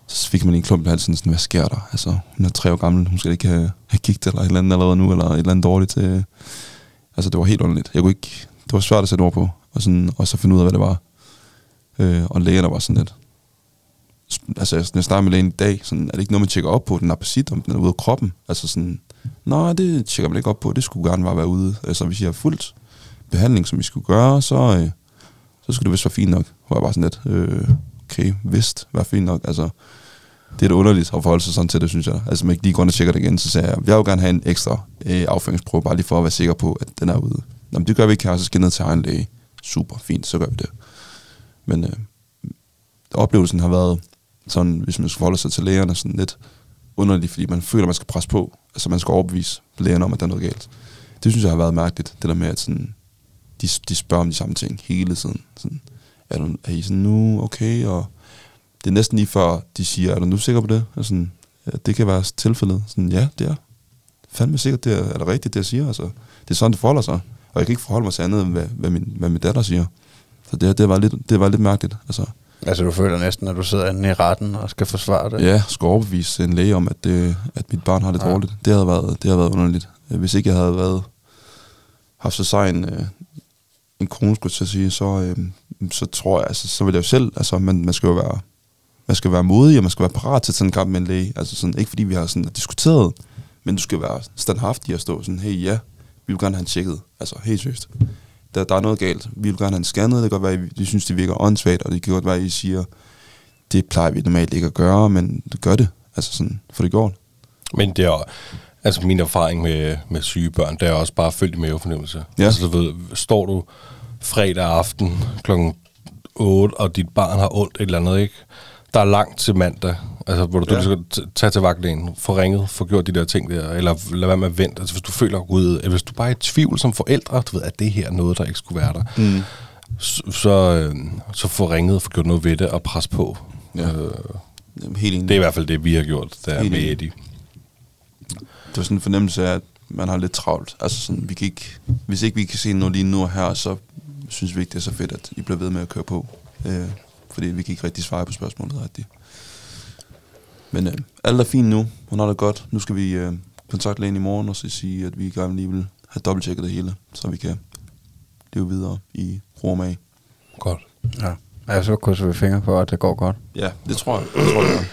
[0.07, 1.89] så fik man en klump i halsen, sådan, hvad sker der?
[1.93, 4.59] Altså, hun er tre år gammel, hun skal ikke have, have gigt eller et eller
[4.59, 6.25] andet allerede nu, eller et eller andet dårligt til...
[7.17, 7.91] Altså, det var helt underligt.
[7.95, 8.47] Jeg kunne ikke...
[8.65, 10.73] Det var svært at sætte ord på, og, sådan, og så finde ud af, hvad
[10.73, 10.97] det var.
[11.99, 13.15] Øh, og lægerne var sådan lidt...
[14.57, 16.71] Altså, jeg, jeg snakker med lægen i dag, sådan, er det ikke noget, man tjekker
[16.71, 18.33] op på, den appetit, om den er ude af kroppen?
[18.49, 19.01] Altså sådan,
[19.45, 21.77] nej, det tjekker man ikke op på, det skulle gerne bare være ude.
[21.85, 22.75] Altså, hvis jeg har fuldt
[23.31, 24.91] behandling, som vi skulle gøre, så, øh,
[25.63, 26.45] så skulle det vist være fint nok.
[26.67, 27.69] Hvor jeg bare sådan lidt, øh,
[28.11, 29.41] okay, vist, være fint nok.
[29.45, 29.69] Altså,
[30.53, 32.21] det er det underligt at forholde sig sådan til det, synes jeg.
[32.27, 34.21] Altså, man ikke lige går og tjekker det igen, så sagde jeg, jeg vil gerne
[34.21, 37.17] have en ekstra øh, afføringsprøve, bare lige for at være sikker på, at den er
[37.17, 37.43] ude.
[37.73, 39.29] Jamen, det gør vi ikke her, så skal jeg ned til egen læge.
[39.63, 40.71] Super, fint, så gør vi det.
[41.67, 41.93] Men øh,
[43.15, 44.01] oplevelsen har været
[44.47, 46.39] sådan, hvis man skal forholde sig til lægerne, sådan lidt
[46.97, 48.59] underligt, fordi man føler, at man skal presse på.
[48.75, 50.71] Altså, man skal overbevise lægerne om, at der er noget galt.
[51.25, 52.95] Det synes jeg har været mærkeligt, det der med, at sådan,
[53.63, 55.43] de, de spørger om de samme ting hele tiden.
[55.57, 55.81] Sådan,
[56.31, 57.85] er, du, er I sådan nu okay?
[57.87, 58.07] Og
[58.85, 60.85] det er næsten lige før, de siger, er du nu sikker på det?
[60.95, 61.33] Og sådan,
[61.67, 62.85] ja, det kan være tilfældet.
[62.87, 63.55] Sådan, ja, det er.
[64.33, 65.87] Fandme sikkert, det er, er det rigtigt, det jeg siger.
[65.87, 66.03] Altså,
[66.45, 67.21] det er sådan, det forholder sig.
[67.53, 69.63] Og jeg kan ikke forholde mig til andet, end hvad, hvad, min, hvad min datter
[69.63, 69.85] siger.
[70.51, 71.97] Så det, det, var lidt, det var lidt mærkeligt.
[72.07, 72.27] Altså,
[72.67, 75.45] Altså, du føler næsten, at du sidder inde i retten og skal forsvare det?
[75.45, 78.31] Ja, skal overbevise en læge om, at, det, at mit barn har det ja.
[78.31, 78.53] dårligt.
[78.65, 79.89] Det havde, været, det havde været underligt.
[80.09, 81.03] Hvis ikke jeg havde været,
[82.17, 83.03] haft så sej en, øh,
[84.01, 85.37] en krone skulle jeg sige, så, øh,
[85.93, 88.41] så tror jeg, altså, så vil jeg jo selv, altså man, man skal jo være,
[89.07, 91.07] man skal være modig, og man skal være parat til sådan en kamp med en
[91.07, 91.33] læge.
[91.37, 93.13] Altså sådan, ikke fordi vi har sådan diskuteret,
[93.65, 95.79] men du skal være standhaftig og stå sådan, hey ja,
[96.27, 97.01] vi vil gerne have en tjekket.
[97.21, 97.89] Altså helt seriøst.
[98.55, 99.29] Der, der er noget galt.
[99.37, 100.23] Vi vil gerne have en scannet.
[100.23, 102.37] Det kan godt være, at I synes, det virker åndssvagt, og det kan godt være,
[102.37, 102.85] at I siger,
[103.73, 105.89] det plejer vi normalt ikke at gøre, men det gør det.
[106.17, 107.13] Altså sådan, for det går.
[107.75, 108.23] Men det er
[108.89, 112.25] altså min erfaring med, med syge børn, det er også bare følt i mavefornemmelse.
[112.39, 112.45] Ja.
[112.45, 113.65] Altså, du ved, står du
[114.21, 115.75] fredag aften klokken
[116.35, 118.35] 8, og dit barn har ondt et eller andet, ikke?
[118.95, 119.95] Der er langt til mandag,
[120.27, 120.77] altså, hvor du, ja.
[120.77, 124.27] du skal tage til vagtlægen, få ringet, få gjort de der ting der, eller lad
[124.27, 124.81] være med at vente.
[124.81, 127.57] Altså, hvis du føler, gud, eller hvis du bare er i tvivl som forældre, du
[127.57, 129.43] ved, at det her er noget, der ikke skulle være der, mm.
[129.99, 130.97] så, så, øh,
[131.33, 133.37] så få ringet, få gjort noget ved det, og pres på.
[133.75, 133.93] Ja.
[133.93, 134.11] Øh,
[134.83, 135.29] Jamen, helt enig.
[135.29, 136.81] det er i hvert fald det, vi har gjort der Helt med.
[136.81, 137.13] Eddie.
[138.69, 140.77] Det var sådan en fornemmelse af, at man har lidt travlt.
[140.81, 143.55] Altså sådan, vi kan ikke, hvis ikke vi kan se noget lige nu og her,
[143.55, 143.77] så
[144.29, 146.27] synes vi ikke, det er så fedt, at I bliver ved med at køre på.
[146.67, 146.89] Øh,
[147.31, 149.09] fordi vi kan ikke rigtig svare på spørgsmålet rigtigt.
[150.71, 151.87] Men øh, alt er fint nu.
[152.09, 152.67] Hun har det godt.
[152.71, 153.33] Nu skal vi øh,
[153.71, 156.73] kontakte lægen i morgen og så sige, at vi gerne lige vil have dobbelttjekket det
[156.73, 157.61] hele, så vi kan
[158.53, 159.99] leve videre i ro og mag.
[160.59, 160.81] Godt.
[161.21, 161.35] Ja.
[161.69, 163.37] Ja, så krydser vi fingre på, at det går godt.
[163.55, 164.27] Ja, det tror jeg.
[164.37, 164.87] Det tror jeg.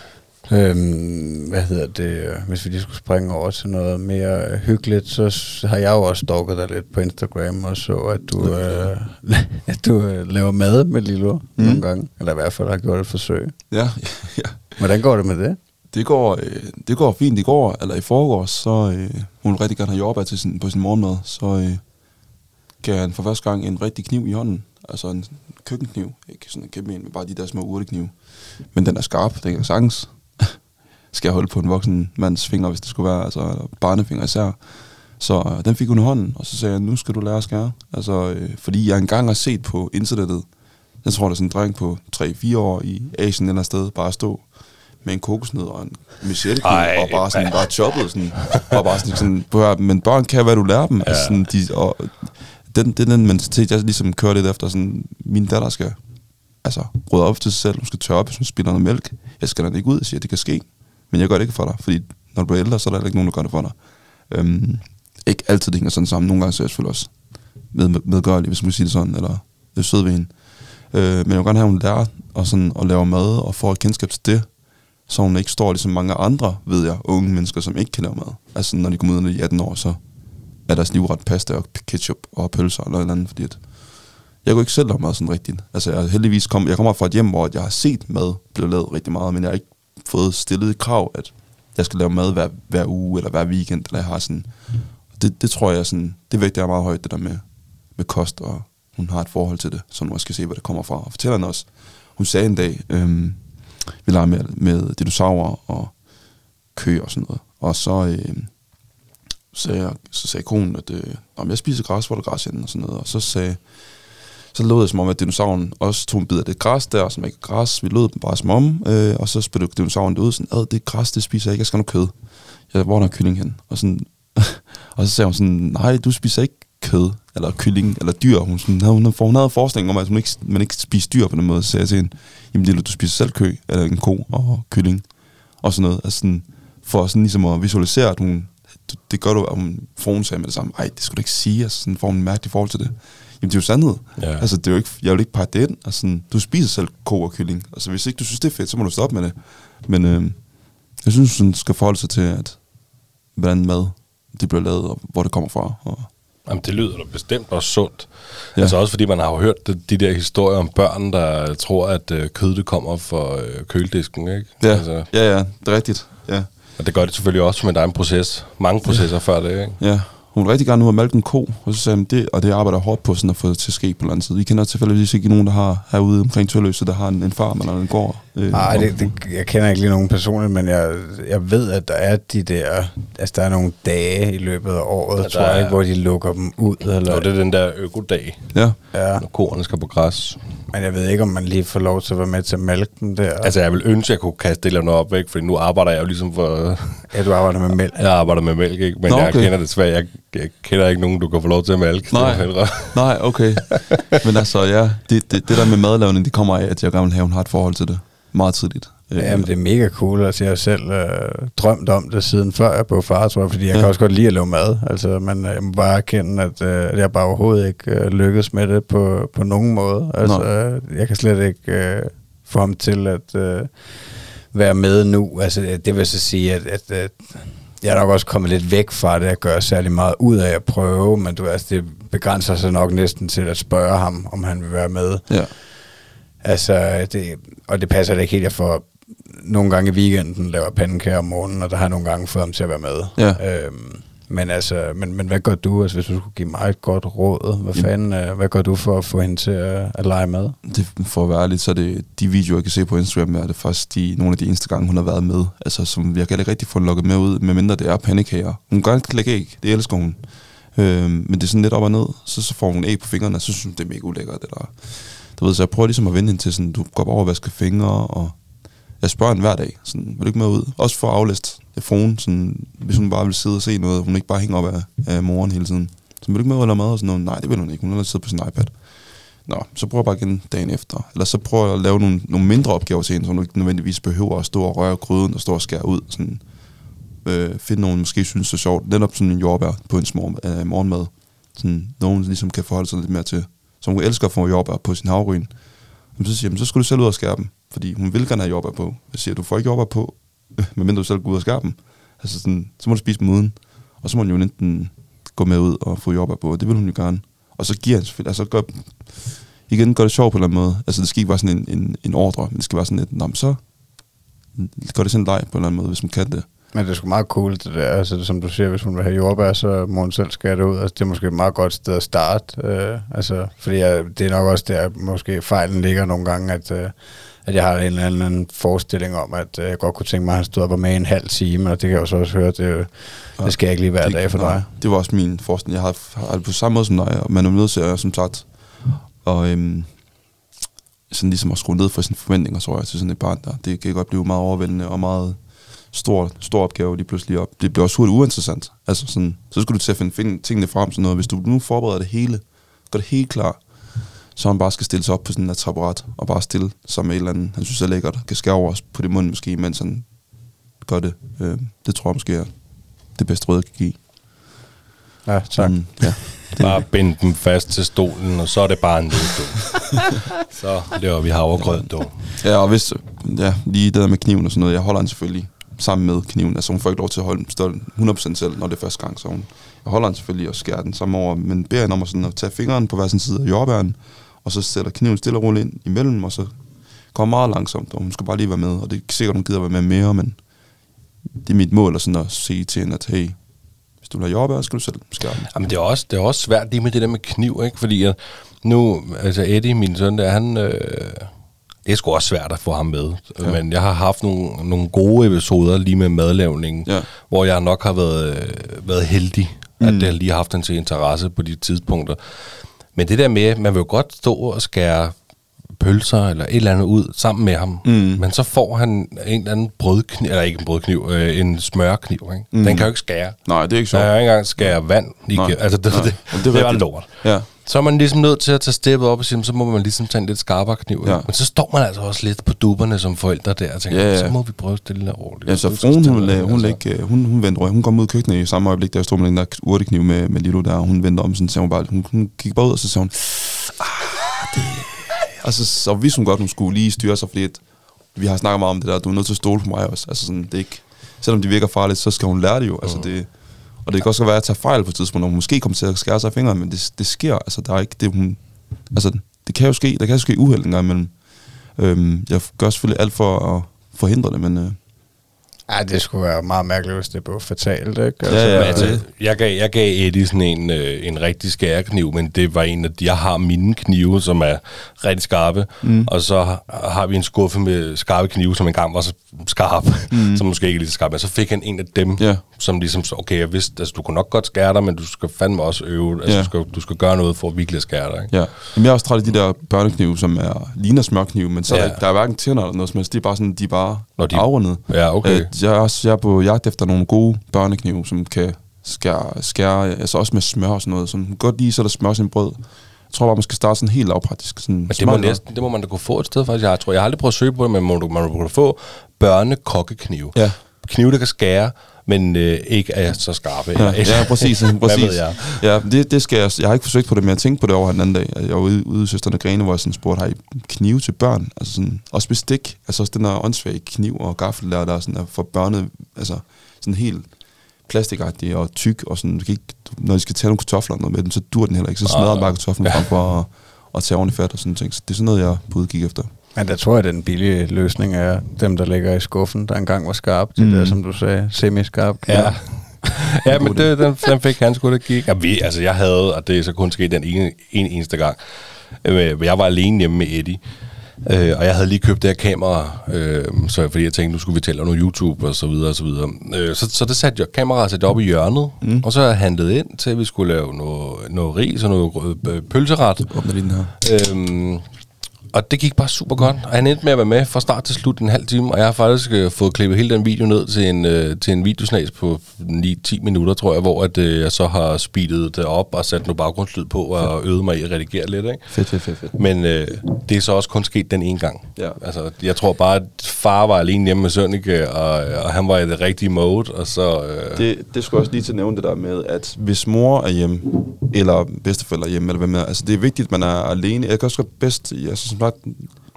[0.51, 2.43] Øhm, hvad hedder det?
[2.47, 6.25] Hvis vi lige skulle springe over til noget mere hyggeligt, så har jeg jo også
[6.25, 8.97] stalket dig lidt på Instagram og så, at du, øh,
[9.67, 11.63] at du øh, laver mad med Lilo mm.
[11.63, 12.09] nogle gange.
[12.19, 13.49] Eller i hvert fald har gjort et forsøg.
[13.71, 13.89] Ja,
[14.37, 14.49] ja.
[14.77, 15.57] Hvordan går det med det?
[15.93, 19.77] Det går, øh, det går fint i går, eller i forgårs, så øh, hun rigtig
[19.77, 21.77] gerne have jordbær til sin, på sin morgenmad, så øh,
[22.81, 25.25] gav han for første gang en rigtig kniv i hånden, altså en
[25.65, 28.09] køkkenkniv, ikke sådan en kæmpe en, men bare de der små urteknive.
[28.73, 30.09] Men den er skarp, den kan sagtens
[31.15, 34.51] skal jeg holde på en voksen mands finger, hvis det skulle være, altså barnefinger især.
[35.19, 37.37] Så øh, den fik hun i hånden, og så sagde jeg, nu skal du lære
[37.37, 37.71] at skære.
[37.93, 40.43] Altså, øh, fordi jeg engang har set på internettet,
[41.05, 44.11] jeg tror, der er sådan en dreng på 3-4 år i Asien eller sted, bare
[44.11, 44.41] stå
[45.03, 45.91] med en kokosnød og en
[46.23, 48.31] michelkniv, og bare sådan, bare choppet sådan,
[48.71, 50.97] og bare sådan, sådan på her, men børn kan, hvad du lærer dem.
[50.97, 51.03] Ja.
[51.07, 51.97] Altså, sådan, de, og
[52.75, 55.93] den, det er den mentalitet, jeg ligesom kører lidt efter, sådan, min datter skal
[56.65, 56.83] altså,
[57.13, 59.13] rydde op til sig selv, hun skal tørre op, hvis hun spiller noget mælk.
[59.41, 60.61] Jeg skal den ikke ud og sige, at det kan ske,
[61.11, 61.99] men jeg gør det ikke for dig, fordi
[62.35, 63.71] når du bliver ældre, så er der ikke nogen, der gør det for dig.
[64.31, 64.77] Øhm,
[65.27, 67.09] ikke altid det hænger sådan sammen, nogle gange så er jeg selvfølgelig også
[67.73, 69.37] med, med, medgørlig, hvis man kan sige det sådan, eller
[69.75, 70.27] det er sød ved hende.
[70.93, 73.55] Øh, men jeg vil gerne have, at hun lærer og sådan, at lave mad, og
[73.55, 74.43] får et kendskab til det,
[75.07, 78.15] så hun ikke står ligesom mange andre, ved jeg, unge mennesker, som ikke kan lave
[78.15, 78.33] mad.
[78.55, 79.93] Altså når de kommer ud, når de er 18 år, så
[80.69, 83.57] er deres livret pasta og ketchup og pølser eller noget andet, fordi at
[84.45, 85.63] jeg kunne ikke selv lave mad sådan rigtigt.
[85.73, 88.69] Altså jeg, heldigvis kom, jeg kommer fra et hjem, hvor jeg har set mad blive
[88.69, 89.74] lavet rigtig meget, men jeg har ikke
[90.07, 91.33] fået stillet et krav, at
[91.77, 94.45] jeg skal lave mad hver, hver uge eller hver weekend, eller jeg har sådan,
[95.21, 97.37] det, det tror jeg sådan, det vægter jeg meget højt, det der med,
[97.95, 98.61] med kost, og
[98.95, 100.95] hun har et forhold til det, så nu skal se, hvad det kommer fra.
[100.95, 101.65] Og fortæller hende også,
[102.15, 103.35] hun sagde en dag, øhm,
[104.05, 105.87] vi leger med, med dinosaurer og
[106.75, 108.47] køer og sådan noget, og så, øhm,
[109.53, 112.43] sagde, jeg, så sagde konen, at øh, om jeg spiser græs, hvor er der græs
[112.43, 113.55] henne, og sådan noget, og så sagde,
[114.55, 117.09] så lød det som om, at dinosauren også tog en bid af det græs der,
[117.09, 117.83] som ikke græs.
[117.83, 120.65] Vi lød dem bare som om, øh, og så spyttede dinosauren det ud, sådan, ad,
[120.65, 122.29] det er græs, det spiser jeg ikke, jeg skal have noget kød.
[122.73, 123.55] Jeg, hvor er der kylling hen?
[123.69, 123.99] Og, sådan,
[124.97, 128.39] og så sagde hun sådan, nej, du spiser ikke kød, eller kylling, eller dyr.
[128.39, 131.09] Hun, sådan, havde, hun, for hun havde forskning om, at hun ikke, man ikke spiser
[131.09, 131.63] dyr på den måde.
[131.63, 132.17] Så sagde jeg til hende,
[132.53, 135.03] jamen Lille, du spiser selv kø, eller en ko og kylling,
[135.61, 136.01] og sådan noget.
[136.03, 136.43] Altså sådan,
[136.83, 138.47] for sådan ligesom at visualisere, at hun,
[139.11, 141.19] det gør du, at hun, for hun sagde med det samme, ej, det skulle du
[141.19, 142.91] ikke sige, altså sådan får hun en mærkelig forhold til det.
[143.41, 143.93] Jamen, det er jo sandhed.
[144.21, 144.37] Ja.
[144.37, 145.77] Altså, det er jo ikke, jeg vil ikke pakke det ind.
[145.85, 147.63] Altså, sådan, du spiser selv ko og kylling.
[147.73, 149.33] Altså, hvis ikke du synes, det er fedt, så må du stoppe med det.
[149.87, 150.23] Men øh,
[151.05, 152.57] jeg synes, sådan skal forholde sig til, at
[153.35, 153.87] hvordan mad
[154.41, 155.73] det bliver lavet, og hvor det kommer fra.
[155.83, 155.99] Og,
[156.49, 158.07] Jamen, det lyder da bestemt også sundt.
[158.57, 158.61] Ja.
[158.61, 161.87] Altså også fordi man har jo hørt de, de der historier om børn, der tror,
[161.87, 164.45] at øh, kød det kommer fra øh, køledisken, ikke?
[164.63, 166.07] ja, Altså, ja, ja, det er rigtigt.
[166.29, 166.43] Ja,
[166.77, 168.45] og det gør det selvfølgelig også med dig en proces.
[168.59, 169.19] Mange processer ja.
[169.19, 169.73] før det, ikke?
[169.81, 169.99] ja.
[170.35, 172.43] Hun vil rigtig gerne nu have malket en ko, og så sagde hun, det, og
[172.43, 174.11] det arbejder jeg hårdt på sådan at få det til at ske på en eller
[174.11, 174.37] anden side.
[174.37, 177.59] Vi kender tilfældigvis ikke nogen, der har herude omkring Tølløse, der har en, en farm
[177.59, 178.15] eller en gård.
[178.35, 180.93] Øh, Nej, og- det, det, jeg kender ikke lige nogen personligt, men jeg,
[181.29, 182.65] jeg ved, at der er de der,
[183.19, 185.83] altså der er nogle dage i løbet af året, Ja, tror jeg er- ikke, hvor
[185.83, 186.75] de lukker dem ud.
[186.79, 190.37] Eller, Og det er den der økodag, Ja, ja, når koerne skal på græs.
[190.75, 192.59] Men jeg ved ikke, om man lige får lov til at være med til at
[192.59, 193.33] mælke dem der.
[193.33, 195.31] Altså, jeg vil ønske, at jeg kunne kaste det eller noget op, ikke?
[195.31, 196.77] Fordi nu arbejder jeg jo ligesom for...
[197.13, 197.93] ja, du arbejder med mælk.
[197.99, 198.97] Jeg arbejder med mælk, ikke?
[199.01, 199.25] Men Nå, okay.
[199.25, 199.93] jeg kender det svært.
[199.93, 202.13] Jeg, jeg kender ikke nogen, du kan få lov til at mælke.
[202.13, 202.47] Nej.
[202.95, 203.55] Nej, okay.
[204.25, 207.05] Men altså, ja, det, det, det der med madlavning, det kommer af, at jeg gerne
[207.05, 207.99] vil have, hun har et forhold til det
[208.31, 208.89] meget tidligt.
[209.11, 210.25] Øh, Jamen, det er mega cool.
[210.25, 213.51] Altså, jeg har selv øh, drømt om det siden før jeg blev far, tror jeg,
[213.51, 213.79] fordi jeg Ja.
[213.79, 214.77] kan også godt lide at lave mad.
[214.87, 218.53] Altså, men øh, jeg må bare erkende, at, øh, jeg bare overhovedet ikke øh, lykkes
[218.53, 220.11] med det på, på nogen måde.
[220.13, 222.01] Altså, øh, jeg kan slet ikke øh,
[222.45, 223.61] få ham til at øh,
[224.53, 225.39] være med nu.
[225.41, 227.11] Altså, det- det vil så sige, at, at, at
[227.83, 230.49] jeg er nok også kommet lidt væk fra det, at gøre særlig meget ud af
[230.55, 234.43] at prøve, men du, altså, det begrænser sig nok næsten til at spørge ham, om
[234.43, 235.17] han vil være med.
[235.31, 235.45] Ja,
[236.47, 237.25] Altså, det,
[237.67, 238.83] og det passer da ikke helt, jeg får
[239.43, 242.41] nogle gange i weekenden laver pandekager om morgenen, og der har jeg nogle gange fået
[242.41, 243.03] ham til at være med.
[243.17, 243.65] Ja.
[243.65, 246.81] Øhm, men altså, men, men hvad gør du, altså hvis du skulle give mig et
[246.81, 250.05] godt råd, hvad fanden, øh, hvad gør du for at få hende til at, at
[250.05, 250.49] lege med?
[250.75, 253.35] det, for at være ærlig, så er det de videoer, jeg kan se på Instagram,
[253.35, 255.45] er det faktisk de, nogle af de eneste gange, hun har været med.
[255.65, 258.53] Altså, som jeg kan ikke rigtig få lukket med ud, medmindre det er pandekager.
[258.69, 260.15] Hun kan godt lægge æg, det elsker hun.
[260.77, 263.07] Øhm, men det er sådan lidt op og ned, så, så får hun æg på
[263.07, 264.43] fingrene, og så synes hun, det er mega ulækkert.
[264.43, 264.69] Eller,
[265.39, 267.27] du ved, så jeg prøver ligesom at vende hende til sådan, du går over og
[267.27, 268.31] vasker fingre, og
[269.01, 270.71] jeg spørger hende hver dag, sådan, vil du ikke med ud?
[270.77, 274.15] Også for at aflæste fruen, sådan, hvis hun bare vil sidde og se noget, hun
[274.15, 275.89] ikke bare hænger op af, af moren hele tiden.
[276.21, 277.21] Så vil du ikke med ud eller mad og sådan noget?
[277.21, 277.81] Nej, det vil hun ikke.
[277.81, 278.65] Hun vil sidde på sin iPad.
[279.47, 281.07] Nå, så prøver jeg bare igen dagen efter.
[281.13, 283.57] Eller så prøver jeg at lave nogle, nogle mindre opgaver til hende, som du ikke
[283.57, 285.99] nødvendigvis behøver at stå og røre gryden og stå og skære ud.
[286.09, 286.41] Sådan,
[287.25, 288.87] øh, finde nogen, måske synes det er sjovt.
[288.87, 291.05] Netop sådan en jordbær på en morgen, øh, morgenmad.
[291.57, 293.45] Sådan, nogen ligesom kan forholde sig lidt mere til.
[293.81, 295.45] Som hun elsker at få jordbær på sin havryn.
[296.17, 297.47] Jamen, så siger jeg, så skulle du selv ud og skære dem.
[297.71, 298.95] Fordi hun vil gerne have jordbær på.
[299.13, 300.15] Jeg siger, du får ikke jordbær på,
[300.75, 301.73] medmindre du selv går ud og skærer dem.
[302.19, 303.53] Altså sådan, så må du spise dem uden.
[304.01, 304.89] Og så må hun jo enten
[305.35, 307.19] gå med ud og få jordbær på, og det vil hun jo gerne.
[307.51, 308.61] Og så giver han selvfølgelig, altså gør,
[309.69, 310.83] igen gør det sjovt på en eller anden måde.
[310.87, 312.99] Altså det skal ikke være sådan en, en, en ordre, men det skal være sådan
[312.99, 313.55] lidt, Nå, så
[314.95, 316.43] gør det sådan en leg på en eller anden måde, hvis man kan det.
[316.75, 317.87] Men det er sgu meget cool, det der.
[317.91, 320.63] Altså, som du siger, hvis hun vil have jordbær, så må hun selv skære det
[320.63, 320.77] ud.
[320.77, 322.61] Altså, det er måske et meget godt sted at starte.
[322.63, 326.71] Øh, altså, fordi jeg, det er nok også der, måske fejlen ligger nogle gange, at,
[326.71, 326.89] øh,
[327.45, 330.31] at jeg har en eller anden forestilling om, at øh, jeg godt kunne tænke mig,
[330.31, 332.17] at han stod op og med en halv time, og det kan jeg jo så
[332.17, 332.87] også høre, det,
[333.39, 334.63] det skal jeg ikke lige hver dag for nej, dig.
[334.81, 335.73] Det var også min forskning.
[335.73, 337.99] Jeg har, har det på samme måde som dig, og man er nødt til at,
[337.99, 338.45] som sagt,
[339.25, 339.83] og øhm,
[341.11, 343.51] sådan ligesom at skrue ned for sine forventninger, tror jeg, til sådan et barn der.
[343.65, 345.35] Det kan godt blive meget overvældende og meget
[345.95, 347.49] stor, stor opgave lige pludselig op.
[347.61, 348.71] Det bliver også hurtigt uinteressant.
[348.87, 351.17] Altså sådan, så skulle du til at finde, finde tingene frem sådan noget.
[351.17, 352.39] Hvis du nu forbereder det hele,
[352.91, 353.61] gør det helt klar,
[354.35, 357.05] så han bare skal stille sig op på sådan en taburet, og bare stille sig
[357.05, 359.29] med et eller andet, han synes er lækkert, kan skære over os på det mund
[359.29, 360.05] måske, mens han
[360.87, 361.13] gør det.
[361.39, 362.45] Øh, det tror jeg måske er
[363.19, 363.93] det bedste råd, jeg kan give.
[365.27, 365.71] Ja, tak.
[365.71, 366.13] Mm, ja.
[366.61, 369.45] Bare binde dem fast til stolen, og så er det bare en nøddum.
[370.61, 372.11] så laver vi havregrød, dog.
[372.43, 372.93] Ja, og hvis,
[373.37, 376.21] ja, lige det der med kniven og sådan noget, jeg holder den selvfølgelig sammen med
[376.21, 376.55] kniven.
[376.55, 377.45] Altså hun får ikke lov til at holde
[377.97, 379.45] den 100% selv, når det er første gang, så hun,
[379.85, 382.25] jeg holder den selvfølgelig og skærer den sammen over, men beder hende om at, sådan
[382.25, 383.95] at tage fingeren på hver sin side af jordbæren,
[384.43, 386.45] og så sætter kniven stille og roligt ind imellem, og så
[387.13, 389.43] kommer meget langsomt, og hun skal bare lige være med, og det er sikkert, hun
[389.43, 390.35] gider være med mere, men
[391.33, 393.29] det er mit mål at, sådan at sige til hende, at hey,
[393.99, 395.47] hvis du vil have jordbær, skal du selv skære den.
[395.55, 397.79] Jamen, det er, også, det er også svært lige med det der med kniv, ikke?
[397.79, 398.13] Fordi jeg,
[398.63, 401.11] nu, altså Eddie, min søn, der, han, øh,
[401.85, 403.13] det er sgu også svært at få ham med.
[403.39, 403.51] Ja.
[403.51, 406.99] Men jeg har haft nogle, nogle gode episoder lige med madlavningen, Ja.
[407.29, 409.99] hvor jeg nok har været, øh, været heldig, at Mm.
[409.99, 412.15] det har lige haft en til interesse på de tidspunkter.
[412.95, 415.11] Men det der med, man vil jo godt stå og skære
[415.79, 417.79] pølser eller et eller andet ud sammen med ham.
[417.85, 417.91] Mm.
[417.91, 419.07] Men så får han en
[419.39, 422.29] eller anden brødkniv, eller ikke en brødkniv, øh, en smørkniv.
[422.33, 422.45] Ikke?
[422.51, 422.63] Mm.
[422.65, 423.31] Den kan jo ikke skære.
[423.47, 424.01] Nej, det er ikke Så sjovt.
[424.03, 425.05] jeg har ikke engang skære vand.
[425.29, 425.55] I Nej.
[425.59, 426.03] altså, det, Nej.
[426.03, 427.03] det, det, det er det var lort.
[427.25, 427.39] Ja.
[427.67, 429.83] Så er man ligesom nødt til at tage steppet op og sige, så må man
[429.83, 431.03] ligesom tage en lidt skarpere kniv.
[431.07, 431.17] Ja.
[431.25, 434.11] Men så står man altså også lidt på duberne som forældre der og tænker, Ja,
[434.11, 435.49] ja, så må vi prøve stille og roligt.
[435.49, 437.05] Ja, så fruen, stille hun, og hun, roligt, hun, altså.
[437.05, 437.59] hun, hun vendte.
[437.59, 440.29] Hun kom ud i køkkenet i samme øjeblik, der stod med den der urtekniv med,
[440.29, 442.65] med Lilo der, og hun vendte om, sådan, så hun bare, hun, hun gik bare
[442.65, 443.11] ud, og så sagde hun,
[443.79, 444.63] ah, det...
[445.43, 447.51] Og så, så vidste hun godt, hun skulle lige styre sig, fordi at
[448.15, 449.87] vi har snakket meget om det der, du er nødt til at stole på mig
[449.87, 450.05] også.
[450.07, 450.81] Altså sådan, det ikke,
[451.21, 452.79] selvom det virker farligt, så skal hun lære det jo.
[452.83, 453.25] Altså det,
[453.85, 455.75] og det kan også være at tage fejl på et tidspunkt, og hun måske kommer
[455.75, 458.13] til at skære sig i fingrene, men det, det sker, altså der er ikke det,
[458.13, 458.37] hun...
[458.91, 459.11] Altså,
[459.47, 461.09] det kan jo ske, der kan jo ske uheld en gang imellem.
[461.77, 463.61] Øhm, jeg gør selvfølgelig alt for at
[463.95, 464.57] forhindre det, men...
[464.57, 464.71] Øh,
[465.71, 468.13] Ja, det skulle være meget mærkeligt, hvis det blev fatalt, ikke?
[468.19, 472.13] Altså, Ja, ja, altså, jeg, gav, jeg gav Eddie sådan en, øh, en rigtig skærekniv,
[472.13, 474.57] men det var en af de, jeg har mine knive, som er
[475.03, 476.07] rigtig skarpe, mm.
[476.07, 479.13] og så har, har vi en skuffe med skarpe knive, som engang var så
[479.47, 480.37] skarp, mm.
[480.37, 482.35] som måske ikke er lige så skarp, men så fik han en af dem, Ja.
[482.59, 485.05] som ligesom, så, okay, jeg vidste, altså du kunne nok godt skære dig, men du
[485.07, 486.39] skal fandme også øve, altså Ja.
[486.39, 488.37] du, skal, du skal gøre noget for at virkelig skære dig, ikke?
[488.37, 488.45] Ja.
[488.75, 491.75] Jamen, jeg er også træt af de der børneknive, som er, ligner smørknive, men så
[491.75, 491.81] ja.
[491.83, 493.13] Er der, der er hverken tænder eller noget som helst.
[493.13, 494.77] De er bare sådan, de er bare Når de- afrundet.
[494.93, 495.39] Ja, okay.
[495.39, 498.53] Øh, jeg, er også, jeg er på jagt efter nogle gode børneknive, som kan
[498.83, 501.09] skære, skære altså også med smør og sådan noget.
[501.09, 502.51] Som godt lige så der smør sin brød.
[503.09, 504.59] Jeg tror bare, man skal starte sådan helt lavpraktisk.
[504.59, 506.63] Sådan Men det må, næsten, det må man da kunne få et sted, faktisk.
[506.63, 508.49] Jeg tror, jeg har aldrig prøvet at søge på det, men man man må kunne
[508.49, 508.79] få
[509.19, 510.31] børnekokkeknive.
[510.35, 510.51] Ja.
[510.87, 511.71] Knive, der kan skære,
[512.05, 513.71] men øh, ikke er så skarpe.
[513.71, 514.27] Ja, ja, præcis.
[514.27, 514.63] præcis.
[514.79, 515.35] Hvad ved jeg?
[515.63, 517.67] Ja, det, det skal jeg, jeg har ikke forsøgt på det, men jeg tænkte på
[517.67, 518.29] det over den anden dag.
[518.35, 520.33] Jeg var ude, ude i Søsterne Grene, hvor jeg sådan spurgte, har I
[520.67, 521.49] knive til børn?
[521.57, 522.77] Altså sådan, også bestik.
[522.87, 525.89] Altså også den der åndssvage kniv og gaffel der, der er sådan er for børne,
[526.17, 526.39] altså
[526.81, 527.25] sådan helt
[527.89, 529.63] plastikagtig og tyk, og sådan, du kan ikke,
[529.97, 532.01] når de skal tage nogle kartofler og noget med dem, så dur den heller ikke.
[532.01, 533.45] Så smadrer den bare kartoflen frem for at,
[533.95, 534.93] at tage ordentligt fat og sådan ting.
[534.93, 536.23] Så det er sådan noget, jeg på udkig efter.
[536.55, 539.75] Men der tror jeg, at den billige løsning er dem, der ligger i skuffen, der
[539.75, 540.49] engang var skarp.
[540.57, 540.71] Mm.
[540.71, 542.15] der, som du sagde, semi-skarp.
[542.27, 542.41] Ja.
[543.45, 545.27] ja, men det, den, den fik han sgu da gik.
[545.27, 548.17] Ja, vi, altså, jeg havde, og det er så kun sket den ene, en eneste
[548.17, 548.37] gang,
[549.05, 550.57] øh, jeg var alene hjemme med Eddie,
[551.29, 554.39] øh, og jeg havde lige købt det her kamera, øh, så fordi jeg tænkte, nu
[554.39, 556.29] skulle vi tælle noget YouTube og så videre og så videre.
[556.55, 559.01] Øh, så, så det satte jeg, kameraet satte jeg op i hjørnet, mm.
[559.03, 562.37] og så jeg handlet ind til, at vi skulle lave noget, noget ris og noget
[562.47, 563.21] øh, pølseret.
[563.37, 563.85] Åbner lige den her.
[564.11, 564.79] Øhm,
[565.55, 566.55] og det gik bare super godt.
[566.63, 568.77] Og han endte med at være med fra start til slut en halv time, og
[568.77, 571.65] jeg har faktisk øh, fået klippet hele den video ned til en, øh, til en
[571.65, 575.95] videosnas på 9-10 minutter, tror jeg, hvor at, øh, jeg så har speedet det op
[575.95, 578.45] og sat noget baggrundslyd på og øvet mig i at redigere lidt.
[578.45, 578.57] Ikke?
[578.67, 579.39] Fedt, fedt, fedt, fedt.
[579.39, 579.87] Men øh,
[580.29, 581.67] det er så også kun sket den ene gang.
[581.77, 581.89] Ja.
[582.01, 585.77] Altså, jeg tror bare, at far var alene hjemme med Sønneke, og, og han var
[585.77, 587.23] i det rigtige mode, og så...
[587.23, 589.87] Øh, Det, det skulle jeg også lige til at nævne det der med, at hvis
[589.87, 590.61] mor er hjemme,
[591.13, 594.07] eller bedsteforældre er hjemme, eller hvad med, altså det er vigtigt, at man er alene.
[594.07, 595.65] Jeg kan også godt bedst, altså som sagt,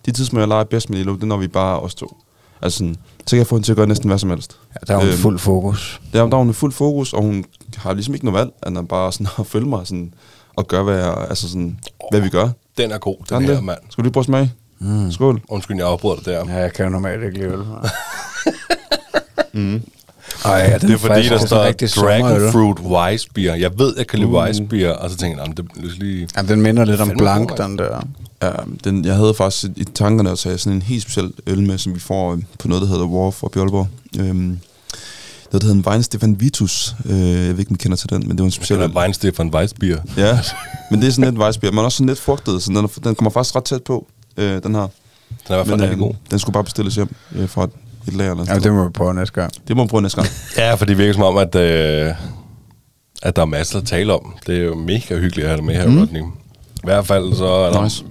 [0.07, 2.17] de tidspunkter, jeg leger bedst med Lilo, det er, når vi bare er os to.
[2.63, 4.59] Altså sådan, så kan jeg få hende til at gøre næsten hvad som helst.
[4.75, 6.01] Ja, der er jo Øhm, fuld fokus.
[6.13, 7.45] Der, der er hun fuld fokus, og hun
[7.77, 10.15] har ligesom ikke noget valg, end at bare sådan at følge mig sådan,
[10.57, 11.79] og gøre, hvad, jeg, altså sådan,
[12.11, 12.49] hvad vi gør.
[12.79, 13.65] den er god, den den her, det?
[13.65, 13.79] mand.
[13.91, 14.53] Skal du lige prøve at smage?
[14.79, 15.13] Mm.
[15.13, 15.41] Skål.
[15.49, 16.45] Undskyld, jeg afbryder dig der.
[16.53, 17.59] Ja, jeg kan jo normalt ikke lide øl.
[19.53, 19.83] Mm.
[20.45, 22.53] Ej, ja, Det er fordi, der er står rigtig Dragon sommerøl.
[22.53, 23.55] Fruit Weiss Beer.
[23.55, 25.99] Jeg ved, jeg kan lide Weiss Beer, og så tænker jeg, "Nå, men det os
[25.99, 26.29] lige...
[26.37, 28.07] Ja, den minder lidt om blank, den der.
[28.43, 28.51] Ja,
[28.85, 31.95] den, jeg havde faktisk i tankerne at tage sådan en helt speciel øl med, som
[31.95, 33.89] vi får øh, på noget, der hedder War fra Bjørnborg.
[34.21, 34.59] Øhm,
[35.53, 36.95] det hedder en Wein Stefan Vitus.
[37.05, 38.91] Øh, jeg ved ikke, om I kender til den, men det var en speciel Eller
[38.91, 38.97] øl.
[38.97, 39.99] Wein Stefan Weiss Beer.
[40.17, 40.39] Ja,
[40.91, 41.71] men det er sådan lidt Weissbier.
[41.73, 44.07] Men også sådan lidt frugtet, så den, er, den kommer faktisk ret tæt på,
[44.37, 44.81] øh, den her.
[45.49, 46.15] Den er i hvert fald Men rigtig god.
[46.31, 47.71] den skulle bare bestilles hjem øh, fra et,
[48.09, 49.53] et lager eller Ja, ja, det må vi prøve næste gang.
[49.69, 50.29] det må vi prøve næste gang.
[50.57, 52.15] Ja, for det virker som om, at, øh,
[53.23, 54.35] at der er masser at tale om.
[54.47, 55.99] Det er jo mega hyggeligt at have dig med her, mm.
[55.99, 56.21] Rodney.
[56.23, 58.05] I hvert fald så er der, Nice.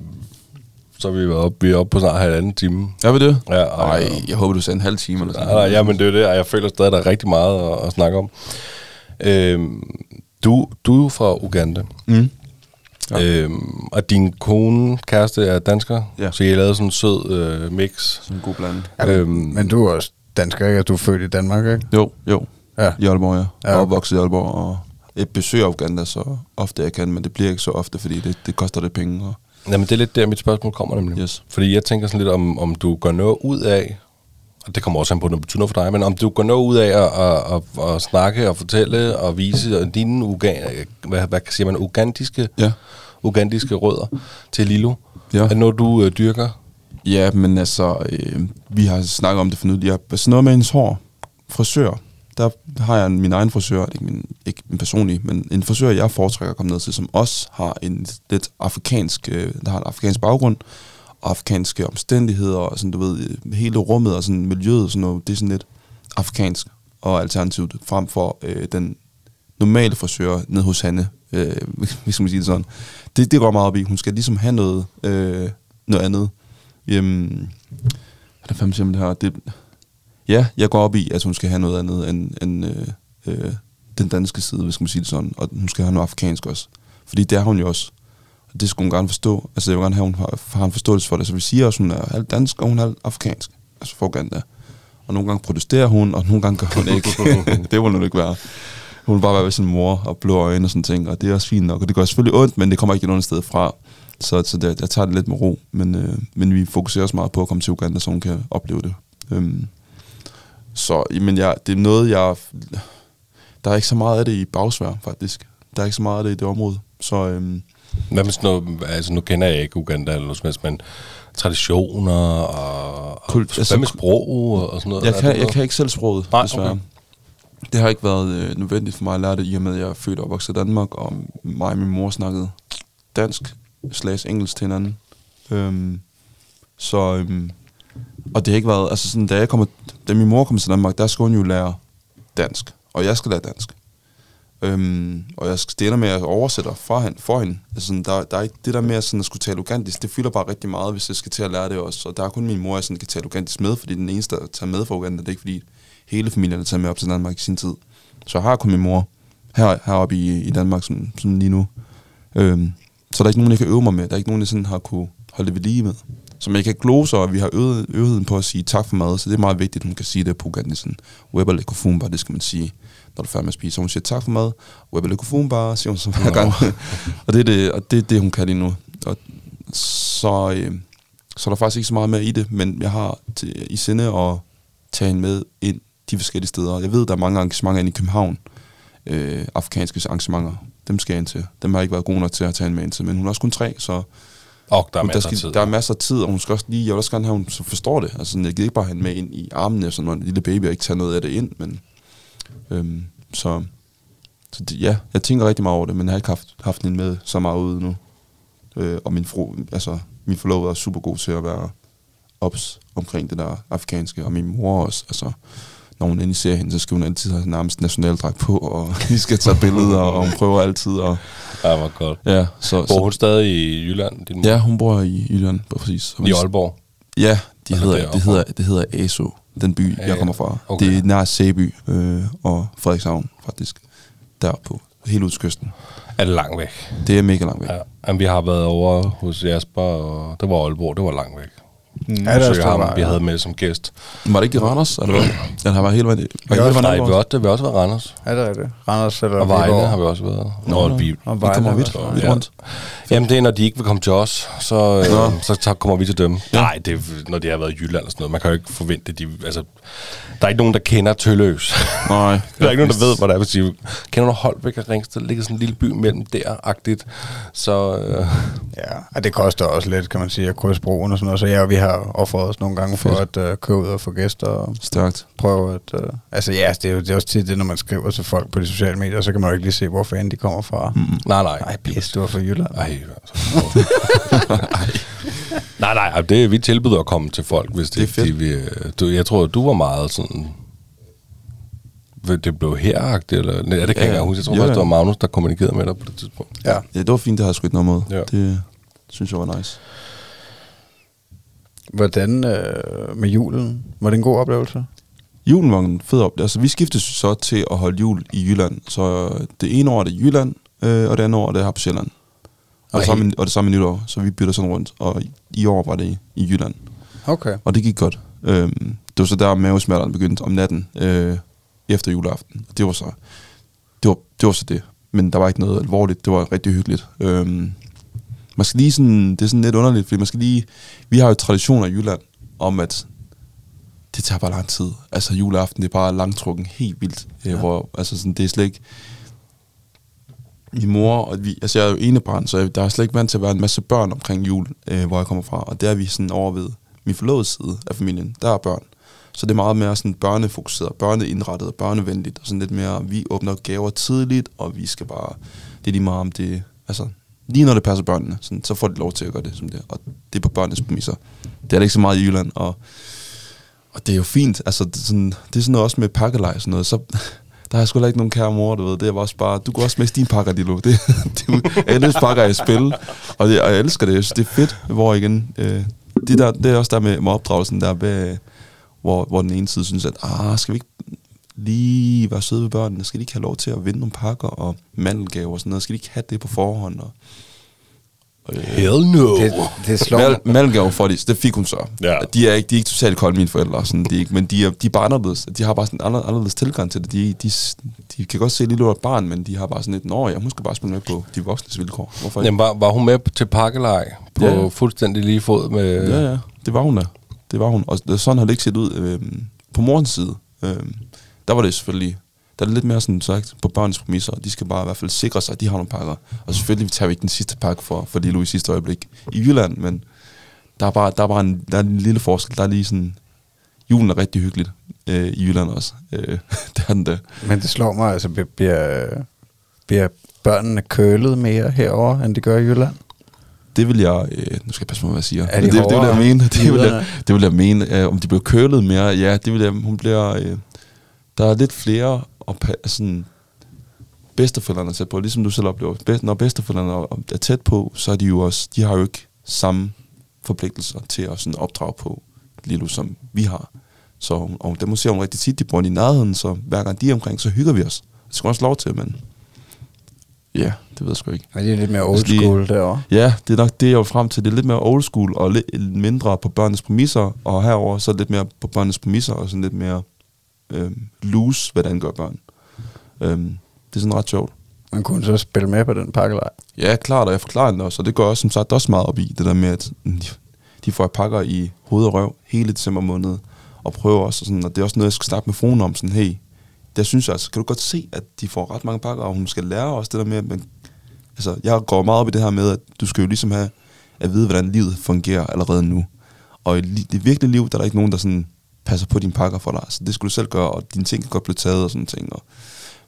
[1.00, 2.88] så er vi oppe, vi er oppe på snart halvanden time.
[3.04, 3.38] Er vi det?
[3.50, 5.94] Ja, og- Ej, jeg håber, du sagde en halv time eller sådan nej, ja, men
[6.00, 7.94] det er jo det, og jeg føler stadig, at der er rigtig meget at, at
[7.94, 8.30] snakke om.
[9.20, 9.84] Øhm,
[10.44, 12.30] du, du er jo fra Uganda, Mm.
[13.12, 13.24] Ja.
[13.44, 16.32] øhm, og din kone, kæreste, er dansker, Ja.
[16.32, 17.92] så I har lavet sådan en sød øh, mix.
[18.22, 18.84] Sådan en god blanding.
[19.00, 20.80] Ja, Øhm, Men du er også dansker, ikke?
[20.80, 21.88] Og Du er født i Danmark, ikke?
[21.94, 22.46] Jo, jo.
[22.78, 22.92] Ja.
[23.00, 23.40] I Aalborg, ja.
[23.40, 24.78] Ja, Jeg er opvokset i Aalborg, og
[25.16, 28.38] jeg besøger Uganda så ofte jeg kan, men det bliver ikke så ofte, fordi det,
[28.46, 29.26] det koster det penge.
[29.26, 29.34] Og,
[29.72, 31.18] Jamen, det er lidt der, mit spørgsmål kommer nemlig.
[31.20, 31.44] Yes.
[31.50, 33.98] Fordi jeg tænker sådan lidt, om, om du gør noget ud af,
[34.68, 36.30] og det kommer også an på, når det betyder noget for dig, men om du
[36.30, 40.54] går noget ud af at, at, at, at snakke og fortælle og vise dine uga,
[41.08, 42.72] hvad, hvad siger man, ugandiske, ja.
[43.24, 44.06] ugandiske rødder
[44.52, 44.94] til Lilo.
[45.34, 45.40] Ja.
[45.40, 46.50] Er noget, du øh, dyrker?
[47.06, 50.70] Ja, men altså, øh, vi har snakket om det for har sådan noget med hendes
[50.70, 51.00] hår.
[51.50, 52.00] Frisør.
[52.38, 52.50] Der
[52.80, 56.52] har jeg min egen frisør, ikke min, ikke min personlige, men en frisør, jeg foretrækker
[56.52, 60.22] at komme ned til, som også har en lidt afrikansk, øh, der har en afrikansk
[60.22, 60.58] baggrund,
[61.24, 65.34] afrikanske omstændigheder, og sådan, du ved, hele rummet og sådan miljøet og sådan noget, det
[65.34, 65.68] er sådan lidt
[66.18, 66.68] afrikansk
[67.02, 68.96] og alternativt, frem for øh, den
[69.60, 71.56] normale frisør ned hos Hanne, øh,
[72.04, 72.66] hvis man sige det sådan.
[73.16, 73.84] Det, det går meget op i.
[73.84, 75.50] Hun skal ligesom have noget, øh,
[75.88, 76.30] noget andet.
[76.88, 77.48] Øhm,
[78.40, 79.14] hvad er fanden siger man det her?
[79.14, 79.34] Det,
[80.28, 82.88] ja, jeg går op i, at hun skal have noget andet end, end øh,
[83.26, 83.54] øh,
[83.98, 85.34] den danske side, hvis man sige det sådan.
[85.38, 86.68] Og hun skal have noget afrikansk også.
[87.06, 87.92] Fordi det er hun jo også.
[88.60, 89.50] Det skulle hun gerne forstå.
[89.56, 91.28] Altså, jeg vil gerne have, at hun har, har en forståelse for det.
[91.28, 93.52] Så vi siger også, at hun er halvt dansk, og hun er halvt afrikansk.
[93.82, 94.42] Altså for Uganda.
[95.08, 97.10] Og nogle gange protesterer hun, og nogle gange gør hun ikke.
[97.72, 98.36] det må nu ikke være.
[99.06, 101.30] Hun vil bare være ved sin mor og blå øjne og sådan ting, og det
[101.30, 101.82] er også fint nok.
[101.82, 103.76] Og det gør selvfølgelig ondt, men det kommer ikke nogen sted fra.
[104.20, 107.16] Så, så det, jeg tager det lidt med ro, men, øh, men vi fokuserer også
[107.16, 108.94] meget på at komme til Uganda, så hun kan opleve det.
[109.32, 109.68] Øhm,
[110.74, 112.36] så men jeg, det er noget, jeg...
[113.64, 115.48] Der er ikke så meget af det i bagsvær, faktisk.
[115.76, 116.80] Der er ikke så meget af det i det område.
[117.00, 117.64] Så øhm,
[118.12, 120.82] Hvad med sådan noget, altså nu kender jeg ikke Uganda eller noget som helst, men
[121.34, 122.12] traditioner
[122.42, 125.06] og, og Kult- hvad altså- med sprog og sådan noget?
[125.06, 125.54] jeg, kan, det jeg noget?
[125.54, 126.72] kan ikke selv sproget, Nej, desværre.
[126.72, 126.82] okay.
[127.74, 129.80] Det har ikke været øh, nødvendigt for mig at lære det, i og med, at
[129.80, 132.50] jeg er født og opvokset i Danmark, og mig og min mor snakkede
[133.16, 133.56] dansk
[133.92, 134.98] slash engelsk til hinanden.
[135.52, 136.00] Øhm,
[136.78, 137.52] så, øhm,
[138.34, 139.66] og det har ikke været, altså sådan, da, jeg kommer,
[140.08, 141.74] da min mor kommer til Danmark, der skal hun jo lære
[142.38, 143.70] dansk, og jeg skal lære dansk.
[144.62, 147.22] Øhm, og jeg skal med at oversætte for hende.
[147.22, 147.60] For hende.
[147.76, 150.02] Altså, sådan, der, der er ikke det der med at, sådan, at skulle tale ugandisk,
[150.02, 152.10] det fylder bare rigtig meget, hvis jeg skal til at lære det også.
[152.10, 154.36] Og der er kun min mor, jeg sådan, kan tale ugandisk med, fordi den eneste,
[154.36, 155.64] der tager med fra Uganda, det er ikke fordi
[156.06, 157.74] hele familien er taget med op til Danmark i sin tid.
[158.28, 159.08] Så jeg har kun min mor
[159.56, 161.68] her, heroppe i, i Danmark, som, sådan lige nu.
[162.36, 162.74] Øhm,
[163.12, 164.08] så der er ikke nogen, jeg kan øve mig med.
[164.08, 165.94] Der er ikke nogen, jeg sådan har kunne holde det ved lige med.
[166.40, 169.18] Som jeg kan glose, og vi har øvet, øvet på at sige tak for mad,
[169.18, 170.82] så det er meget vigtigt, at hun kan sige det på ugandisk.
[170.82, 170.98] Sådan,
[171.34, 171.54] Webber
[172.08, 172.72] det skal man sige,
[173.18, 173.76] når du er færdig med at spise.
[173.76, 174.52] Så hun siger tak for mad,
[174.94, 176.54] Webber kufumba, siger hun så hver gang.
[177.28, 178.76] og det er det, og det, er det, hun kan lige nu.
[179.06, 179.18] Og
[179.74, 180.72] så, øh,
[181.38, 183.76] så er der faktisk ikke så meget mere i det, men jeg har til, i
[183.76, 184.36] sinde at
[184.92, 185.82] tage hende med ind
[186.12, 186.80] de forskellige steder.
[186.80, 188.38] Jeg ved, der er mange arrangementer inde i København,
[189.06, 190.52] øh, afrikanske arrangementer.
[190.88, 191.46] Dem skal jeg ind til.
[191.62, 193.16] Dem har jeg ikke været god nok til at tage hende med ind til, men
[193.18, 194.02] hun er også kun tre, så
[194.70, 195.52] Og der er hun- der, af skal, tid.
[195.52, 197.34] der er masser af tid, og hun skal også lige, jeg vil også gerne have,
[197.36, 198.12] at hun så forstår det.
[198.20, 200.66] Altså, jeg gider ikke bare have hende med ind i armene, sådan en lille baby,
[200.66, 201.80] og ikke tage noget af det ind, men
[202.70, 203.04] øhm,
[203.34, 203.64] så,
[204.54, 206.84] så det, ja, jeg tænker rigtig meget over det, men jeg har ikke haft, haft
[206.84, 207.96] hende med så meget ude nu.
[208.76, 211.70] Øh, og min, fru, altså, min forlovede er super god til at være
[212.42, 215.32] ops omkring det der afrikanske, og min mor også, altså,
[216.00, 219.18] når hun endelig ser hende, så skal hun altid have nærmest nationaldragt på, og vi
[219.18, 221.18] skal tage billeder, og hun prøver altid, og
[221.64, 222.20] Ja, hvor godt.
[222.26, 224.26] ja, så, Bor så hun stadig i Jylland?
[224.26, 224.48] Din mor?
[224.48, 226.16] ja, hun bor i Jylland, præcis.
[226.28, 226.76] I Aalborg?
[227.18, 230.58] Ja, de hedder, det, hedder, det hedder ASO, den by, Ja, jeg kommer fra.
[230.68, 230.86] Okay.
[230.86, 233.82] Det er nær Sæby øh, og Frederikshavn, faktisk.
[234.42, 235.74] Der på hele udkysten.
[236.18, 236.70] Er det langt væk?
[237.08, 237.70] Det er mega langt væk.
[237.70, 237.78] Ja.
[238.08, 241.50] Jamen, vi har været over hos Jasper, og det var Aalborg, det var langt væk.
[242.08, 243.08] Ja, Ja, det er også ham, der, vi ja.
[243.08, 243.94] havde med som gæst.
[244.26, 245.24] Var det ikke i Randers, eller hvad?
[245.58, 246.28] Eller har været hele vejen?
[246.50, 248.16] Var vejen Nej, vi også, det har også været Randers.
[248.26, 248.68] Er det rigtigt?
[248.88, 250.52] Randers eller Og Vejle har vi også været.
[250.68, 252.12] Nå, Nå, vi, Og Vi kommer vidt, også.
[252.14, 252.32] vidt Ja.
[252.32, 252.52] rundt.
[253.12, 255.96] Jamen, det er, når de ikke vil komme til os, så, øh, så tager, kommer
[255.98, 256.34] vi til dem.
[256.34, 256.40] Ja.
[256.54, 256.62] Ja.
[256.62, 256.98] Nej, det er,
[257.30, 258.32] når de har været i Jylland og sådan noget.
[258.32, 259.28] Man kan jo ikke forvente, de...
[259.46, 259.64] Altså,
[260.42, 261.74] der er ikke nogen, der kender Tølløs.
[262.10, 262.40] Nej.
[262.60, 263.38] der er ikke nogen, der ved, hvor det er.
[263.38, 263.74] Hvis de
[264.12, 265.22] kender du Holbæk og Ringsted?
[265.22, 267.06] Der ligger sådan en lille by mellem der-agtigt.
[267.54, 268.26] Så øh,
[268.78, 271.40] Ja, og det koster også lidt, kan man sige, at krydse broen og sådan noget.
[271.40, 273.38] Så ja, vi har offret os nogle gange for Fedt.
[273.38, 275.28] at uh, køre ud og få gæster og Stærkt.
[275.38, 275.94] prøve at...
[275.94, 278.24] Uh, altså ja, det er jo det er også tit det, når man skriver til
[278.24, 280.36] folk på de sociale medier, så kan man jo ikke lige se, hvor fanden de
[280.36, 280.92] kommer fra.
[280.96, 281.02] Mm.
[281.26, 281.58] nej, nej.
[281.58, 282.76] Ej, pis, du er fra Jylland.
[282.76, 283.80] Ej, altså.
[285.80, 288.26] nej, nej, det, vi tilbyder at komme til folk, hvis det, Det er.
[288.26, 288.68] De, vi, øh,
[289.00, 290.48] du, jeg tror, du var meget sådan...
[292.44, 293.64] Det blev heragtigt, eller...
[293.64, 294.40] Nej, det kan Ja, jeg ikke huske.
[294.40, 296.52] Jeg tror ja, faktisk, det var Magnus, der kommunikerede med dig på det tidspunkt.
[296.66, 296.74] Ja.
[296.96, 298.02] Ja, det var fint, det har jeg ikke noget mod.
[298.10, 298.22] Ja.
[298.32, 298.62] Det
[299.10, 299.80] synes jeg var nice.
[301.94, 303.86] Hvordan øh, med julen?
[304.00, 304.86] Var det en god oplevelse?
[305.46, 306.44] Julen var en fed oplevelse.
[306.44, 308.82] Altså, vi skiftes så til at holde jul i Jylland.
[308.88, 309.30] Så
[309.62, 311.80] det ene år er det Jylland, øh, og det andet år er det her på
[311.80, 312.08] Sjælland.
[312.92, 314.94] Og, det samme, og det samme nytår, så vi bytter sådan rundt.
[315.00, 316.74] Og i, år var det i, i Jylland.
[317.26, 317.58] Okay.
[317.66, 318.20] Og det gik godt.
[318.44, 321.38] Øhm, det var så der, mavesmerterne begyndte om natten øh,
[321.90, 322.66] efter juleaften.
[322.78, 323.12] Det var så
[324.04, 324.82] det var, det var så det.
[325.12, 326.26] Men der var ikke noget alvorligt.
[326.26, 327.08] Det var rigtig hyggeligt.
[327.20, 327.74] Øhm,
[328.58, 330.66] man skal lige sådan, det er sådan lidt underligt, fordi man skal lige,
[331.10, 332.20] vi har jo traditioner i Jylland
[332.60, 333.08] om, at
[334.16, 334.92] det tager bare lang tid.
[335.12, 337.28] Altså juleaften, det er bare langtrukken helt vildt.
[337.46, 337.52] Ja.
[337.52, 338.80] Øh, hvor, altså sådan, det er slet ikke,
[340.74, 343.14] min mor, og vi, altså jeg er jo enebarn, så jeg, der er slet ikke
[343.14, 345.60] vant til at være en masse børn omkring jul, øh, hvor jeg kommer fra.
[345.60, 346.70] Og der er vi sådan over ved
[347.04, 348.84] min forlovede side af familien, der er børn.
[349.34, 353.56] Så det er meget mere sådan børnefokuseret, børneindrettet, børnevenligt, og sådan lidt mere, vi åbner
[353.56, 355.34] gaver tidligt, og vi skal bare,
[355.80, 357.08] det er lige meget om det, altså,
[357.48, 359.70] lige når det passer børnene, sådan, så får de lov til at gøre det som
[359.70, 359.82] det.
[359.90, 360.00] Og
[360.34, 361.14] det er på børnenes præmisser.
[361.44, 362.76] Det er det ikke så meget i Jylland, og,
[363.94, 364.62] og det er jo fint.
[364.66, 366.86] Altså, det er sådan, det er sådan noget også med pakkelej og sådan noget.
[366.86, 366.98] Så,
[367.72, 368.98] der har jeg sgu ikke nogen kære mor, du ved.
[368.98, 370.80] Det er også bare, du går også med din pakker, Dilo.
[370.80, 370.84] Det,
[371.38, 372.94] det, alles pakker er i spil,
[373.38, 374.14] og, det, og jeg elsker det.
[374.14, 375.84] Jeg synes, det er fedt, hvor igen, øh,
[376.28, 378.38] det, der, det er også der med, med opdragelsen der, med,
[379.02, 381.20] hvor, hvor den ene side synes, at ah, skal vi ikke
[381.58, 383.04] lige være søde ved børnene?
[383.04, 385.84] Skal de ikke have lov til at vinde nogle pakker og mandelgaver og sådan noget?
[385.84, 387.00] Skal de ikke have det på forhånd?
[387.00, 387.12] Og,
[388.54, 389.38] Hell no.
[389.38, 389.54] Det,
[389.88, 390.54] det slår Mal, mig.
[390.54, 391.78] malgaver for det, det fik hun så.
[392.02, 392.18] Ja.
[392.34, 394.46] De er ikke, de er ikke totalt kolde, mine forældre, sådan, de er ikke, men
[394.46, 395.46] de er, de er bare anderledes.
[395.58, 397.12] De har bare sådan en ander- anderledes tilgang til det.
[397.12, 397.52] De, de,
[398.18, 400.42] de kan godt se lille et barn, men de har bare sådan et, nå, jeg
[400.42, 402.14] måske bare spille med på de voksnes vilkår.
[402.22, 402.48] Hvorfor ikke?
[402.48, 404.68] Jamen, var, var hun med til pakkelej på Ja.
[404.68, 406.10] fuldstændig lige fod med...
[406.10, 407.04] Ja, ja, det var hun da.
[407.52, 407.84] Det var hun.
[407.88, 409.44] Og sådan har det ikke set ud øhm,
[409.74, 410.36] på morens side.
[410.64, 410.94] Øhm,
[411.48, 412.18] der var det selvfølgelig,
[412.60, 414.32] der er det lidt mere sådan sagt på børnenes præmisser.
[414.34, 416.16] De skal bare i hvert fald sikre sig, at de har nogle pakker.
[416.46, 419.40] Og selvfølgelig tager vi ikke den sidste pakke for, for Lilo i sidste øjeblik i
[419.40, 420.04] Jylland, men
[420.80, 422.58] der er bare, der er bare en, der er en lille forskel.
[422.58, 423.16] Der er lige sådan,
[423.92, 424.70] julen er rigtig hyggeligt
[425.10, 425.94] øh, i Jylland også.
[426.14, 426.28] Øh,
[426.78, 427.18] det er den der.
[427.48, 429.24] Men det slår mig, altså bliver-
[429.88, 430.08] bliver,
[430.44, 432.94] børnene kølet mere herover end de gør i Jylland?
[433.76, 434.28] Det vil jeg...
[434.32, 435.48] Øh, nu skal jeg passe på, hvad jeg siger.
[435.48, 436.44] Er de Men det, det vil jeg mene.
[436.54, 438.00] Det vil jeg, det vil jeg mene.
[438.00, 439.72] Øh, om de bliver kølet mere, ja, det vil jeg...
[439.72, 440.36] Hun bliver...
[440.36, 440.58] Øh,
[441.38, 442.56] der er lidt flere og
[442.86, 443.26] sådan,
[444.36, 445.96] bedsteforældrene er tæt på, ligesom du selv oplever.
[446.06, 448.70] Bedst, når bedsteforældrene er- er tæt på, så er de jo også...
[448.76, 449.92] De har jo ikke samme
[450.46, 452.22] forpligtelser til at sådan opdrage på
[452.64, 453.70] Lilo, som vi har.
[454.20, 457.02] Så og det må se hun rigtig tit, de bor i nærheden, så hver gang
[457.02, 458.02] de er omkring, så hygger vi os.
[458.28, 459.16] Det skal også lov til, men...
[460.56, 461.46] Ja, det ved jeg sgu ikke.
[461.54, 463.02] Er de lidt mere old de- school derovre?
[463.12, 464.46] Ja, det er nok det, jeg vil frem til.
[464.46, 468.14] Det er lidt mere old school og lidt mindre på børnenes præmisser, og herover så
[468.14, 470.02] lidt mere på børnenes præmisser og sådan lidt mere
[470.70, 472.40] øhm, loose, hvad det angår børn.
[473.22, 473.58] Øhm,
[473.90, 474.54] det er sådan ret sjovt.
[474.94, 476.50] Man kunne så spille med på den pakkelej.
[476.78, 479.06] Ja, klart, og jeg forklarer den også, og det går også som sagt også meget
[479.06, 479.92] op i, det der med, at
[480.86, 483.38] de- får pakker i hoved og røv hele december måned,
[483.84, 485.82] og prøver også, og, sådan, og det er også noget, jeg skal snakke med fruen
[485.82, 486.36] om, sådan, hey,
[486.96, 489.34] der synes jeg altså, kan du godt se, at de får ret mange pakker, og
[489.34, 490.64] hun skal lære også det der med, at man,
[491.36, 493.70] altså, jeg går meget op i det her med, at du skal jo ligesom have
[494.20, 496.06] at vide, hvordan livet fungerer allerede nu.
[496.64, 498.46] Og i det virkelige liv, der er der ikke nogen, der sådan
[498.88, 499.86] passer på dine pakker for dig.
[499.90, 502.06] Så det skulle du selv gøre, og dine ting kan godt blive taget og sådan
[502.06, 502.34] ting.
[502.34, 502.44] Og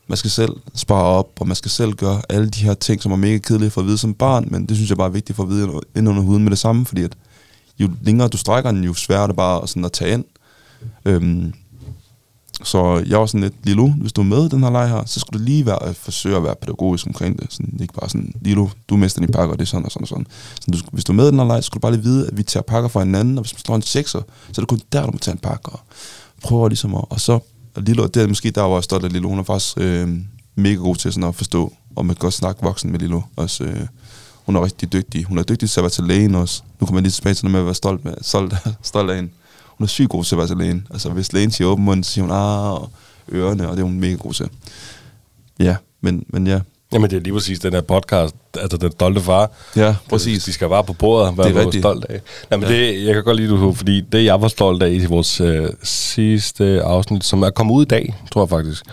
[0.07, 3.11] man skal selv spare op, og man skal selv gøre alle de her ting, som
[3.11, 5.35] er mega kedelige for at vide som barn, men det synes jeg bare er vigtigt
[5.35, 7.15] for at vide ind under huden med det samme, fordi at
[7.79, 10.25] jo længere du strækker den, jo sværere er det bare sådan at tage ind.
[11.05, 11.53] Øhm,
[12.63, 15.03] så jeg var sådan lidt, Lilo, hvis du er med i den her leg her,
[15.05, 17.53] så skulle du lige være, at forsøge at være pædagogisk omkring det.
[17.53, 20.03] Sådan, ikke bare sådan, Lilo, du mister din pakker, og det er sådan og sådan
[20.03, 20.27] og sådan.
[20.61, 22.03] Så du, hvis du er med i den her leg, så skulle du bare lige
[22.03, 24.21] vide, at vi tager pakker fra hinanden, og hvis man slår en sekser,
[24.51, 25.69] så er det kun der, du må tage en pakke.
[25.69, 25.79] Og
[26.43, 27.39] prøver ligesom at, og så,
[27.75, 29.29] og Lilo, det er måske der, hvor jeg er stolt af Lilo.
[29.29, 30.09] Hun er faktisk øh,
[30.55, 33.21] mega god til sådan at forstå, og man kan godt snakke voksen med Lilo.
[33.35, 33.87] Også, øh,
[34.45, 35.23] hun er rigtig dygtig.
[35.23, 36.61] Hun er dygtig til at være til lægen også.
[36.79, 39.15] Nu kommer jeg lige tilbage til noget med at være stolt, med, stolt, stolt af
[39.15, 39.29] hende.
[39.79, 40.87] Hun er sygt god til at være til lægen.
[40.91, 42.89] Altså, hvis lægen siger åben mund, så siger hun, ah, og
[43.31, 44.49] ørerne, og det er hun mega god til.
[45.59, 46.59] Ja, men, men ja.
[46.93, 49.51] Jamen, det er lige præcis den her podcast, altså den stolte far.
[49.75, 50.43] Ja, præcis.
[50.43, 52.21] De skal bare på bordet, hvad Det er du er stolt af.
[52.49, 52.75] Nej, men Ja.
[52.75, 55.69] det, jeg kan godt lide, du fordi det, jeg var stolt af i vores øh,
[55.83, 58.83] sidste afsnit, som er kommet ud i dag, tror jeg faktisk,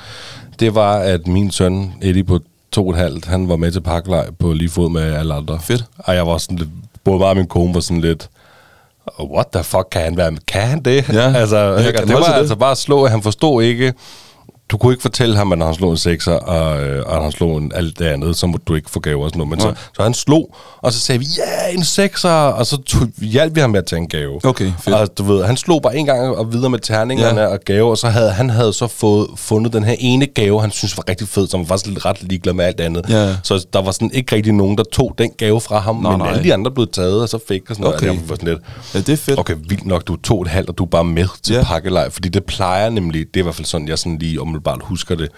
[0.61, 2.41] det var, at min søn, Eddie på
[2.73, 5.59] to og et halvt, han var med til pakkelej på lige fod med alle andre.
[5.63, 5.85] Fedt.
[5.99, 6.71] Og jeg var sådan lidt,
[7.05, 8.29] både mig og min kone var sådan lidt,
[9.21, 10.41] what the fuck, kan han være med?
[10.47, 11.09] Kan han det?
[11.13, 11.33] Ja.
[11.35, 12.35] altså, Ja, det var det?
[12.35, 13.93] altså bare at slå, at han forstod ikke,
[14.71, 17.59] du kunne ikke fortælle ham, at han slog en sekser, og, øh, og han slog
[17.59, 19.51] en, alt det andet, så må du ikke få gaver og sådan noget.
[19.51, 23.09] Men så, så han slog, og så sagde vi, ja, en sekser, og så tog,
[23.21, 24.41] hjalp vi ham med at tage en gave.
[24.45, 24.97] Okay, fedt.
[24.97, 27.47] Og du ved, han slog bare en gang og videre med terningerne Ja.
[27.47, 30.71] og gaver, og så havde han havde så fået, fundet den her ene gave, han
[30.71, 33.05] synes var rigtig fed, som var faktisk lidt ret ligeglad med alt andet.
[33.09, 33.37] Ja.
[33.43, 36.19] Så der var sådan ikke rigtig nogen, der tog den gave fra ham, Nå, men
[36.19, 36.29] nej.
[36.31, 38.07] alle de andre blev taget, og så fik og sådan Okay.
[38.07, 38.19] noget.
[38.19, 38.59] Og jeg var sådan lidt,
[38.95, 39.39] Ja, det er fedt.
[39.39, 41.55] Okay, vildt nok, du er to og et halvt, og du er bare med til
[41.55, 41.63] Ja.
[41.65, 44.81] pakkelej, fordi det plejer nemlig, det er i hvert fald sådan, jeg sådan lige umiddelbart
[44.85, 45.29] husker det,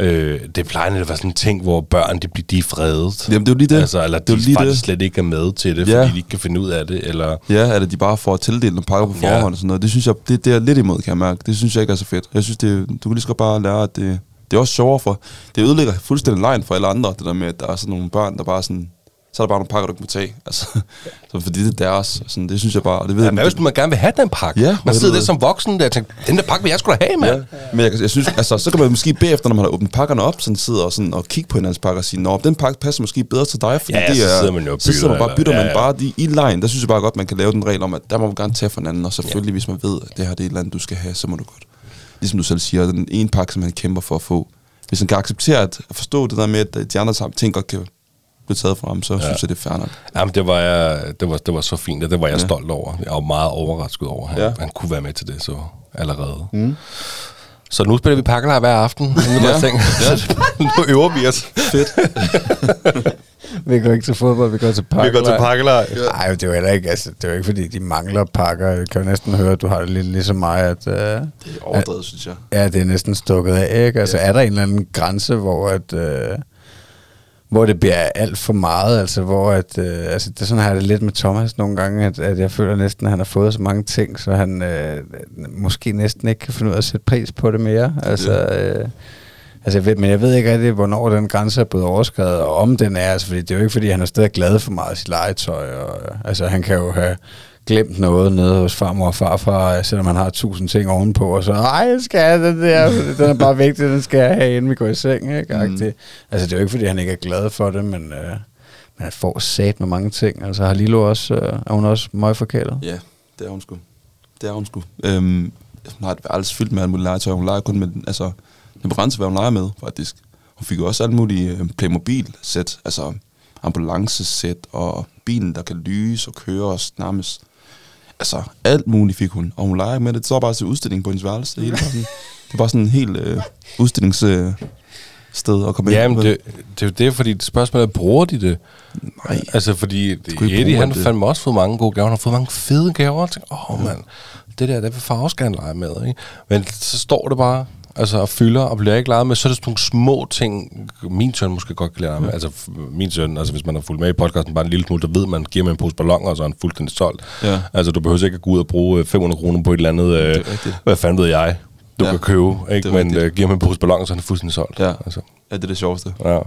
[0.00, 3.28] øh, det plejer at være sådan en ting, hvor børn, de bliver de er fredet.
[3.28, 3.80] Jamen, det er jo lige det.
[3.80, 4.84] Altså, eller Det de lige faktisk det.
[4.84, 6.00] slet ikke er med til det, Ja.
[6.00, 7.36] fordi de ikke kan finde ud af det, eller...
[7.50, 9.36] Ja, eller de bare får tildelt nogle pakker på Ja.
[9.36, 9.82] forhånd og sådan noget.
[9.82, 11.40] Det synes jeg, det, det er lidt imod, kan jeg mærke.
[11.46, 12.24] Det synes jeg ikke er så fedt.
[12.34, 14.18] Jeg synes, det, du kan lige så bare lære, at det,
[14.50, 15.20] det er også sjovere for...
[15.54, 18.10] Det ødelægger fuldstændig lejen for alle andre, det der med, at der er sådan nogle
[18.10, 18.90] børn, der bare sådan...
[19.32, 20.34] Så er der bare nogle pakker, du ikke må tage.
[20.46, 20.66] Altså,
[21.32, 22.22] så fordi det er deres.
[22.26, 22.98] Sådan, det synes jeg bare...
[22.98, 24.60] Og det ved Ja, jeg, hvad hvis man gerne vil have den pakke?
[24.60, 26.98] Ja, man sidder der som voksen der og tænker, den der pakke vil jeg skulle
[27.00, 27.36] have, mand.
[27.52, 29.92] Ja, men jeg, jeg synes, altså, så kan man måske bagefter, når man har åbnet
[29.92, 32.54] pakkerne op, sådan sidder og, sådan, og kigge på hinandens pakker og sige, Nå, den
[32.54, 34.38] pakke passer måske bedre til dig, fordi Ja, det så er...
[34.40, 35.84] sidder man jo og så sidder man bytter, bare bytter eller- man ja, ja.
[35.86, 36.62] bare de, i lejen.
[36.62, 38.34] Der synes jeg bare godt, man kan lave den regel om, at der må man
[38.34, 40.48] gerne tage fra hinanden, og selvfølgelig, hvis man ved, at det her det er et
[40.48, 41.62] eller andet, du skal have, så må du godt.
[42.20, 44.48] Ligesom du selv siger, den ene pakke, som han kæmper for at få.
[44.88, 47.78] Hvis han kan acceptere at forstå det der med, at de andre ting godt kan
[48.50, 49.20] blev taget fra ham, så ja.
[49.20, 49.88] synes jeg, det er fair nok.
[50.16, 52.40] Jamen, det var, jeg, det var, det var så fint, og det var jeg Ja.
[52.42, 52.46] ja.
[52.46, 52.92] stolt over.
[53.04, 54.44] Jeg var meget overrasket over, at han, Ja.
[54.48, 54.52] ja.
[54.58, 55.56] han kunne være med til det så
[55.94, 56.46] allerede.
[56.52, 56.76] Mm.
[57.70, 59.06] Så nu spiller vi pakkelej hver aften.
[59.06, 59.48] inden Ja.
[59.50, 59.60] ja.
[59.66, 59.80] Ting.
[60.00, 60.64] Ja.
[60.64, 61.42] Nu øver vi os.
[61.56, 61.88] Fedt.
[63.66, 65.10] Vi går ikke til fodbold, vi går til pakker.
[65.12, 65.86] Vi går til pakkelej.
[66.12, 68.68] Nej, det er jo heller ikke, altså, det er jo ikke, fordi de mangler pakker.
[68.68, 70.96] Jeg kan jo næsten høre, at du har det lidt ligesom mig, at uh, Det
[71.00, 71.26] er
[71.62, 72.34] overdrevet, synes jeg.
[72.52, 74.00] ja, det er næsten stukket af, ikke?
[74.00, 74.22] Altså, Ja.
[74.28, 75.92] er der en eller anden grænse, hvor at...
[75.92, 76.38] Uh,
[77.50, 80.76] hvor det bliver alt for meget, altså hvor at, øh, altså det sådan har jeg
[80.76, 83.54] det lidt med Thomas nogle gange, at, at jeg føler næsten, at han har fået
[83.54, 85.02] så mange ting, så han øh,
[85.48, 87.94] måske næsten ikke kan finde ud af at sætte pris på det mere.
[88.02, 88.88] Altså, øh,
[89.64, 92.56] altså jeg ved, men jeg ved ikke rigtig, hvornår den grænse er blevet overskrevet, og
[92.56, 94.70] om den er, altså fordi det er jo ikke, fordi han er stadig glad for
[94.70, 97.16] meget af sit legetøj, og, altså han kan jo have
[97.66, 101.44] glemt noget nede hos farmor og farfar, øh, selvom han har tusind ting ovenpå, og
[101.44, 104.56] så, ej, jeg skal have den der, den er bare vigtig, den skal jeg have,
[104.56, 105.54] inden vi går i seng, ikke?
[105.54, 105.92] Mm.
[106.30, 108.30] Altså, det er jo ikke, fordi han ikke er glad for det, men, øh,
[108.96, 110.44] men han får sat med mange ting.
[110.44, 112.78] Altså, har Lilo også, øh, er hun også møgforkælet?
[112.82, 112.98] Ja,
[113.38, 113.78] det er hun sgu.
[114.40, 114.82] Det er hun sgu.
[115.04, 115.52] Øhm,
[115.98, 117.32] hun har et værelse fyldt med alt muligt legetøj.
[117.32, 118.24] Hun leger kun med, altså,
[118.74, 120.16] det er begrænset, hvad hun leger med, faktisk.
[120.54, 123.12] Hun fik jo også alt muligt øh, Playmobil-sæt, altså
[123.62, 127.42] ambulancesæt og bilen, der kan lyse og køre og nærmest.
[128.20, 130.22] Altså, alt muligt fik hun, og hun leger med det.
[130.22, 131.56] Det var bare til udstilling på hendes værelse.
[131.56, 132.04] Det, hele var sådan,
[132.52, 133.42] det var sådan en helt øh,
[133.78, 134.52] udstillingssted øh,
[135.32, 136.22] sted at komme Ja, ind men på.
[136.22, 136.38] det,
[136.74, 138.58] det er jo det, fordi det spørgsmål er, bruger de det?
[139.28, 139.40] Nej.
[139.52, 140.96] Altså, fordi Eddie, han det.
[140.96, 142.06] har fandme også fået mange gode gaver.
[142.06, 143.20] Han har fået mange fede gaver.
[143.22, 143.98] Jeg tænkte, åh, oh, mand,
[144.58, 146.20] det der, det vil far også gerne lege med, ikke?
[146.48, 149.36] Men så står det bare, altså, og fylder, og bliver ikke leget med.
[149.36, 150.70] Så er det sådan nogle små ting,
[151.02, 152.32] min søn måske godt kan lege med.
[152.32, 154.86] Altså, f- min søn, altså, hvis man har fulgt med i podcasten bare en lille
[154.86, 157.22] smule, der ved man, giver man en pose balloner, og så er han fuldstændig solgt.
[157.42, 157.60] Ja.
[157.72, 159.88] Altså, du behøver ikke at gå ud og bruge øh, 500 kroner på et eller
[159.88, 160.44] andet, øh,
[160.84, 161.56] hvad fanden ved jeg,
[162.00, 162.90] du Ja, kan købe, ikke?
[162.92, 164.78] Men øh, giver man en pose balloner, så er han fuldstændig solgt.
[164.80, 164.88] Ja.
[165.06, 166.14] Altså, Ja, det er det sjoveste.
[166.24, 166.38] ja.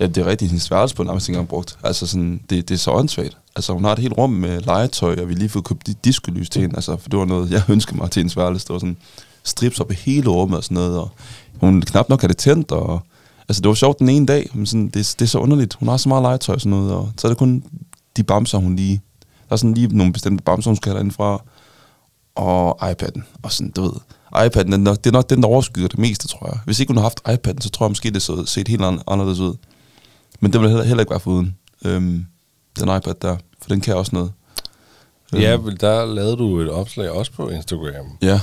[0.00, 0.50] Ja, det er rigtigt.
[0.50, 1.78] Hendes værelse på nærmest ikke engang brugt.
[1.84, 3.36] Altså sådan, det, det er så åndssvagt.
[3.56, 6.50] Altså hun har et helt rum med legetøj, og vi lige fået købt de diskolys
[6.50, 6.76] til hende.
[6.76, 8.66] Altså, for det var noget, jeg ønskede mig til hendes værelse.
[8.66, 8.96] Det var sådan
[9.44, 10.98] strips op i hele rummet og sådan noget.
[10.98, 11.10] Og
[11.60, 13.00] hun knap nok havde det tændt, og
[13.48, 15.74] altså det var sjovt den ene dag, men sådan, det, det er så underligt.
[15.74, 17.64] Hun har så meget legetøj og sådan noget, og så er det kun
[18.16, 19.00] de bamser, hun lige...
[19.48, 21.42] Der er sådan lige nogle bestemte bamser, hun skal have fra,
[22.34, 23.92] og iPad'en, og sådan, du ved,
[24.34, 26.58] iPad'en, den, er nok- det er nok den, der overskygger det meste, tror jeg.
[26.64, 29.00] Hvis ikke hun har haft iPad'en, så tror jeg måske, det så set helt an-
[29.08, 29.54] anderledes ud.
[30.40, 31.56] Men det vil heller, heller ikke være foruden.
[31.84, 32.26] Øhm,
[32.80, 34.32] den iPad der, for den kan også noget.
[35.32, 38.40] Ja, vel, der lavede du et opslag også på Instagram Ja,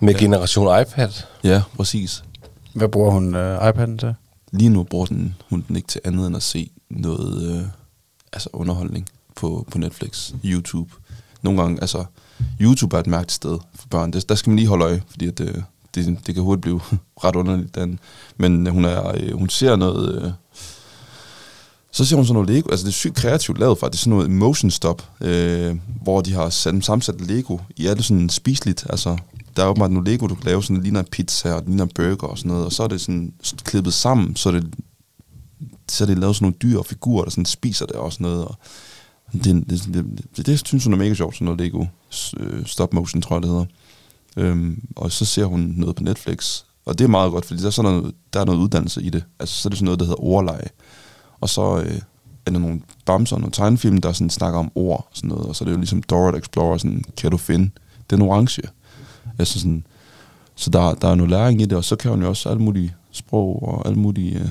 [0.00, 0.20] med ja.
[0.20, 1.08] Generation iPad.
[1.44, 2.24] ja, præcis.
[2.74, 4.14] Hvad bruger hun øh, iPad'en til?
[4.52, 7.62] Lige nu bruger den, hun den ikke til andet end at se noget øh,
[8.32, 10.90] altså underholdning på, på Netflix, YouTube.
[11.42, 12.04] Nogle gange, altså,
[12.60, 14.12] YouTube er et mærkeligt sted for børn.
[14.12, 15.54] Det, der skal man lige holde øje, fordi at, øh,
[15.94, 16.80] det, det kan hurtigt blive
[17.24, 17.74] ret underligt.
[17.74, 17.98] Den.
[18.36, 20.22] Men hun, er, øh, hun ser noget...
[20.22, 20.30] Øh,
[21.90, 22.70] så ser hun sådan noget Lego.
[22.70, 24.02] Altså, det er sygt kreativt lavet faktisk.
[24.02, 28.86] Sådan noget motion stop, øh, hvor de har sat, sammensat Lego i alt sådan spiseligt.
[28.90, 29.16] Altså,
[29.56, 31.68] der er åbenbart noget Lego, du kan lave sådan, det ligner en pizza, og det
[31.68, 32.66] ligner en burger og sådan noget.
[32.66, 33.32] Og så er det sådan
[33.64, 34.74] klippet sammen, så er det,
[35.88, 38.24] så er det lavet sådan nogle dyr og figurer, der sådan spiser det og sådan
[38.24, 38.44] noget.
[38.44, 38.56] Og
[39.32, 40.06] det, det, det,
[40.36, 41.84] det, det, synes hun er mega sjovt, sådan noget Lego
[42.36, 43.64] øh, stop motion, tror jeg det hedder.
[44.36, 47.66] Øhm, og så ser hun noget på Netflix, og det er meget godt, fordi der
[47.66, 49.24] er, sådan noget, der er noget uddannelse i det.
[49.38, 50.68] Altså, så er det sådan noget, der hedder ordleje.
[51.40, 52.00] Og så øh,
[52.46, 55.46] er der nogle bamser, nogle tegnefilm, der sådan snakker om ord og sådan noget.
[55.46, 57.70] Og så er det jo ligesom Dora the Explorer, sådan, kan du finde
[58.10, 58.62] den orange?
[59.38, 59.84] Altså sådan,
[60.56, 62.62] så der, der er noget læring i det, og så kan hun jo også alle
[62.62, 64.46] mulige sprog og alle mulige øh,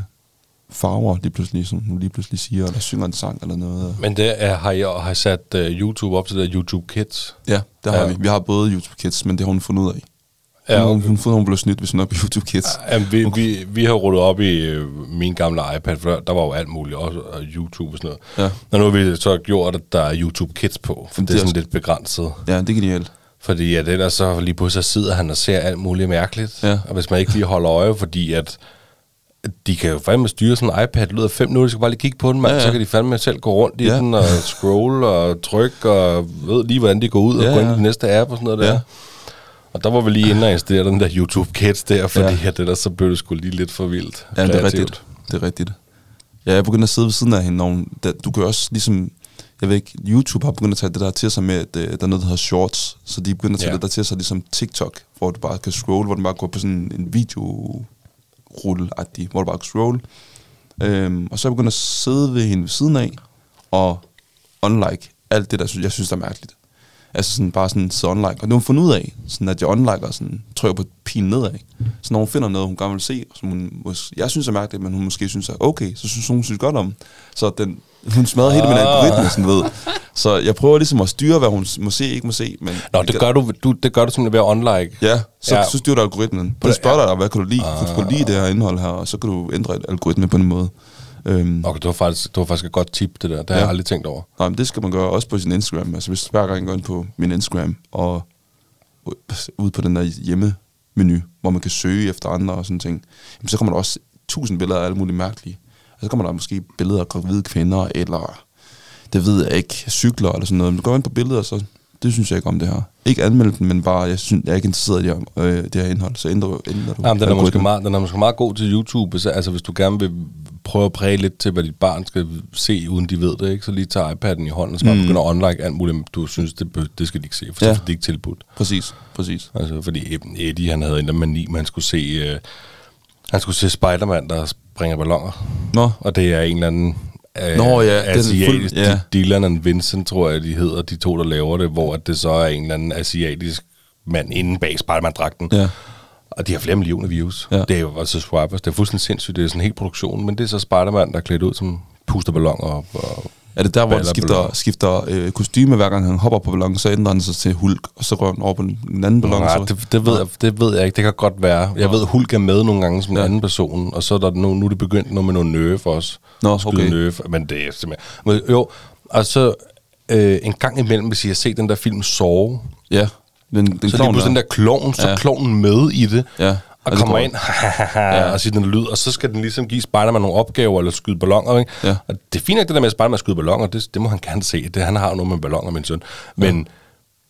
[0.70, 3.96] farver lige pludselig, som hun lige pludselig siger, eller synger en sang eller noget.
[4.00, 7.36] Men det er, har jeg har I sat uh, YouTube op til det YouTube Kids.
[7.48, 8.08] Ja, det har Ja.
[8.08, 8.16] vi.
[8.20, 10.00] Vi har både YouTube Kids, men det har hun fundet ud af.
[10.70, 11.08] Ja, Ja, hun, okay.
[11.08, 12.68] hun, hun, hun blev snydt, hvis hun er på YouTube Kids.
[12.92, 16.34] Jamen, vi, vi, vi har rullet op i øh, min gamle iPad, for der, der
[16.34, 18.52] var jo alt muligt, også og YouTube og sådan noget.
[18.54, 18.58] Ja.
[18.72, 21.34] Og nu har vi så gjort, at der er YouTube Kids på, for det, det
[21.34, 22.32] er er sådan også- lidt begrænset.
[22.48, 23.12] Ja, det er genialt.
[23.44, 26.60] Fordi at ellers så lige pludselig sidder han og ser alt muligt mærkeligt.
[26.64, 26.80] Ja.
[26.88, 28.58] Og hvis man ikke lige holder øje, fordi at
[29.68, 31.90] de kan jo fandme styre sådan en iPad løbet af fem minutter, de skal bare
[31.90, 32.54] lige kigge på den, mand.
[32.54, 32.66] Ja, Ja.
[32.66, 33.96] Så kan de fandme selv gå rundt i Ja.
[33.98, 37.60] den og scroll og trykke og ved lige, hvordan de går ud og Ja, går
[37.60, 38.74] ind i den næste app og sådan noget der.
[38.74, 38.80] Ja.
[39.74, 42.48] Og der var vi lige inde og installere den der YouTube Kids der, fordi Ja.
[42.48, 44.28] at ellers så blev det sgu lige lidt for vildt.
[44.38, 45.02] Ja, det er rigtigt.
[45.32, 45.70] Det er rigtigt.
[46.46, 49.10] Ja, jeg begynder at sidde ved siden af hende, hun, der, du kan også ligesom,
[49.64, 51.88] jeg ved ikke, YouTube har begyndt at tage det der til sig med, at øh,
[51.92, 53.74] der er noget, der hedder shorts, så de er begyndt at tage Ja.
[53.74, 56.48] det der til sig, ligesom TikTok, hvor du bare kan scrolle, hvor du bare går
[56.48, 57.86] på sådan en videorulle
[59.32, 60.00] hvor du bare kan scrolle.
[60.84, 63.12] Øhm, og så er jeg begyndt at sidde ved hende ved siden af,
[63.72, 64.00] og
[64.62, 66.56] unlike alt det, der jeg synes, der er mærkeligt.
[67.14, 68.28] Altså sådan bare sådan så unlike.
[68.30, 70.90] Og det har hun fundet ud af, sådan at jeg unliker og sådan trykker på
[71.04, 71.54] pigen nedad.
[72.02, 73.84] Så når hun finder noget, hun gerne vil se, som hun,
[74.18, 76.60] jeg synes er mærkeligt, men hun måske synes er okay, så synes hun, hun synes
[76.60, 76.94] godt om.
[77.36, 77.80] Så den,
[78.16, 79.04] hun smadrer hele min Ah.
[79.06, 79.64] algoritme, sådan ved.
[80.16, 82.56] Så jeg prøver ligesom at styre, hvad hun må se, ikke må se.
[82.62, 84.98] Men Nå, det gør du, du, det gør du simpelthen ved at unlike.
[85.02, 85.62] Ja, så, Ja.
[85.62, 85.70] ja.
[85.70, 86.56] så styrer du algoritmen.
[86.62, 87.66] På det spørger dig, hvad kan du lide?
[87.66, 87.88] Ah.
[87.96, 88.88] Kan du lide det her indhold her?
[88.88, 90.70] Og så kan du ændre et algoritme på en måde.
[91.26, 93.38] Øhm, Okay, det var faktisk, det var faktisk et godt tip, det der.
[93.38, 93.62] Det har Ja.
[93.62, 94.22] jeg aldrig tænkt over.
[94.40, 95.96] Nej, men det skal man gøre også på sin Instagram.
[95.96, 98.22] Altså hvis hver gang jeg går ind på min Instagram og
[99.58, 103.04] ud på den der hjemmemenu, hvor man kan søge efter andre og sådan ting,
[103.42, 105.60] jamen, så kommer der også tusind billeder af alle mulige mærkelige.
[106.04, 108.44] Så kommer der måske billeder af gravide kvinder, eller
[109.14, 110.74] det ved jeg ikke, cykler eller sådan noget.
[110.74, 111.64] Men du går ind på billeder, så
[112.04, 112.82] det synes jeg ikke om det her.
[113.06, 115.64] Ikke anmelde den, men bare, jeg, synes, jeg er ikke interesseret i det her, øh,
[115.64, 118.18] det her indhold, så ændrer, ændrer du Jamen, den, er måske meget, den er måske
[118.18, 120.12] meget god til YouTube, hvis, altså hvis du gerne vil
[120.64, 123.66] prøve at præge lidt til, hvad dit barn skal se, uden de ved det, ikke?
[123.66, 125.02] så lige tage iPad'en i hånden, og så bare mm.
[125.02, 127.74] begynder at unlike alt muligt, du synes, det, det skal de ikke se, for ja.
[127.74, 128.44] Så er det ikke tilbudt.
[128.56, 129.52] Præcis, præcis.
[129.56, 132.40] Altså, fordi Eddie, han havde en der mani, man skulle se, øh,
[133.32, 135.46] han skulle se Spider-Man, der springer balloner.
[135.74, 136.98] Nå, Og det er en eller anden...
[137.50, 139.00] Øh, Nå, ja, asiatisk, fuld- ja.
[139.14, 142.20] Dylan og Vincent, tror jeg, de hedder, de to, der laver det, hvor at det
[142.20, 143.64] så er en eller anden asiatisk
[144.08, 145.50] mand inde bag Spider-Man-dragten.
[145.52, 145.70] Ja.
[146.32, 147.48] Og de har flere millioner views.
[147.52, 147.58] Ja.
[147.68, 148.62] Det er jo altså swipers.
[148.62, 149.36] Det er fuldstændig sindssygt.
[149.36, 151.54] Det er sådan en hel produktion, men det er så Spider-Man, der er klædt ud
[151.54, 152.86] som puster balloner op.
[152.94, 156.52] Og Er det der, hvor han skifter, skifter øh, kostyme, hver gang han hopper på
[156.52, 159.22] ballonen, så ændrer han sig til Hulk, og så rører han over på den anden
[159.22, 159.42] ballon.
[159.42, 160.96] Nej, det, det, ved jeg, det ved jeg ikke.
[160.96, 161.74] Det kan godt være.
[161.78, 163.24] Jeg ved, Hulk er med nogle gange som en Ja.
[163.26, 165.80] anden person, og så er der nu, nu er det begyndt noget med noget nøve
[165.80, 166.20] for os.
[166.44, 166.90] Nå, Skyde okay.
[166.90, 168.08] Nøve, men det er simpelthen...
[168.26, 168.68] Men, jo,
[169.10, 169.54] og så
[170.12, 172.60] øh, en gang imellem, hvis I har set den der film Sove,
[172.92, 173.08] Ja,
[173.56, 175.16] den, den så lige pludselig den der klovn, så Ja.
[175.16, 176.26] klovnen med i det.
[176.40, 176.58] Ja.
[176.84, 177.34] Og det kommer går- ind
[178.34, 181.20] og siger den lyd, og så skal den ligesom give Spider-Man nogle opgaver, eller skyde
[181.20, 181.72] balloner, ikke?
[181.84, 181.96] Ja.
[182.08, 184.10] Og det er fint ikke det der med, at Spider-Man skyder balloner, det, det må
[184.10, 184.70] han gerne se.
[184.70, 186.04] Det, han har jo noget med balloner, min søn.
[186.36, 186.68] Men,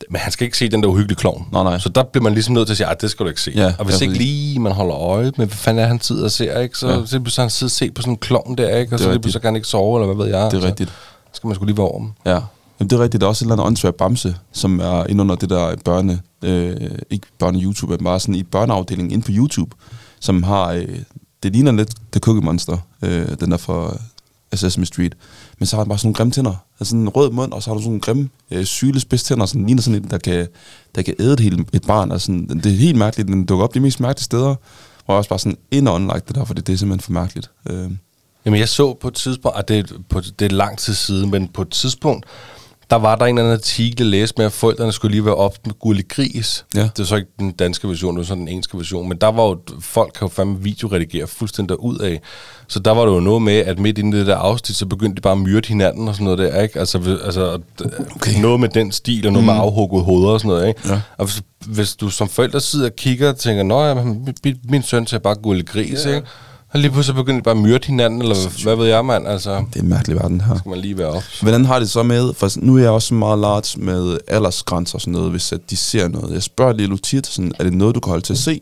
[0.09, 1.47] men han skal ikke se den der uhyggelige klovn.
[1.51, 1.79] Nej, nej.
[1.79, 3.51] Så der bliver man ligesom nødt til at sige, at det skal du ikke se.
[3.55, 6.23] Ja, og hvis ja, ikke lige man holder øje med, hvad fanden er han sidder
[6.23, 6.77] og ser, ikke?
[6.77, 6.97] så, Ja.
[6.99, 7.05] ja.
[7.05, 8.95] så, så han sidder og se på sådan en klovn der, ikke?
[8.95, 10.51] og Det så, pludselig kan han ikke sove, eller hvad ved jeg.
[10.51, 10.93] Det er Så rigtigt.
[11.33, 12.11] skal man skulle lige være over dem.
[12.25, 12.39] Ja.
[12.79, 13.21] Jamen, det er rigtigt.
[13.21, 16.21] Der er også et eller andet åndssvagt bamse, som er inde under det der børne...
[16.43, 16.75] Øh,
[17.09, 19.75] ikke børne-YouTube, men bare sådan i børneafdelingen inde på YouTube,
[20.19, 20.71] som har...
[20.71, 20.99] Øh,
[21.43, 23.97] det ligner lidt The Cookie Monster, øh, den der fra
[24.53, 25.15] øh, Sesame Street.
[25.59, 26.55] Men så har han bare sådan nogle grimme tænder.
[26.79, 29.45] Altså sådan en rød mund, og så har du sådan nogle grimme, øh, syle spidstænder,
[29.45, 30.47] sådan ligner sådan en, der kan,
[30.95, 32.11] der kan æde et, helt, et barn.
[32.11, 33.27] Altså, sådan, det er helt mærkeligt.
[33.27, 34.55] Den dukker op de mest mærkelige steder.
[35.05, 37.03] Og jeg også bare sådan ind og unlike det der, for det, det er simpelthen
[37.03, 37.51] for mærkeligt.
[37.69, 37.91] Øh,
[38.45, 41.47] Jamen, jeg så på et tidspunkt, og det, på, det er lang tid siden, men
[41.47, 42.25] på et tidspunkt,
[42.93, 45.35] der var der en eller anden artikel, jeg læste med, at forældrene skulle lige være
[45.35, 46.65] op med gullig gris.
[46.75, 46.81] Ja.
[46.81, 49.09] Det er så ikke den danske version, det var sådan den engelske version.
[49.09, 52.21] Men der var jo, folk kan jo fandme videoredigere fuldstændig ud af.
[52.67, 54.85] Så der var det jo noget med, at midt inde i det der afsnit, så
[54.85, 56.79] begyndte de bare at myrde hinanden og sådan noget der, ikke?
[56.79, 57.59] Altså, altså
[58.15, 58.41] okay.
[58.41, 59.53] noget med den stil, og noget mm.
[59.53, 60.81] med afhugget hoveder og sådan noget, ikke?
[60.89, 61.01] Ja.
[61.17, 64.35] Og hvis, hvis du som forælder sidder og kigger og tænker, nå ja, min,
[64.69, 66.15] min søn ser bare gullig gris, ja.
[66.15, 66.27] ikke?
[66.73, 69.27] Og lige pludselig begynder de bare at myrde hinanden, eller hvad, hvad ved jeg, mand?
[69.27, 70.57] Altså, det er en mærkelig verden her.
[70.57, 71.23] skal man lige være op.
[71.41, 75.01] Hvordan har det så med, for nu er jeg også meget large med aldersgrænser og
[75.01, 76.33] sådan noget, hvis at de ser noget.
[76.33, 78.61] Jeg spørger lige tit, sådan, er det noget, du kan holde til at se,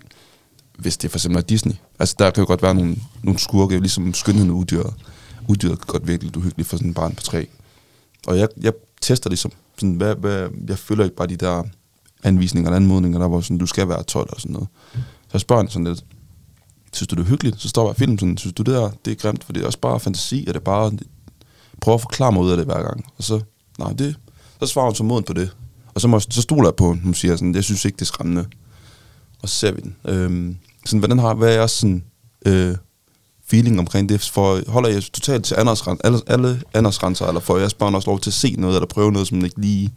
[0.78, 1.74] hvis det for eksempel er Disney?
[2.00, 4.94] Altså der kan jo godt være nogle, nogle skurke, ligesom skønheden og udyret.
[5.48, 7.48] Udyret kan godt virkelig uhyggeligt for sådan en barn på tre.
[8.28, 11.64] Og jeg, jeg tester ligesom, sådan, hvad, hvad, jeg følger ikke bare de der
[12.24, 14.68] anvisninger eller anmodninger, der hvor sådan, du skal være 12 og sådan noget.
[14.94, 16.04] Så jeg spørger sådan lidt,
[16.94, 17.62] synes du det er hyggeligt?
[17.62, 19.66] Så står jeg filmen sådan, synes du det er, det er grimt, for det er
[19.66, 20.92] også bare fantasi, og det er bare,
[21.82, 23.06] prøver at forklare mig ud af det hver gang.
[23.18, 23.42] Og så,
[23.80, 24.16] nej, det,
[24.60, 25.50] så svarer hun så moden på det.
[25.94, 27.04] Og så, må, så stoler jeg på hende.
[27.04, 28.46] Hun siger sådan, jeg synes ikke, det er skræmmende.
[29.42, 29.96] Og så ser vi den.
[30.06, 32.04] Øhm, sådan, hvordan har, hvad er jeres sådan,
[32.46, 32.76] øh,
[33.48, 34.22] feeling omkring det?
[34.22, 38.20] For, holder jeg totalt til aldersgrænser, alle, alle aldersgrænser, eller får jeres børn også lov
[38.20, 39.94] til at se noget, eller prøve noget, som ikke lige...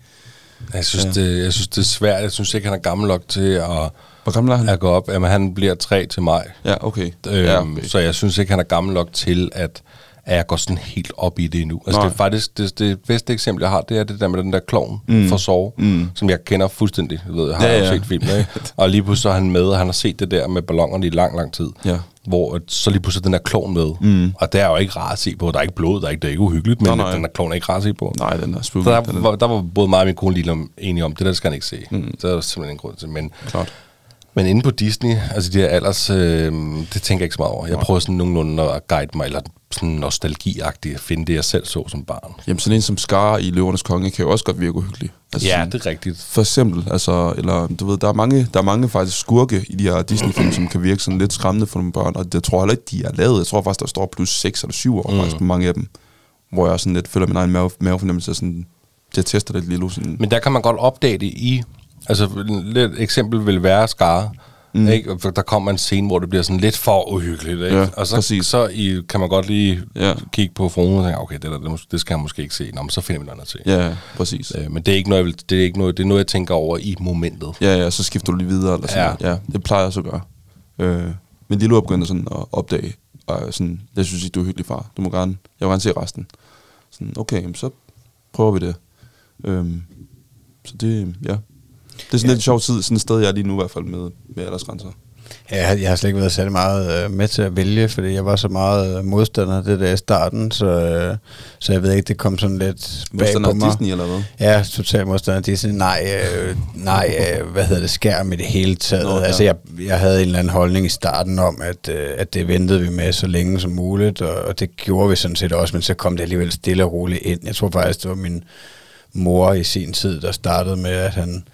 [0.74, 1.10] Jeg synes, ja.
[1.10, 2.22] det, jeg synes, det er svært.
[2.22, 3.90] Jeg synes ikke, han er gammel nok til at,
[4.24, 4.68] Hvor gammel er han?
[4.68, 5.08] at gå op.
[5.08, 6.44] Jamen, han bliver tre til mig.
[6.64, 7.10] Ja, okay.
[7.28, 7.82] Øhm, ja, okay.
[7.82, 9.82] Så jeg synes ikke, han er gammel nok til, at,
[10.24, 11.80] at jeg går sådan helt op i det endnu.
[11.86, 12.08] Altså, Nej.
[12.08, 14.52] det er faktisk det, det bedste eksempel, jeg har, det er det der med den
[14.52, 15.28] der klovn mm.
[15.28, 16.08] for sove, mm.
[16.14, 17.18] som jeg kender fuldstændig.
[17.26, 17.90] Jeg, ved, jeg har Ja, jo ja.
[17.90, 18.46] set filmen, ikke?
[18.76, 21.06] Og lige pludselig så er han med, og han har set det der med ballongerne
[21.06, 21.68] i lang, lang tid.
[21.84, 21.98] Ja.
[22.26, 23.90] Hvor så lige pludselig den der klovn med.
[24.00, 24.32] Mm.
[24.36, 25.50] Og det er jo ikke rart at se på.
[25.52, 27.22] Der er ikke blod, der er ikke, det er ikke uhyggeligt, men Nej, nej, den
[27.22, 28.14] der klovn er ikke rart at se på.
[28.18, 28.84] Nej, den er spooky.
[28.84, 31.14] Så der, den var, der var både mig og min kone lige om, enige om,
[31.14, 31.76] det der skal han ikke se.
[31.90, 32.02] Mm.
[32.16, 33.08] Det er der simpelthen en grund til.
[33.08, 33.72] Men, klart.
[34.34, 36.52] Men inde på Disney, altså de her alders, øh,
[36.94, 37.66] det tænker jeg ikke så meget over.
[37.66, 39.40] Jeg prøver sådan nogenlunde at guide mig, eller
[39.70, 42.32] sådan nostalgiagtigt at finde det, jeg selv så som barn.
[42.46, 45.10] Jamen, sådan en som Scar i Løvernes Konge kan jo også godt virke uhyggelig.
[45.32, 46.26] Altså, Ja, sådan- det er rigtigt.
[46.30, 49.74] For eksempel, altså, eller du ved, der er mange, der er mange faktisk skurke i
[49.76, 52.58] de her Disney-film, som kan virke sådan lidt skræmmende for nogle børn, og det tror
[52.58, 53.38] jeg heller ikke, de er lavet.
[53.38, 55.16] Jeg tror faktisk, der står plus 6 eller 7 år mm.
[55.18, 55.86] faktisk på mange af dem,
[56.52, 58.66] hvor jeg sådan lidt føler min egen mave, mavefornemmelse sådan,
[59.16, 60.16] jeg tester det lige sådan.
[60.20, 61.62] Men der kan man godt opdage det i...
[62.08, 62.24] Altså,
[62.76, 64.30] et eksempel vil være skare.
[64.76, 64.88] Mm.
[64.88, 65.16] Ikke?
[65.18, 67.60] For der kommer en scene, hvor det bliver sådan lidt for uhyggeligt.
[67.60, 67.76] Ikke?
[67.76, 68.46] Ja, og så, præcis.
[68.46, 70.14] så i, kan man godt lige Ja.
[70.32, 72.70] kigge på fruen og tænke, okay, det, der, det, det skal jeg måske ikke se.
[72.74, 73.60] Nå, men så finder vi noget andet til.
[73.66, 74.52] Ja, præcis.
[74.58, 76.18] Øh, men det er ikke noget, jeg vil, det er ikke noget, det er noget,
[76.18, 77.48] jeg tænker over i momentet.
[77.60, 79.08] Ja, ja, så skifter du lige videre, eller sådan Ja.
[79.10, 79.14] ja.
[79.20, 79.40] Noget.
[79.48, 79.52] ja.
[79.52, 80.20] Det plejer jeg så at gøre.
[80.78, 81.10] Øh,
[81.48, 82.94] men Lilo er begyndt sådan at opdage,
[83.26, 84.90] og sådan, jeg synes ikke, du er hyggelig far.
[84.96, 86.26] Du må gerne, jeg vil gerne se resten.
[86.90, 87.70] Sådan, okay, så
[88.32, 88.74] prøver vi det.
[89.44, 89.82] Øhm,
[90.64, 91.36] så det, ja.
[92.06, 92.34] Det er sådan ja.
[92.34, 94.44] lidt sjovt tid, sådan et sted, jeg er lige nu i hvert fald med, med
[94.44, 94.88] aldersgrænser.
[95.50, 98.24] Ja, Jeg har, slet ikke været særlig meget øh, med til at vælge, fordi jeg
[98.24, 101.16] var så meget øh, modstander det der i starten, så, øh,
[101.58, 103.70] så jeg ved ikke, det kom sådan lidt bag Modstander på mig.
[103.70, 104.22] Disney eller hvad?
[104.40, 105.70] Ja, totalt modstander Disney.
[105.70, 109.04] Nej, øh, nej øh, hvad hedder det, skærm i det hele taget.
[109.04, 109.22] Nå, ja.
[109.22, 112.48] Altså, jeg, jeg havde en eller anden holdning i starten om, at, øh, at det
[112.48, 115.76] ventede vi med så længe som muligt, og, og det gjorde vi sådan set også,
[115.76, 117.40] men så kom det alligevel stille og roligt ind.
[117.44, 118.44] Jeg tror faktisk, det var min
[119.12, 121.44] mor i sin tid, der startede med, at han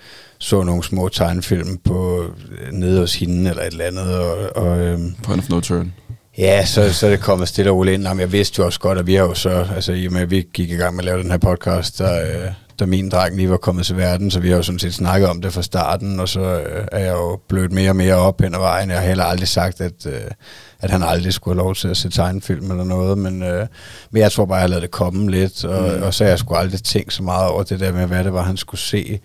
[0.41, 2.25] så nogle små tegnefilm på
[2.59, 5.93] øh, nede hos hende eller et eller andet, og, og øhm, Point of no turn.
[6.39, 8.03] Ja, så, så er det kommet stille og roligt ind.
[8.03, 10.21] Jamen, jeg vidste jo også godt, at vi har jo så, altså i og med,
[10.21, 13.09] at vi gik i gang med at lave den her podcast, der, øh, da min
[13.09, 15.53] dreng lige var kommet til verden, så vi har jo sådan set snakket om det
[15.53, 18.59] fra starten, og så øh, er jeg jo blødt mere og mere op hen ad
[18.59, 18.91] vejen.
[18.91, 20.21] Jeg har heller aldrig sagt, at, øh,
[20.81, 23.67] at han aldrig skulle have lov til at se tegnefilm eller noget, men, øh,
[24.11, 26.03] men jeg tror bare, jeg lader det komme lidt, og, mm.
[26.03, 28.33] og så har jeg sgu aldrig tænkt så meget over det der med, hvad det
[28.33, 29.21] var, han skulle se.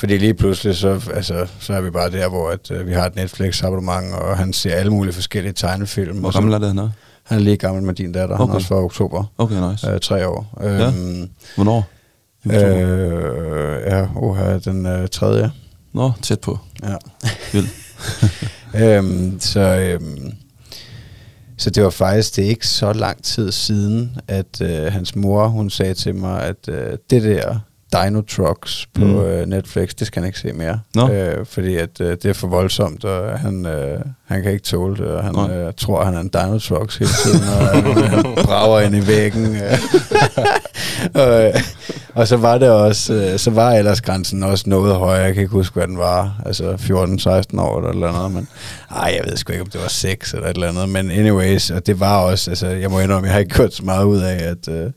[0.00, 3.06] Fordi lige pludselig, så, altså, så er vi bare der, hvor at, øh, vi har
[3.06, 6.18] et Netflix-abonnement, og han ser alle mulige forskellige tegnefilm.
[6.18, 6.90] Hvor gammel er det, han er?
[7.22, 8.34] han er lige gammel med din datter.
[8.34, 8.44] Okay.
[8.44, 9.24] Han er også fra oktober.
[9.38, 9.90] Okay, nice.
[9.90, 10.58] Øh, tre år.
[10.60, 11.88] Øhm, Hvornår?
[12.46, 15.52] Øh, ja, oha, den øh, tredje.
[15.92, 16.58] Nå, tæt på.
[16.82, 16.96] Ja.
[17.52, 17.70] Vildt.
[18.84, 20.32] øhm, så, øhm,
[21.56, 25.46] så det var faktisk, det er ikke så lang tid siden, at øh, hans mor,
[25.46, 27.58] hun sagde til mig, at øh, det der
[27.92, 29.18] Dino Trucks på Mm.
[29.20, 30.80] øh, Netflix, det skal han ikke se mere.
[30.94, 31.10] Nå.
[31.10, 34.96] Øh, fordi at øh, det er for voldsomt, og han, øh, han kan ikke tåle
[34.96, 35.50] det, og han Nej.
[35.50, 39.06] øh, tror, han er en Dino Trucks hele tiden, og han, han brager ind i
[39.06, 39.56] væggen.
[39.56, 39.78] Øh.
[41.22, 41.54] og, øh,
[42.14, 45.52] og så var det også, øh, så var aldersgrænsen også noget højere, jeg kan ikke
[45.52, 48.48] huske, hvad den var, altså 14-16 år eller et eller andet, men
[48.90, 51.70] ej, jeg ved sgu ikke, om det var 6 eller et eller andet, men anyways,
[51.70, 54.18] og det var også, altså jeg må indrømme, jeg har ikke gjort så meget ud
[54.20, 54.90] af, at, øh,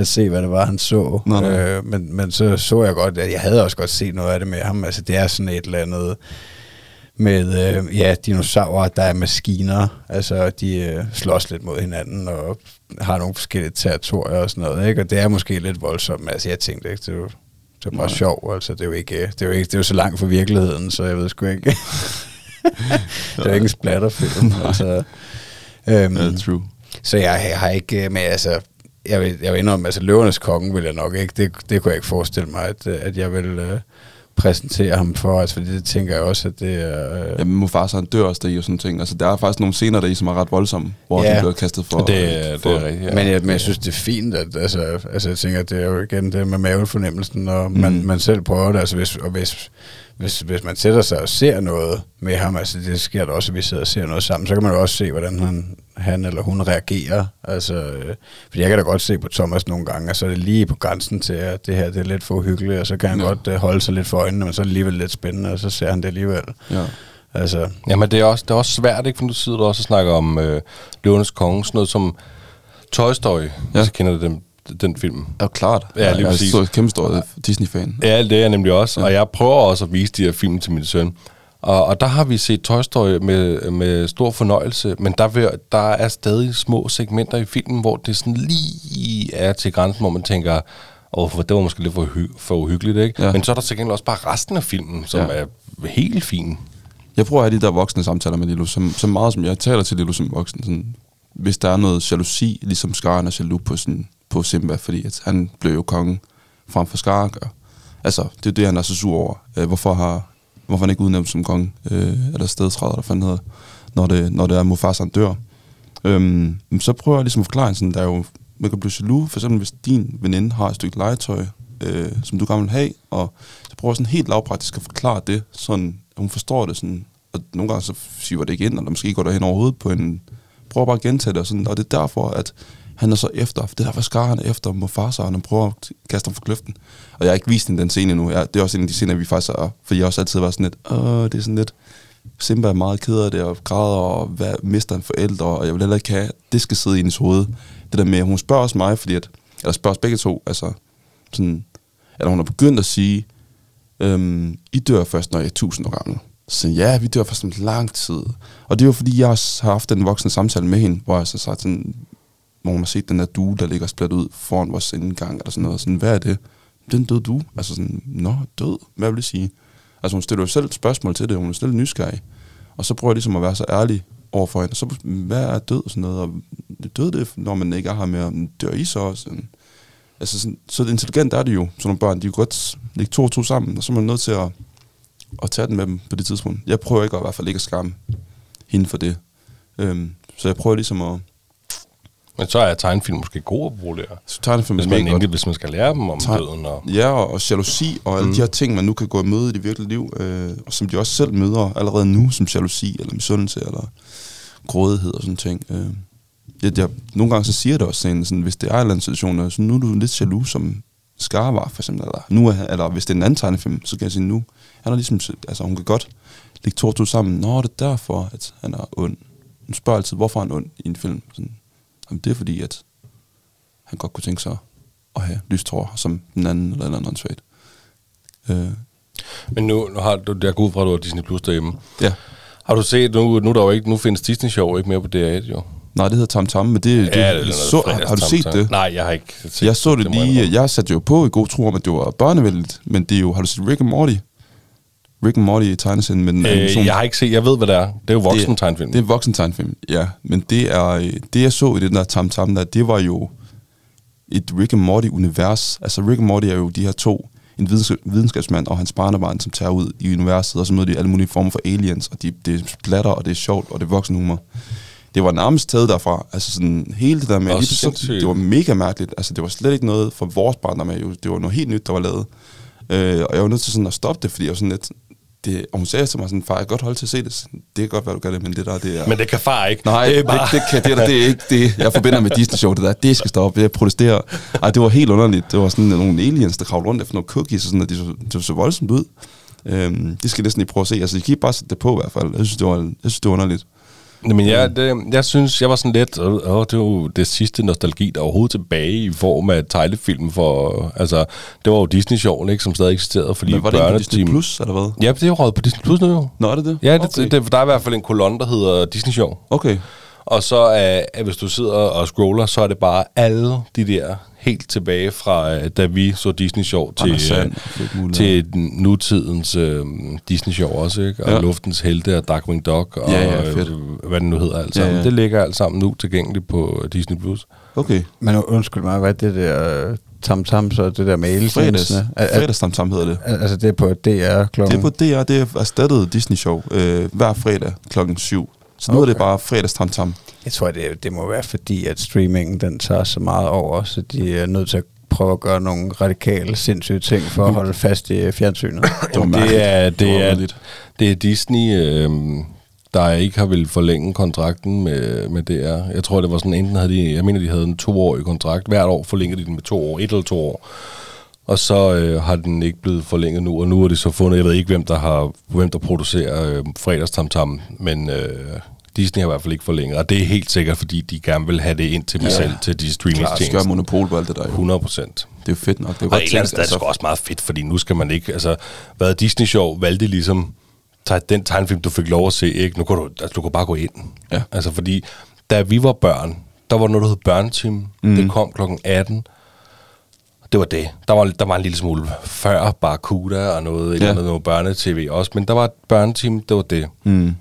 [0.00, 1.20] at se, hvad det var, han så.
[1.26, 1.60] Nå, nej.
[1.60, 4.38] Øh, men, men så så jeg godt, at jeg havde også godt set noget af
[4.38, 4.84] det med ham.
[4.84, 6.16] Altså, det er sådan et eller andet
[7.16, 10.02] med, øh, ja, dinosaurer, der er maskiner.
[10.08, 12.58] Altså, de øh, slås lidt mod hinanden og
[13.00, 15.00] har nogle forskellige territorier og sådan noget, ikke?
[15.00, 17.24] Og det er måske lidt voldsomt, men altså, jeg tænkte ikke, det jo,
[17.78, 18.08] det er bare Nej.
[18.16, 20.20] sjov, altså, det er jo ikke, det er jo ikke, det er jo så langt
[20.20, 21.62] fra virkeligheden, så jeg ved sgu ikke.
[23.36, 25.02] det er jo ikke en splatterfilm, altså.
[25.88, 26.62] Øhm, Ja, true.
[27.02, 28.60] så jeg, jeg har ikke, øh, men altså,
[29.08, 31.90] jeg vil, jeg vil indrømme, altså Løvernes Konge vil jeg nok ikke, det, det kunne
[31.90, 33.78] jeg ikke forestille mig, at, øh, at jeg vil øh,
[34.36, 37.24] præsentere ham for, altså, fordi det tænker jeg også, at det er...
[37.32, 39.00] Øh, Jamen, Mufasa han dør også der i og sådan ting.
[39.00, 41.32] Altså, der er faktisk nogle scener der i, som er ret voldsomme, hvor Ja.
[41.32, 41.98] han bliver kastet for...
[41.98, 43.04] Det, det for, er rigtigt.
[43.10, 43.14] Ja.
[43.14, 45.82] men, jeg, men jeg synes, det er fint, at, altså, altså jeg tænker, at det
[45.82, 48.04] er jo igen det med mavefornemmelsen, og man, Mm.
[48.06, 49.70] man selv prøver det, altså hvis, og hvis,
[50.20, 53.52] hvis, hvis man sætter sig og ser noget med ham, altså det sker da også,
[53.52, 55.76] at vi sidder og ser noget sammen, så kan man jo også se, hvordan han,
[55.96, 57.24] han eller hun reagerer.
[57.44, 58.14] Altså, øh,
[58.48, 60.66] fordi jeg kan da godt se på Thomas nogle gange, og så er det lige
[60.66, 63.20] på grænsen til, at det her det er lidt for uhyggeligt, og så kan han
[63.20, 63.26] Ja.
[63.26, 65.58] godt øh, holde sig lidt for øjnene, men så er det alligevel lidt spændende, og
[65.58, 66.42] så ser han det alligevel.
[66.70, 66.84] Ja.
[67.34, 69.18] Altså, Jamen, det er også, det er også svært, ikke?
[69.18, 70.60] For nu sidder du også og snakker om øh,
[71.04, 72.16] Løvenes Konge, sådan noget som
[72.92, 73.84] Toy Story, ja.
[73.84, 74.42] Så kender du den,
[74.80, 75.26] den film.
[75.40, 75.86] Ja, klart.
[75.96, 76.54] Ja, lige jeg præcis.
[76.54, 77.96] er så kæmpe stor Disney-fan.
[78.02, 79.06] Ja, det er jeg nemlig også, Ja.
[79.06, 81.12] og jeg prøver også at vise de her film til min søn.
[81.62, 85.50] Og, og der har vi set Toy Story med, med stor fornøjelse, men der, vil,
[85.72, 90.10] der er stadig små segmenter i filmen, hvor det sådan lige er til grænsen, hvor
[90.10, 90.60] man tænker,
[91.12, 93.22] åh, for det var måske lidt for, hy- for uhyggeligt, ikke?
[93.22, 93.32] Ja.
[93.32, 95.26] Men så er der til gengæld også bare resten af filmen, som Ja.
[95.26, 95.44] er
[95.88, 96.58] helt fin.
[97.16, 99.58] Jeg prøver at have de der voksne samtaler med Lilo, som, som meget som jeg
[99.58, 100.62] taler til Lilo som voksen.
[100.62, 100.94] Sådan,
[101.34, 105.20] hvis der er noget jalousi, ligesom Skaren er jaloux på, sådan, på Simba, fordi at
[105.24, 106.20] han blev jo konge
[106.68, 107.48] frem for Skaren gør.
[108.04, 109.34] Altså, det er det, han er så sur over.
[109.56, 110.30] Øh, hvorfor har
[110.66, 113.38] hvorfor han ikke udnævnt som konge, øh, eller stedtræder, eller fanden hedder,
[113.94, 115.34] når det, når det er Mufasa, han dør.
[116.04, 118.24] Øhm, så prøver jeg ligesom at forklare sådan, der er jo,
[118.58, 121.44] man kan blive jaloux, for eksempel hvis din veninde har et stykke legetøj,
[121.80, 123.34] øh, som du gerne vil have, og
[123.70, 127.04] så prøver jeg sådan helt lavpraktisk at forklare det, sådan, at hun forstår det sådan,
[127.32, 129.76] og nogle gange så siver det ikke ind, eller måske går der hen over hovedet
[129.76, 130.20] på en,
[130.70, 132.52] prøver bare at gentage det, og, sådan, og det er derfor, at
[133.00, 135.66] han er så efter, det der derfor skar han er efter Mufasa, og han prøver
[135.66, 136.76] at kaste ham fra kløften.
[137.12, 138.30] Og jeg har ikke vist hende den scene endnu.
[138.30, 140.40] Jeg, det er også en af de scener, vi faktisk har, for jeg også altid
[140.40, 141.74] var sådan lidt, åh, det er sådan lidt,
[142.38, 145.74] Simba er meget ked af det, og græder, og hvad, mister en forældre, og jeg
[145.74, 147.46] vil heller ikke have, det skal sidde i hendes hoved.
[147.92, 150.72] Det der med, hun spørger også mig, fordi at, eller spørger os begge to, altså,
[151.32, 151.64] sådan,
[152.18, 153.26] eller hun har begyndt at sige,
[154.00, 156.18] øhm, I dør først, når jeg er 1000 år gammel.
[156.48, 158.22] Så ja, vi dør først om lang tid.
[158.68, 161.26] Og det er jo fordi, jeg har haft den voksne samtale med hende, hvor jeg
[161.26, 161.94] så sagde sådan,
[162.62, 165.50] hvor man har set den der due, der ligger spillet ud foran vores indgang, eller
[165.50, 165.80] sådan noget.
[165.80, 166.38] Sådan, hvad er det?
[166.90, 167.42] Den døde du.
[167.56, 168.78] Altså sådan, nå, død.
[168.94, 169.50] Hvad vil det sige?
[170.02, 172.20] Altså hun stiller jo selv et spørgsmål til det, hun er selv nysgerrig.
[172.76, 174.72] Og så prøver jeg ligesom at være så ærlig overfor hende.
[174.72, 176.18] Og så, hvad er død og sådan noget?
[176.18, 176.30] Og
[176.96, 178.32] død det, når man ikke er her mere.
[178.60, 179.22] Dør I så også?
[179.22, 179.48] Sådan.
[180.20, 182.16] Altså sådan, så intelligent er det jo, sådan nogle børn.
[182.16, 184.52] De kan godt lægge to og to sammen, og så er man nødt til at,
[185.42, 186.60] at tage den med dem på det tidspunkt.
[186.66, 187.94] Jeg prøver ikke at, i hvert fald ikke at skamme
[188.66, 189.16] hende for det.
[189.78, 191.20] Øhm, så jeg prøver ligesom at...
[192.40, 194.02] Men så er tegnefilm måske god at bruge der.
[194.26, 196.66] Så tegnefilm Hvis man, egentlig, hvis man skal lære dem om Tegn- døden.
[196.66, 198.34] Og, Ja, og, og jalousi og alle mm.
[198.34, 200.72] de her ting, man nu kan gå i møde i det virkelige liv, øh, og
[200.72, 203.90] som de også selv møder allerede nu, som jalousi eller misundelse eller
[204.66, 205.62] grådighed og sådan ting.
[205.70, 205.86] Øh.
[206.62, 208.90] Jeg, jeg, nogle gange så siger det også sådan, sådan hvis det er en eller
[208.90, 210.82] anden situation, så nu er du lidt jaloux som
[211.18, 213.96] Scar var, for eksempel, eller, nu er, eller hvis det er en anden tegnefilm, så
[213.98, 214.44] kan jeg sige, nu
[214.80, 216.08] han er ligesom, altså hun kan godt
[216.64, 219.16] lægge to og to sammen, nå, det er derfor, at han er ond.
[219.66, 221.22] Hun spørger altid, hvorfor er han ond i en film?
[221.32, 221.50] Sådan,
[222.10, 222.82] Jamen, det er fordi, at
[223.84, 224.56] han godt kunne tænke sig
[225.16, 227.40] at have lystår som den anden eller en anden svagt.
[228.50, 228.66] Øh,
[229.50, 231.72] men nu, nu har du, jeg går ud fra, at du har Disney Plus derhjemme.
[232.00, 232.12] ja.
[232.64, 235.00] Har du set, nu, nu, er der jo ikke, nu findes Disney Show ikke mere
[235.00, 235.62] på DR1, jo.
[235.94, 238.06] Nej, det hedder Tam Tam, men det, det, Ja, det, det er noget så, har,
[238.06, 238.70] har du set det?
[238.70, 241.28] Nej, jeg har ikke set Jeg så det, jeg lige, jeg satte jo på i
[241.32, 243.80] god tro om, at det var børnevenligt, men det er jo, har du set Rick
[243.80, 244.14] and Morty?
[245.26, 246.84] Rick and Morty i tegneserien med den Øh, animation.
[246.84, 247.86] jeg har ikke set, jeg ved, hvad det er.
[247.86, 248.92] Det er jo voksen tegnefilm.
[248.92, 250.06] Det er en voksen tegnfilm, ja.
[250.22, 252.98] Men det er øh, det, jeg så i den der Tam Tam der, det var
[253.00, 253.28] jo
[254.32, 255.78] et Rick and Morty-univers.
[255.82, 257.28] Altså Rick and Morty er jo de her to,
[257.58, 260.98] en videnskab- videnskabsmand og hans barnebarn, som tager ud i universet, og så møder de
[260.98, 263.80] alle mulige former for aliens, og de, det er splatter, og det er sjovt, og
[263.80, 264.42] det er voksenhumor.
[265.14, 266.26] Det var nærmest taget derfra.
[266.32, 269.14] Altså sådan hele det der med, Åh, lige det var mega mærkeligt.
[269.16, 271.16] Altså det var slet ikke noget for vores barndom med.
[271.22, 272.26] Det var noget helt nyt, der var lavet.
[272.90, 274.88] Øh, og jeg var nødt til sådan at stoppe det, fordi jeg var sådan lidt...
[275.44, 277.22] Det, og hun sagde til mig sådan, far, jeg kan godt holde til at se
[277.24, 277.32] det.
[277.32, 279.06] Sådan, Det kan godt være, du gør det, men det der, det er...
[279.08, 279.82] Men det kan far ikke.
[279.86, 280.48] Nej, det det, er bare...
[280.52, 282.92] det, kan, det, der, det er ikke det, jeg forbinder med Disney Show, det der.
[282.92, 284.20] Det skal stoppe, jeg protesterer.
[284.62, 285.52] Ej, det var helt underligt.
[285.52, 287.96] Det var sådan nogle aliens, der kravlede rundt efter nogle cookies, og sådan, og de
[287.96, 289.04] så, det så voldsomt ud.
[289.66, 290.94] Øhm, det skal jeg næsten lige prøve at se.
[290.94, 292.36] Altså, I kan bare sætte det på i hvert fald.
[292.36, 293.66] Jeg synes, det var, jeg synes, det var underligt.
[294.22, 297.66] Men jeg, det, jeg synes, jeg var sådan lidt, åh, det var jo det sidste
[297.66, 301.24] nostalgi, der er overhovedet tilbage i form af tegnefilm for, altså,
[301.64, 304.24] det var jo Disney Show, ikke, som stadig eksisterede, fordi Men var det på Disney
[304.24, 304.92] Plus, eller hvad?
[305.02, 306.28] Ja, det er jo røget på Disney Plus nu jo.
[306.38, 306.78] Nå, er det det?
[306.82, 307.26] Ja, det, okay.
[307.26, 307.40] okay.
[307.42, 309.36] det, der er i hvert fald en kolonne, der hedder Disney Show.
[309.50, 309.78] Okay.
[310.30, 313.84] Og så er, er hvis du sidder og scroller, så er det bare alle de
[313.84, 317.52] der helt tilbage fra, øh, da vi så Disney Show til, Sand,
[318.06, 319.84] øh, til den nutidens øh,
[320.28, 321.24] Disney Show også, ikke?
[321.26, 321.40] Og Ja.
[321.40, 323.68] Luftens Helte og Darkwing Duck og Ja, ja, fedt.
[323.68, 324.92] øh, hvad det nu hedder alt sammen.
[324.92, 325.04] Ja, Ja.
[325.04, 327.16] Det ligger alt sammen nu tilgængeligt på Disney+.
[327.18, 327.46] Plus.
[327.76, 328.02] Okay.
[328.20, 331.56] Men undskyld mig, hvad er det der øh, tam-tam, så det der med Fredags.
[331.56, 332.08] aliensene?
[332.16, 333.18] Er- er- Fredagstamtam hedder det.
[333.24, 334.82] er- Altså det er på DR klokken...
[334.82, 338.50] Det er på DR, det er erstattet Disney Show øh, hver fredag klokken 7.
[338.80, 339.08] Så nu okay.
[339.08, 340.14] er det bare fredagstamtam.
[340.44, 344.00] Jeg tror, det, det må være fordi, at streamingen den tager så meget over, så
[344.00, 347.74] de er nødt til at prøve at gøre nogle radikale, sindssyge ting for at holde
[347.74, 348.80] fast i fjernsynet.
[349.14, 349.50] Mærkeligt.
[349.50, 350.46] det er, Det det, var er,
[350.98, 352.10] det er Disney, øh,
[352.94, 355.92] der ikke har vil forlænge kontrakten med, med DR.
[355.94, 358.68] Jeg tror, det var sådan, enten havde de, jeg mener, de havde en toårig kontrakt.
[358.68, 360.68] Hvert år forlængede de den med to år, et eller to år.
[361.50, 364.36] Og så øh, har den ikke blevet forlænget nu, og nu er det så fundet,
[364.36, 368.60] jeg ved ikke, hvem der, har, hvem der producerer øh, fredagstamtam, men øh,
[368.96, 371.46] Disney har i hvert fald ikke forlænget, og det er helt sikkert, fordi de gerne
[371.46, 372.34] vil have det ind til dem Ja.
[372.34, 373.44] selv, til de Klar, de streamingtjenester.
[373.46, 374.42] skal have monopol på alt det der.
[374.42, 374.48] Jo.
[374.48, 375.14] 100 procent.
[375.40, 375.94] Det er jo fedt nok.
[375.94, 378.10] Det er Og godt tænkt, er det sgu også meget fedt, fordi nu skal man
[378.10, 378.32] ikke...
[378.32, 378.56] Altså,
[378.96, 380.52] hvad Disney Show valgte ligesom...
[381.28, 382.78] Den tegnefilm, du fik lov at se, ikke?
[382.78, 383.90] Nu kan du, altså, du kan bare gå ind.
[384.32, 384.42] Ja.
[384.52, 385.04] Altså, fordi
[385.50, 386.36] da vi var børn,
[386.70, 387.86] der var noget, der hed Børneteam.
[388.02, 388.16] Mm.
[388.16, 389.24] Det kom klokken 18.
[390.52, 390.88] Det var det.
[391.08, 394.06] Der var, der var en lille smule før Barracuda og noget, ja.
[394.06, 394.12] Ja.
[394.12, 395.30] noget, noget børnetv også.
[395.34, 396.86] Men der var et børneteam, det var det.
[397.04, 397.34] Mm.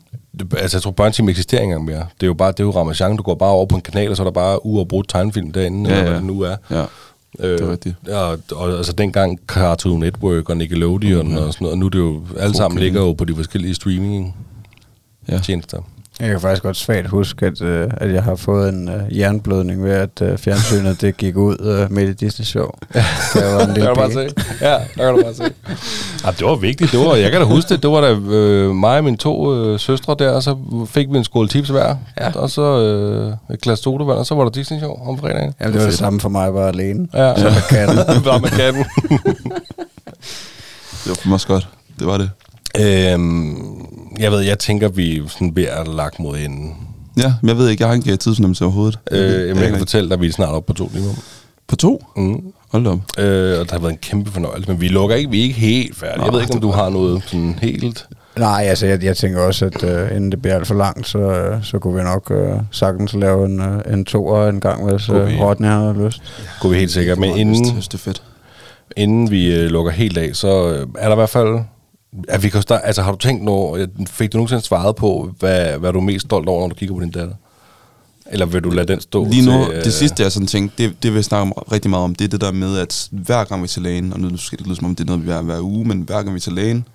[0.58, 2.00] Altså, jeg tror, børneteam eksisterer ikke engang mere.
[2.20, 3.18] Det er jo bare, det er jo Ramachan.
[3.18, 5.90] Du går bare over på en kanal, og så er der bare uafbrudt tegnefilm derinde,
[5.90, 6.18] Ja, eller hvad ja.
[6.18, 6.56] det nu er.
[6.72, 6.86] Ja.
[7.40, 7.96] Øh, Det er rigtigt.
[8.10, 11.44] Og, og altså dengang Cartoon Network og Nickelodeon mm-hmm.
[11.44, 12.84] og sådan noget, og nu er det jo, alle sammen Okay.
[12.86, 14.36] ligger jo på de forskellige streaming
[15.30, 15.40] Ja.
[15.40, 15.82] tjenester.
[16.20, 19.84] Jeg kan faktisk godt svagt huske, at, øh, at jeg har fået en øh, jernblødning
[19.84, 22.66] ved, at øh, fjernsynet det gik ud øh, midt i Disney Show.
[22.94, 23.00] Da
[23.48, 24.30] jeg var en Der lille kan du bare se.
[24.62, 25.44] Ja, der kan du bare se.
[26.26, 26.92] Ja, det var vigtigt.
[26.92, 27.84] Det var, jeg kan da huske det.
[27.84, 30.58] Det var da øh, mig og mine to øh, søstre der, og så
[30.90, 31.96] fik vi en skål tips hver.
[32.20, 32.32] Ja.
[32.36, 35.54] Og så øh, et glas sodavand, og så var der Disney Show om fredagen.
[35.62, 37.08] Jamen, det var det samme for mig, var alene.
[37.14, 37.98] Ja, Så med katten.
[38.24, 38.86] Bare med katten.
[41.04, 41.68] Det var for mig også godt.
[42.00, 42.30] Det var det.
[42.80, 43.56] Øhm,
[44.20, 46.76] jeg ved, jeg tænker, vi sådan ved at lagt mod enden.
[47.18, 49.00] Ja, men jeg ved ikke, jeg har ikke tidsfornemmelse overhovedet.
[49.12, 49.78] Øh, jamen, jeg kan ikke.
[49.78, 51.14] fortælle dig, at vi er snart oppe på to timer.
[51.68, 52.06] På to?
[52.16, 52.42] Mm.
[52.72, 53.00] Hold op.
[53.18, 55.60] Øh, og det har været en kæmpe fornøjelse, men vi lukker ikke, vi er ikke
[55.60, 56.24] helt færdige.
[56.26, 58.08] Jeg ved ikke, om du har noget sådan helt...
[58.38, 61.18] Nej, altså jeg, jeg tænker også, at uh, inden det bliver alt for langt, så,
[61.18, 65.10] uh, så kunne vi nok uh, sagtens lave en, uh, en toer en gang, hvis
[65.10, 65.36] uh, vi?
[65.40, 66.22] Rodney har lyst.
[66.62, 67.18] Kunne vi helt sikkert.
[67.18, 68.24] Men Jeg inden, det er fedt.
[68.98, 71.60] inden vi øh, lukker helt af, så øh, er der i hvert fald...
[72.28, 75.94] At vi kan altså har du tænkt noget, fik du nogensinde svaret på, hvad, hvad
[75.94, 77.36] du er mest stolt over, når du kigger på din datter?
[78.32, 80.84] Eller vil du lade den stå Lige nu, til, øh, det sidste jeg sådan tænkte,
[80.84, 83.08] det, det vil jeg snakke om rigtig meget om, det er det der med, at
[83.12, 85.08] hver gang vi er til lægen, og nu skal det lyde som om, det er
[85.08, 86.86] noget, vi er hver uge, men hver gang vi er til lægen,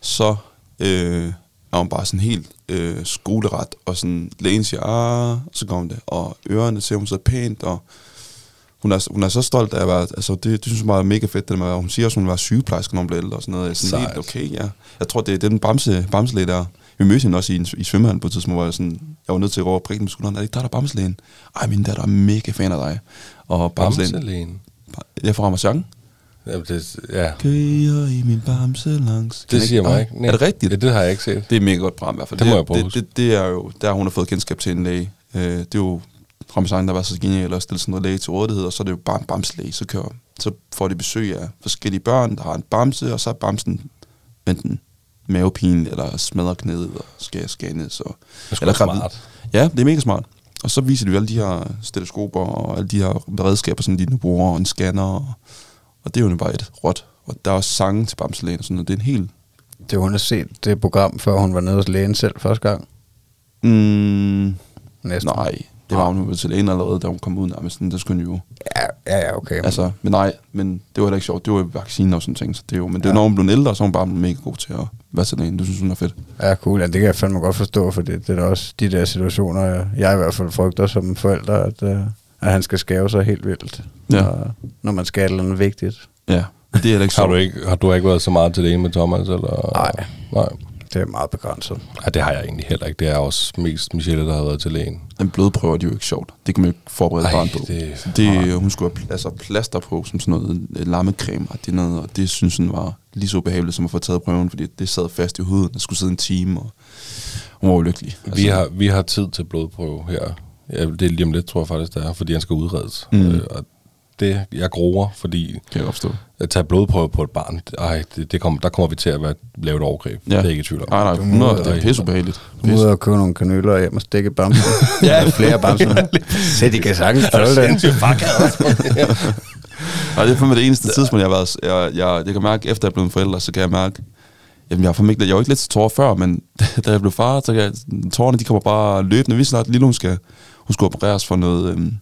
[0.00, 0.36] så
[0.80, 1.32] øh,
[1.72, 5.98] er hun bare sådan helt øh, skoleret, og sådan, lægen siger, ah, så kommer det,
[6.06, 7.82] og ørerne ser hun så pænt, og
[8.82, 11.02] hun er, hun er så stolt af at være, altså det, det synes jeg er
[11.02, 13.36] mega fedt, det der med, hun siger også, hun være sygeplejerske, når hun bliver ældre
[13.36, 13.64] og sådan noget.
[13.64, 14.14] Jeg er sådan Sejt.
[14.14, 14.68] helt okay, ja.
[15.00, 16.64] Jeg tror, det er den bamse, bamselæge der.
[16.98, 18.90] Vi mødte hende også i, i svømmehallen på et tidspunkt, hvor jeg, sådan,
[19.28, 20.34] jeg var nødt til at gå over og prikke med skulderen.
[20.34, 21.20] Er det ikke dig, der er bamselægen?
[21.60, 22.98] Ej, min datter er mega fan af dig.
[23.48, 24.60] Og bamselægen, Bamselægen.
[25.22, 25.84] jeg er fra Ramazan.
[26.46, 29.46] Jamen, det, ja, Kører i min bamse langs.
[29.50, 30.26] det siger mig ikke.
[30.26, 30.72] Er det rigtigt?
[30.72, 31.44] Ja, det har jeg ikke set.
[31.50, 32.40] Det er mega godt program i hvert fald.
[32.40, 34.72] Det må jeg prøve det, det, det, er jo, der hun har fået kendskab til
[34.72, 35.10] en læge.
[35.34, 36.00] Øh, det er jo
[36.56, 38.84] Ramazan, der var så genial at stille sådan noget læge til rådighed, og så er
[38.84, 39.72] det jo bare en bamslæge.
[39.72, 40.08] Så, kører,
[40.40, 43.90] så får de besøg af forskellige børn, der har en bamse, og så er bamsen
[44.46, 44.80] enten
[45.28, 47.04] mavepine, eller smadrer knæet, og
[47.48, 47.90] skal ned.
[47.90, 48.14] Så, Det
[48.50, 49.22] er sgu eller smart.
[49.52, 50.24] Ja, det er mega smart.
[50.64, 53.96] Og så viser de jo alle de her stetoskoper, og alle de her redskaber, som
[53.96, 55.32] de nu bruger, og en scanner, og,
[56.04, 57.06] og det er jo bare et råt.
[57.24, 58.88] Og der er også sange til bamselægen og sådan noget.
[58.88, 59.30] Det er en helt
[59.90, 62.88] Det hun har set det program, før hun var nede hos lægen selv første gang.
[63.62, 64.54] Mm,
[65.02, 65.32] Næsten.
[65.36, 65.58] nej,
[65.90, 67.74] det var hun jo til lægen allerede, da hun kom ud nærmest.
[67.76, 68.40] sådan, Det skulle hun jo.
[68.76, 69.64] Ja, ja, ja okay.
[69.64, 71.44] Altså, men nej, men det var heller ikke sjovt.
[71.44, 72.56] Det var jo vacciner og sådan ting.
[72.56, 73.92] Så det er jo, men det er jo, når hun blev ældre, så er hun
[73.92, 74.78] bare mega god til at
[75.12, 75.58] være til lægen.
[75.58, 76.14] Det synes hun er fedt.
[76.42, 76.80] Ja, cool.
[76.80, 79.04] Ja, det kan jeg fandme godt forstå, for det, det er da også de der
[79.04, 81.90] situationer, jeg, jeg i hvert fald frygter som forælder, at, uh,
[82.40, 84.16] at han skal skæve sig helt vildt, Ja.
[84.22, 84.50] når,
[84.82, 86.08] når man skal noget vigtigt.
[86.28, 86.44] Ja,
[86.74, 87.28] det er ikke Har sjovt.
[87.30, 89.20] du ikke, har du ikke været så meget til det ene med Thomas?
[89.28, 89.70] Eller?
[89.74, 89.92] Nej.
[90.32, 90.48] Nej.
[90.94, 91.80] Det er meget begrænset.
[92.04, 92.98] Ja, det har jeg egentlig heller ikke.
[92.98, 95.00] Det er også mest Michelle, der har været til lægen.
[95.20, 96.34] En blodprøve det er jo ikke sjovt.
[96.46, 97.58] Det kan man jo ikke forberede Ej, barn på.
[97.68, 101.74] det- det, hun skulle have altså, plaster på, som sådan noget øh, lammecreme og det,
[101.74, 104.66] noget, og det synes hun var lige så behageligt som at få taget prøven, fordi
[104.78, 105.72] det sad fast i huden.
[105.72, 106.70] Der skulle sidde en time, og
[107.60, 108.16] hun var ulykkelig.
[108.34, 110.28] Vi har, vi har tid til blodprøve her.
[110.72, 113.08] Ja, det er lige om lidt, tror jeg faktisk, det er, fordi han skal udredes.
[113.12, 113.18] Mm.
[113.30, 113.64] Øh, og
[114.20, 116.14] det, jeg groer, fordi Kan jeg opstå.
[116.40, 119.10] at tage blodprøve på et barn, det- ej, det, det kommer, der kommer vi til
[119.10, 120.20] at være, lave et overgreb.
[120.30, 120.36] Ja.
[120.36, 120.88] Det er ikke i tvivl om.
[120.90, 122.40] Nej, nej, er, det er pisseubehageligt.
[122.62, 124.72] Du må ud og købe nogle kanyler hjem og stikke bamsen.
[125.02, 126.06] ja, flere bamser.
[126.30, 127.94] Se, de kan sagtens tåle det.
[130.16, 131.56] Og det er fandme det eneste tidspunkt, jeg har været...
[131.62, 134.02] Jeg, jeg, jeg kan mærke, efter jeg er blevet forældre, så kan jeg mærke...
[134.70, 136.42] Jamen, jeg, har ikke, jeg var ikke lidt til tårer før, men
[136.86, 137.72] da jeg blev far, så kan jeg,
[138.12, 139.36] tårerne de kommer bare løbende.
[139.36, 140.18] Vi snart lille, hun skal,
[140.58, 141.70] hun skulle opereres for noget...
[141.72, 141.94] Øhm,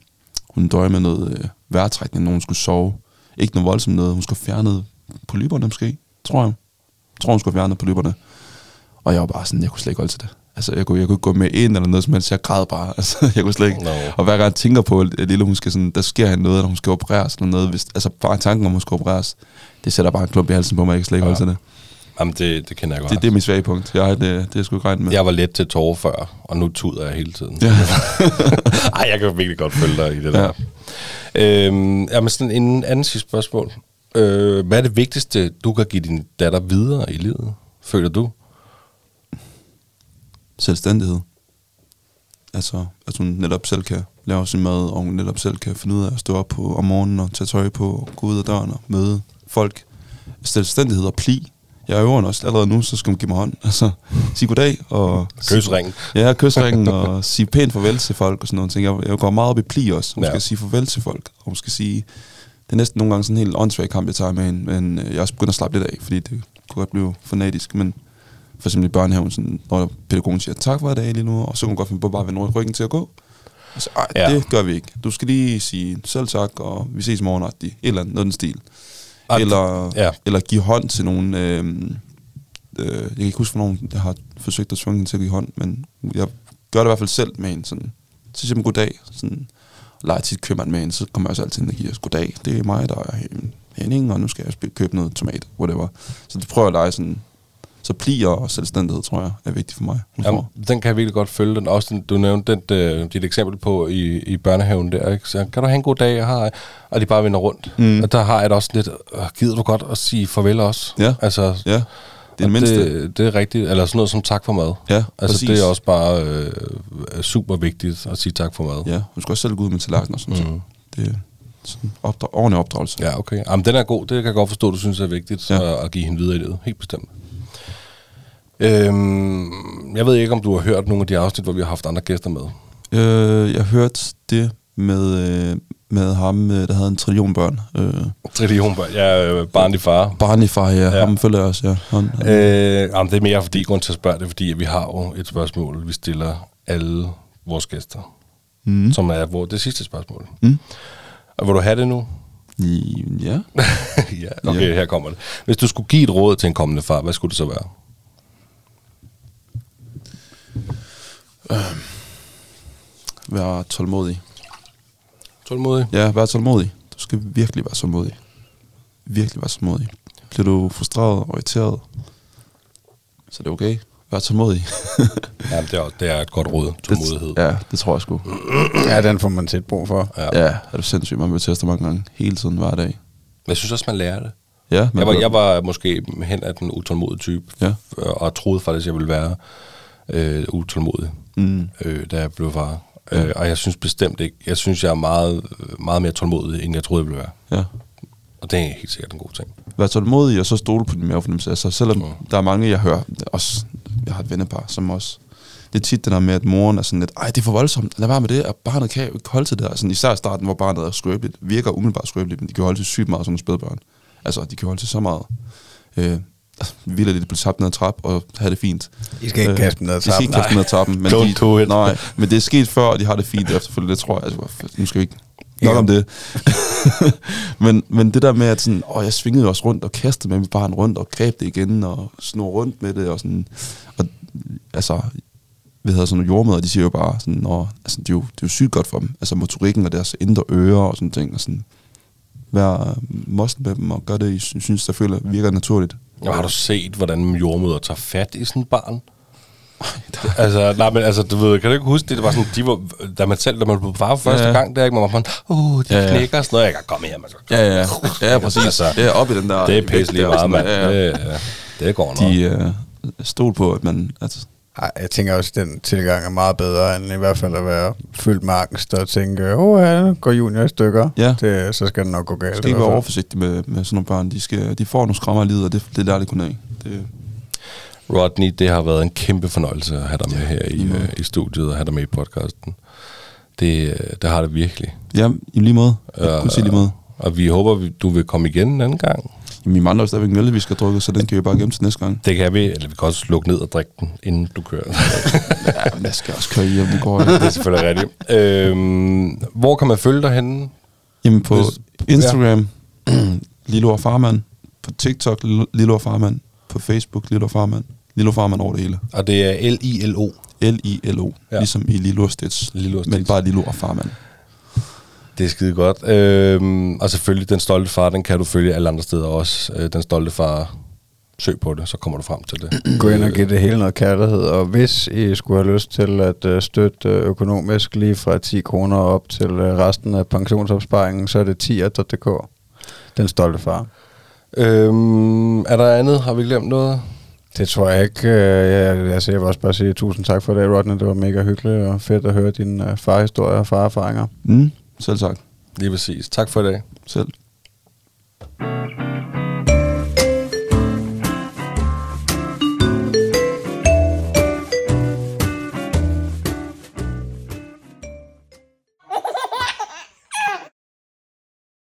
[0.55, 2.95] hun døjer med noget øh, vejrtrækning, hun skulle sove.
[3.36, 4.12] Ikke noget voldsomt noget.
[4.12, 4.85] Hun skulle fjerne
[5.28, 6.47] polyberne måske, tror jeg.
[7.15, 8.15] Jeg tror, hun skulle fjerne polyberne.
[9.05, 10.28] Og jeg var bare sådan, jeg kunne slet ikke holde til det.
[10.57, 12.31] Altså, jeg kunne, jeg kunne ikke gå med ind eller noget som helst.
[12.31, 12.93] Jeg græd bare.
[12.97, 13.85] Altså, jeg kunne slet ikke.
[13.85, 13.90] Nå.
[14.16, 16.62] Og hver gang jeg tænker på, at lille hun skal sådan, der sker hende noget,
[16.62, 17.69] når hun skal opereres eller noget.
[17.69, 19.36] Hvis, altså, bare tanken om, hun skal opereres,
[19.85, 20.93] det sætter bare en klump i halsen på mig.
[20.93, 21.35] Jeg kan slet ikke Ja.
[21.35, 21.57] holde til det.
[22.20, 23.11] Jamen, det, det kender jeg godt.
[23.11, 23.95] Det, det er mit svage punkt.
[23.95, 25.12] Jeg, det, det er sgu ikke med.
[25.12, 27.59] Jeg var let til tårer før, og nu tuder jeg hele tiden.
[27.62, 27.69] Ja.
[28.99, 30.53] Ej, jeg kan virkelig godt følge dig i det der.
[31.35, 33.73] Øhm, jamen, sådan en anden sidste spørgsmål.
[34.15, 38.31] Øh, hvad er det vigtigste, du kan give din datter videre i livet, føler du?
[40.59, 41.19] Selvstændighed.
[42.55, 45.95] Altså, at hun netop selv kan lave sin mad, og hun netop selv kan finde
[45.95, 48.39] ud af at stå op på om morgenen og tage tøj på, og gå ud
[48.39, 49.85] af døren og møde folk.
[50.43, 51.53] Selvstændighed og pli.
[51.89, 53.52] Jeg øver også allerede nu, så skal hun give mig hånd.
[53.65, 53.90] Altså,
[54.35, 55.27] sige goddag og...
[55.48, 55.94] Kysringen.
[56.15, 58.77] Ja, kysringen og sige pænt farvel til folk og sådan noget.
[58.77, 60.15] Jeg, jeg går meget op i pli også.
[60.15, 60.31] Hun Ja.
[60.31, 61.28] skal sige farvel til folk.
[61.39, 61.94] Og hun skal sige...
[62.66, 64.65] Det er næsten nogle gange sådan en helt åndssvag kamp, jeg tager med hende.
[64.65, 66.40] Men øh, jeg er også begyndt at slappe lidt af, fordi det kunne
[66.81, 67.74] godt blive fanatisk.
[67.74, 67.94] Men
[68.60, 71.56] for eksempel i børnehaven, sådan, når pædagogen siger, tak for i dag lige nu, og
[71.56, 73.10] så kunne hun godt finde på bare at vende ryggen til at gå.
[73.74, 74.35] Og så, ej, Ja.
[74.35, 74.89] det gør vi ikke.
[75.05, 78.24] Du skal lige sige selv tak, og vi ses i morgen, et eller andet, noget
[78.24, 78.56] den stil.
[79.31, 80.11] Ej, Eller, ja.
[80.27, 81.35] eller give hånd til nogen.
[81.35, 81.65] Øh,
[82.79, 85.49] øh, jeg kan ikke huske, hvornår jeg har forsøgt at tvinge til at give hånd,
[85.57, 85.85] men
[86.15, 86.27] jeg
[86.71, 87.65] gør det i hvert fald selv med hende.
[87.65, 87.93] Sådan,
[88.35, 89.01] så siger jeg goddag.
[89.13, 89.49] Sådan,
[90.05, 92.35] leger tit købmand med hende, så kommer jeg også altid ind og giver os goddag.
[92.45, 93.17] Det er mig, der er
[93.77, 95.89] Henning, og nu skal jeg købe noget tomat, whatever.
[96.29, 97.21] Så det prøver jeg at lege sådan.
[97.89, 100.01] Så plier og selvstændighed, tror jeg, er vigtigt for mig.
[100.24, 101.55] Jamen, den kan jeg virkelig godt følge.
[101.55, 101.69] Den.
[101.69, 105.12] Også den, du nævnte den, øh, dit eksempel på i, i børnehaven der.
[105.12, 105.28] Ikke?
[105.28, 106.51] Så kan du have en god dag, jeg har,
[106.90, 107.73] og de bare vender rundt.
[107.78, 108.02] Mm.
[108.02, 110.94] Og der har jeg da også lidt, øh, gider du godt at sige farvel også?
[110.98, 111.15] Ja.
[111.23, 111.82] Altså, Ja, det er
[112.39, 113.02] det mindste.
[113.02, 113.70] Det, det er rigtigt.
[113.70, 114.73] Eller sådan noget som tak for mad.
[114.90, 115.48] Ja, Altså, præcis.
[115.48, 116.52] det er også bare øh,
[117.23, 118.82] super vigtigt at sige tak for mad.
[118.86, 120.51] Ja, hun skal også selv gå ud med tallerken og sådan Mm.
[120.52, 120.60] mm.
[120.97, 121.02] så.
[121.02, 121.16] Det
[121.65, 122.97] sådan opdra- ordentlig opdragelse.
[123.01, 123.43] Ja, okay.
[123.47, 124.01] Jamen, den er god.
[124.01, 125.62] Det kan jeg godt forstå, du synes er vigtigt ja.
[125.78, 126.59] at, at give hende videre i livet.
[126.65, 127.09] Helt bestemt.
[128.61, 131.69] Øhm, jeg ved ikke, om du har hørt nogle af de afsnit, hvor vi har
[131.69, 132.41] haft andre gæster med.
[132.93, 135.57] Øh, jeg hørte det med, øh,
[135.91, 137.61] med ham, øh, der havde en trillion børn.
[137.77, 137.95] Øh,
[138.35, 140.15] Trillion, jeg er øh, barnlig far.
[140.19, 140.77] Barney far, ja.
[140.77, 140.97] Ja.
[140.97, 141.05] ja.
[141.05, 141.77] Ham følger jeg også, ja.
[141.97, 144.65] Han, han, Øh, jamen, det er mere fordi, grund til at spørge det, fordi vi
[144.65, 147.09] har jo et spørgsmål, vi stiller alle
[147.47, 148.15] vores gæster,
[148.67, 148.93] mm.
[148.93, 150.27] som er hvor, det sidste spørgsmål.
[150.43, 150.59] Mm.
[151.39, 152.07] Og vil du have det nu?
[153.21, 153.33] Ja.
[154.23, 154.75] ja, okay, Ja.
[154.75, 155.19] her kommer det.
[155.45, 157.69] Hvis du skulle give et råd til en kommende far, hvad skulle det så være?
[163.29, 164.20] Vær tålmodig.
[165.47, 165.87] Tålmodig?
[165.93, 166.73] Ja, vær tålmodig.
[166.95, 168.19] Du skal virkelig være tålmodig.
[169.05, 169.89] Virkelig være tålmodig.
[170.31, 171.81] Bliver du frustreret og irriteret,
[173.31, 173.79] så er det okay.
[174.11, 174.66] Vær tålmodig.
[175.51, 176.73] Ja, det er, det er et godt råd.
[176.83, 177.29] Tålmodighed.
[177.29, 178.20] Det, ja, det tror jeg sgu.
[178.89, 180.09] Ja, den får man tit brug for.
[180.16, 180.45] Ja.
[180.45, 181.19] Ja, er du sindssygt.
[181.20, 182.05] Man bliver testet mange gange.
[182.15, 182.87] Hele tiden, hver dag.
[182.87, 184.31] Men jeg synes også, man lærer det.
[184.70, 187.66] Ja, man Jeg var, jeg var måske hen af den utålmodige type, Ja.
[187.66, 189.37] øh, og troede faktisk, at jeg ville være
[190.09, 191.69] øh, utålmodig, Mm.
[191.85, 192.78] øh, da jeg blev far.
[193.12, 195.44] Øh, og jeg synes bestemt ikke, jeg synes, jeg er meget,
[195.78, 197.59] meget mere tålmodig, end jeg troede, jeg ville være.
[197.59, 197.65] Ja.
[198.40, 199.48] Og det er helt sikkert en god ting.
[199.77, 201.51] Vær tålmodig, og så stole på din mavefornemmelse.
[201.51, 202.27] Altså, selvom Mm.
[202.31, 203.65] der er mange, jeg hører, også,
[204.06, 205.19] jeg har et vennepar, som også,
[205.73, 207.52] det er tit det der med, at moren er sådan lidt, ej, det er for
[207.52, 209.65] voldsomt, lad være med det, og barnet kan jo ikke holde til det.
[209.65, 212.78] Altså, især i starten, hvor barnet er skrøbeligt, virker umiddelbart skrøbeligt, men de kan holde
[212.78, 213.78] til sygt meget som spædbørn.
[214.24, 215.23] Altså, de kan holde til så meget.
[215.97, 216.19] Øh,
[216.85, 218.91] vildt lidt blive tabt ned ad trap og have det fint.
[219.23, 220.43] I skal ikke kaste dem ned ad De skal ikke trappen.
[220.43, 221.03] kaste ned ad trappen.
[221.03, 221.69] Men Don't de, do it.
[221.69, 224.25] Nej, men det er sket før, og de har det fint efterfølgende, det tror jeg.
[224.25, 225.17] Altså, nu skal vi ikke
[225.63, 225.79] nok Ja.
[225.79, 226.05] om det.
[227.65, 230.39] men, men det der med, at sådan, åh, jeg svingede også rundt og kastede med
[230.41, 233.47] mit barn rundt og greb det igen og snor rundt med det og sådan.
[233.99, 234.07] Og,
[234.75, 235.01] altså,
[235.85, 238.21] vi havde sådan nogle jordmøder, de siger jo bare sådan, åh, altså, det, er jo,
[238.21, 239.11] det er jo sygt godt for dem.
[239.21, 241.35] Altså motorikken og deres indre ører og sådan ting.
[241.35, 241.65] Og sådan,
[242.53, 245.97] vær mosten med dem og gør det, I sy- synes, der føler virker naturligt.
[246.20, 249.01] Og har du set, hvordan jordmøder tager fat i sådan et barn?
[250.45, 252.16] altså, nej, men altså, du ved, kan du ikke huske det?
[252.16, 252.81] Det var sådan, de var,
[253.19, 255.24] da man selv, da man blev far første Ja, gang, der ikke, man var sådan,
[255.49, 256.66] uh, de Ja, knækker og sådan noget.
[256.66, 257.31] Jeg kan komme her, man.
[257.51, 257.86] Ja, ja,
[258.32, 258.65] ja, præcis.
[258.65, 259.66] Altså, Altså, ja, op i den der...
[259.66, 260.69] Det er pisse lige meget, mand.
[260.69, 261.09] Ja, ja.
[261.12, 261.40] Det,
[261.81, 262.32] det går nok.
[262.32, 262.61] de øh,
[263.23, 264.11] stol på, at man...
[264.20, 264.47] Altså,
[264.79, 267.65] Ej, jeg tænker også, at den tilgang er meget bedre, end i hvert fald at
[267.65, 271.09] være fyldt med angst og tænke, åh, ja, nu går junior i stykker.
[271.17, 271.35] Ja.
[271.41, 272.57] Det, så skal det nok gå galt.
[272.57, 274.29] skal i ikke være overforsigtig med, med sådan nogle børn.
[274.31, 276.57] De, skal, de får nogle skrammer i livet, og det, det lærer de kun af.
[276.85, 277.07] Det,
[278.11, 281.23] Rodney, det har været en kæmpe fornøjelse at have dig med her i, øh, i
[281.23, 282.75] studiet og have dig med i podcasten.
[283.61, 284.97] Det, øh, det har det virkelig.
[285.17, 285.95] ja, i lige måde.
[286.19, 286.91] Jeg Ja, kunne sige lige måde.
[287.19, 289.31] Og vi håber, vi- du vil komme igen en anden gang.
[289.69, 291.59] Min mand har jo stadigvæk en øl, vi skal drukke, så den kan vi bare
[291.59, 292.20] gemme til næste gang.
[292.24, 294.82] Det kan vi, eller vi kan også lukke ned og drikke den, inden du kører.
[295.66, 297.32] Ja, men jeg skal også køre hjem, det går ikke.
[297.32, 298.31] det er selvfølgelig rigtigt.
[298.40, 300.69] Øhm, hvor kan man følge dig henne?
[301.24, 301.78] Jamen på Hvis-
[302.09, 302.69] Instagram,
[303.66, 304.40] Lilo og Farmand.
[304.82, 305.40] På TikTok,
[305.74, 306.40] Lilo og Farmand.
[306.69, 307.85] På Facebook, Lilo og Farmand.
[308.15, 308.99] Lilo Farmand over det hele.
[309.12, 310.31] Og det er L-I-L-O.
[310.61, 311.27] L-I-L-O.
[311.27, 311.57] Ja.
[311.57, 311.61] Ja.
[311.61, 312.70] Ligesom i Lilo og Stitch.
[312.74, 313.28] Lilo og Men Stitch.
[313.28, 314.09] bare Lilo og Farmand.
[315.39, 316.09] Det er skide godt.
[316.09, 319.73] Øhm, og selvfølgelig, Den Stolte Far, den kan du følge alle andre steder også.
[319.77, 320.77] Øh, den Stolte Far,
[321.39, 323.01] søg på det, så kommer du frem til det.
[323.01, 326.20] Gå ind og give det hele noget kærlighed, og hvis I skulle have lyst til
[326.20, 331.28] at uh, støtte uh, økonomisk lige fra 10 kroner op til uh, resten af pensionsopsparingen,
[331.28, 332.28] så er det tier.dk.
[333.16, 333.86] Den stolte far.
[334.56, 336.20] Øhm, er der andet?
[336.20, 337.01] Har vi glemt noget?
[337.59, 338.28] Det tror jeg ikke.
[338.28, 340.94] Øh, jeg, altså, jeg vil også bare sige tusind tak for det, Rodney.
[340.98, 344.27] Det var mega hyggeligt og fedt at høre dine farhistorier og farerfaringer.
[344.44, 344.70] Mm,
[345.01, 345.39] selv tak.
[345.77, 346.29] Lige præcis.
[346.29, 346.83] Tak for i dag.
[347.07, 347.29] Selv.